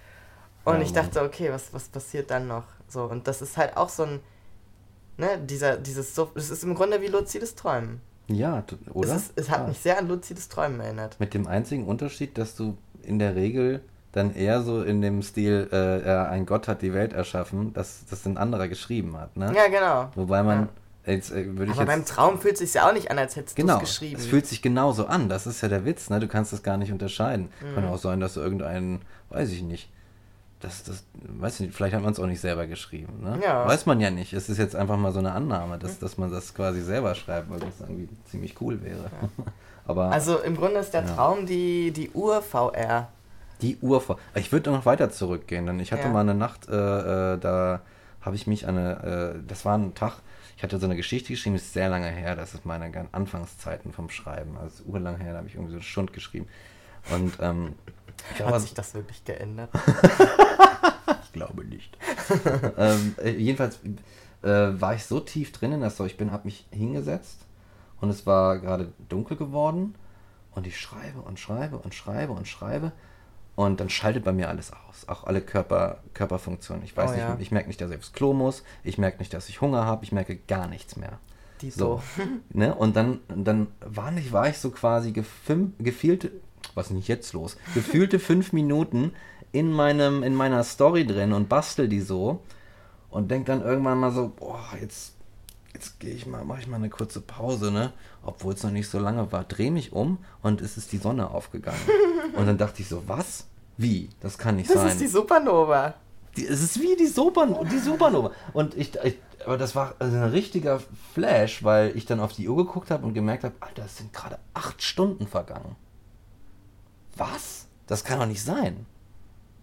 [0.65, 2.65] Und ja, ich dachte, okay, was, was passiert dann noch?
[2.89, 4.21] So, und das ist halt auch so ein,
[5.17, 8.01] ne, dieser, dieses, so, es ist im Grunde wie luzides Träumen.
[8.27, 9.09] Ja, oder?
[9.09, 9.67] Es, ist, es hat ja.
[9.69, 11.21] mich sehr an luzides Träumen erinnert.
[11.21, 13.83] Mit dem einzigen Unterschied, dass du in der Regel
[14.13, 18.25] dann eher so in dem Stil, äh, ein Gott hat die Welt erschaffen, dass das
[18.27, 19.53] ein anderer geschrieben hat, ne?
[19.55, 20.11] Ja, genau.
[20.15, 20.69] Wobei man, ja.
[21.07, 23.57] Jetzt, äh, Aber jetzt, beim Traum fühlt es sich ja auch nicht an, als hättest
[23.57, 24.19] genau, du es geschrieben.
[24.19, 25.29] Es fühlt sich genauso an.
[25.29, 26.19] Das ist ja der Witz, ne?
[26.19, 27.51] Du kannst es gar nicht unterscheiden.
[27.61, 27.75] Mhm.
[27.75, 29.91] Kann auch sein, dass du irgendeinen, weiß ich nicht,
[30.65, 33.23] das, das, weiß nicht, vielleicht hat man es auch nicht selber geschrieben.
[33.23, 33.41] Ne?
[33.45, 33.67] Ja.
[33.67, 34.33] Weiß man ja nicht.
[34.33, 37.51] Es ist jetzt einfach mal so eine Annahme, dass, dass man das quasi selber schreibt,
[37.51, 39.05] weil das irgendwie ziemlich cool wäre.
[39.87, 41.15] Aber Also im Grunde ist der Ja.
[41.15, 43.09] Traum die, die Ur-VR.
[43.61, 44.19] die Uhr vor.
[44.35, 46.09] Ich würde noch weiter zurückgehen, denn ich hatte Ja.
[46.13, 47.81] mal eine Nacht, äh, äh, da
[48.23, 50.15] habe ich mich eine, äh, das war ein Tag,
[50.57, 53.93] ich hatte so eine Geschichte geschrieben, das ist sehr lange her, das ist meine Anfangszeiten
[53.93, 56.47] vom Schreiben, also urlang her, da habe ich irgendwie so eine Stunde geschrieben.
[57.15, 57.75] Und ähm,
[58.33, 59.71] ich Hat glaube, sich das wirklich geändert?
[61.25, 61.99] Ich glaube nicht.
[62.79, 63.81] ähm, äh, jedenfalls
[64.43, 64.49] äh,
[64.81, 66.11] war ich so tief drin in der Story.
[66.11, 67.41] Ich bin, habe mich hingesetzt
[68.01, 69.97] und es war gerade dunkel geworden
[70.53, 72.93] und ich schreibe und schreibe und schreibe und schreibe
[73.57, 76.85] und dann schaltet bei mir alles aus, auch alle Körper, Körperfunktionen.
[76.85, 77.37] Ich weiß Oh, nicht, ja.
[77.41, 80.05] ich merke nicht, dass ich aufs Klo muss, ich merke nicht, dass ich Hunger habe,
[80.05, 81.19] ich merke gar nichts mehr.
[81.63, 82.01] Die So.
[82.51, 82.75] ne?
[82.77, 86.31] Und dann, dann war, nicht, war ich so quasi gefim, gefehlte,
[86.75, 87.57] was ist denn jetzt los?
[87.75, 89.13] Gefühlte fünf Minuten
[89.53, 92.41] in, meinem, in meiner Story drin und bastel die so
[93.11, 95.15] und denk dann irgendwann mal so, boah, jetzt,
[95.73, 97.93] jetzt gehe ich mal, mache ich mal eine kurze Pause, ne?
[98.23, 101.31] Obwohl es noch nicht so lange war, drehe mich um und es ist die Sonne
[101.31, 101.79] aufgegangen.
[102.37, 103.47] und dann dachte ich so, was?
[103.77, 104.11] Wie?
[104.21, 104.89] Das kann nicht Das sein.
[104.89, 105.95] ist die Supernova.
[106.37, 108.33] Die, es ist wie die, Supern die Supernova.
[108.53, 110.81] Und ich, ich, aber das war also ein richtiger
[111.13, 114.13] Flash, weil ich dann auf die Uhr geguckt habe und gemerkt habe, Alter, es sind
[114.13, 115.77] gerade acht Stunden vergangen.
[117.17, 117.67] Was?
[117.87, 118.87] Das kann doch nicht sein.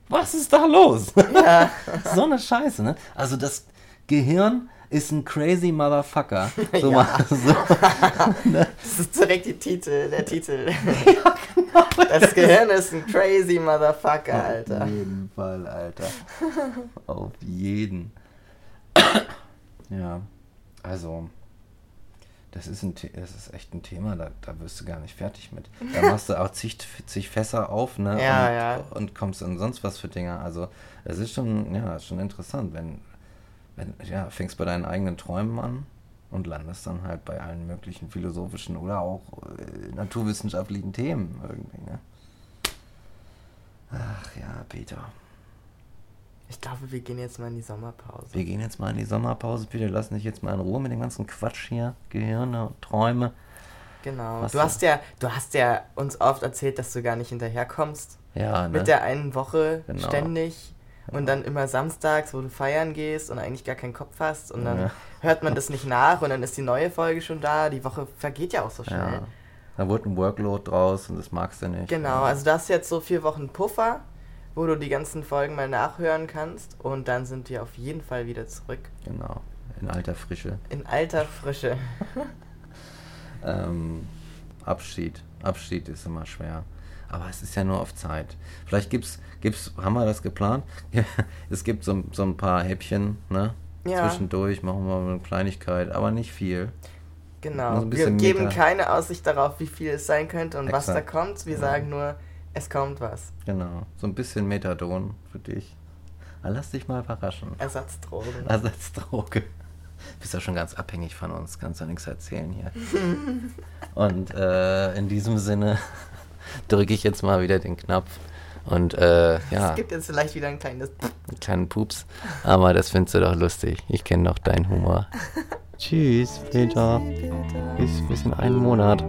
[0.10, 1.14] Was ist da los?
[1.34, 1.69] Ja.
[2.15, 2.95] so eine Scheiße, ne?
[3.15, 3.65] Also das
[4.07, 6.52] Gehirn ist ein crazy Motherfucker.
[6.82, 6.98] So Ja.
[6.98, 7.36] mal, so,
[8.52, 10.65] Das ist direkt die Titel, der Titel.
[10.65, 11.86] genau.
[12.10, 14.84] Das Gehirn ist ein crazy Motherfucker, Alter.
[14.84, 16.03] Auf jeden Fall, Alter.
[17.07, 18.11] Auf jeden.
[19.90, 20.19] ja,
[20.84, 21.30] also,
[22.52, 25.52] das ist, ein, das ist echt ein Thema, da, da wirst du gar nicht fertig
[25.53, 25.69] mit.
[25.94, 28.22] Da machst du auch zig, zig Fässer auf, ne?
[28.22, 28.84] Ja, und, ja.
[28.91, 30.41] und kommst in sonst was für Dinger.
[30.41, 30.68] Also,
[31.06, 32.99] es ist schon, ja, schon interessant, wenn,
[33.78, 35.86] wenn, ja, fängst bei deinen eigenen Träumen an
[36.30, 39.22] und landest dann halt bei allen möglichen philosophischen oder auch
[39.57, 41.99] äh, naturwissenschaftlichen Themen irgendwie, ne?
[43.94, 44.98] Ach ja, Peter.
[46.52, 48.28] Ich glaube, wir gehen jetzt mal in die Sommerpause.
[48.34, 49.88] Wir gehen jetzt mal in die Sommerpause, Peter.
[49.90, 51.95] Lass dich jetzt mal in Ruhe mit dem ganzen Quatsch hier.
[52.10, 53.32] Gehirne und Träume.
[54.03, 54.41] Genau.
[54.41, 58.18] Was Du hast ja, du hast ja uns oft erzählt, dass du gar nicht hinterherkommst.
[58.36, 58.78] Ja, ne?
[58.80, 60.06] Mit der einen Woche Genau.
[60.06, 60.76] ständig.
[61.07, 64.52] Und dann immer samstags, wo du feiern gehst und eigentlich gar keinen Kopf hast.
[64.52, 64.91] Und dann Ja.
[65.22, 67.69] hört man das nicht nach und dann ist die neue Folge schon da.
[67.69, 69.14] Die Woche vergeht ja auch so schnell.
[69.14, 69.22] ja.
[69.78, 71.88] Da wurde ein Workload draus und das magst du nicht.
[71.88, 74.02] Genau, also du hast jetzt so vier Wochen Puffer,
[74.56, 76.76] wo du die ganzen Folgen mal nachhören kannst.
[76.80, 78.80] Und dann sind wir auf jeden Fall wieder zurück.
[79.06, 79.41] Genau.
[79.82, 80.60] In alter Frische.
[80.69, 81.78] In alter Frische.
[83.44, 84.07] Ähm,
[84.65, 85.22] Abschied.
[85.41, 86.64] Abschied ist immer schwer.
[87.10, 88.38] Aber es ist ja nur auf Zeit.
[88.65, 90.64] Vielleicht gibt's, gibt's, haben wir das geplant?
[91.49, 93.53] es gibt so, so ein paar Häppchen, ne?
[93.86, 94.07] Ja.
[94.07, 96.72] Zwischendurch machen wir mal eine Kleinigkeit, aber nicht viel.
[97.41, 97.82] Genau.
[97.82, 98.53] ein Wir geben Meta.
[98.56, 101.10] keine Aussicht darauf, wie viel es sein könnte und was da Exakt.
[101.10, 101.45] kommt.
[101.48, 101.60] Wir Ja.
[101.60, 102.15] sagen nur,
[102.53, 103.32] es kommt was.
[103.45, 103.84] Genau.
[103.98, 105.76] So ein bisschen Methadon für dich.
[106.44, 107.49] Aber lass dich mal überraschen.
[107.60, 108.48] Ersatzdrogen.
[108.48, 109.44] Ersatzdroge.
[110.19, 112.72] Bist ja schon ganz abhängig von uns, kannst ja nichts erzählen hier.
[113.95, 115.78] Und äh, in diesem Sinne
[116.68, 118.10] drücke ich jetzt mal wieder den Knopf
[118.65, 120.91] und äh, ja, Es gibt jetzt vielleicht wieder ein kleines.
[121.02, 122.06] einen kleinen Pups.
[122.44, 123.80] Aber das findest du doch lustig.
[123.88, 125.07] Ich kenne doch deinen Humor.
[125.80, 127.02] Tschüss, Peter.
[127.78, 129.03] Bis, bis in einen Monat.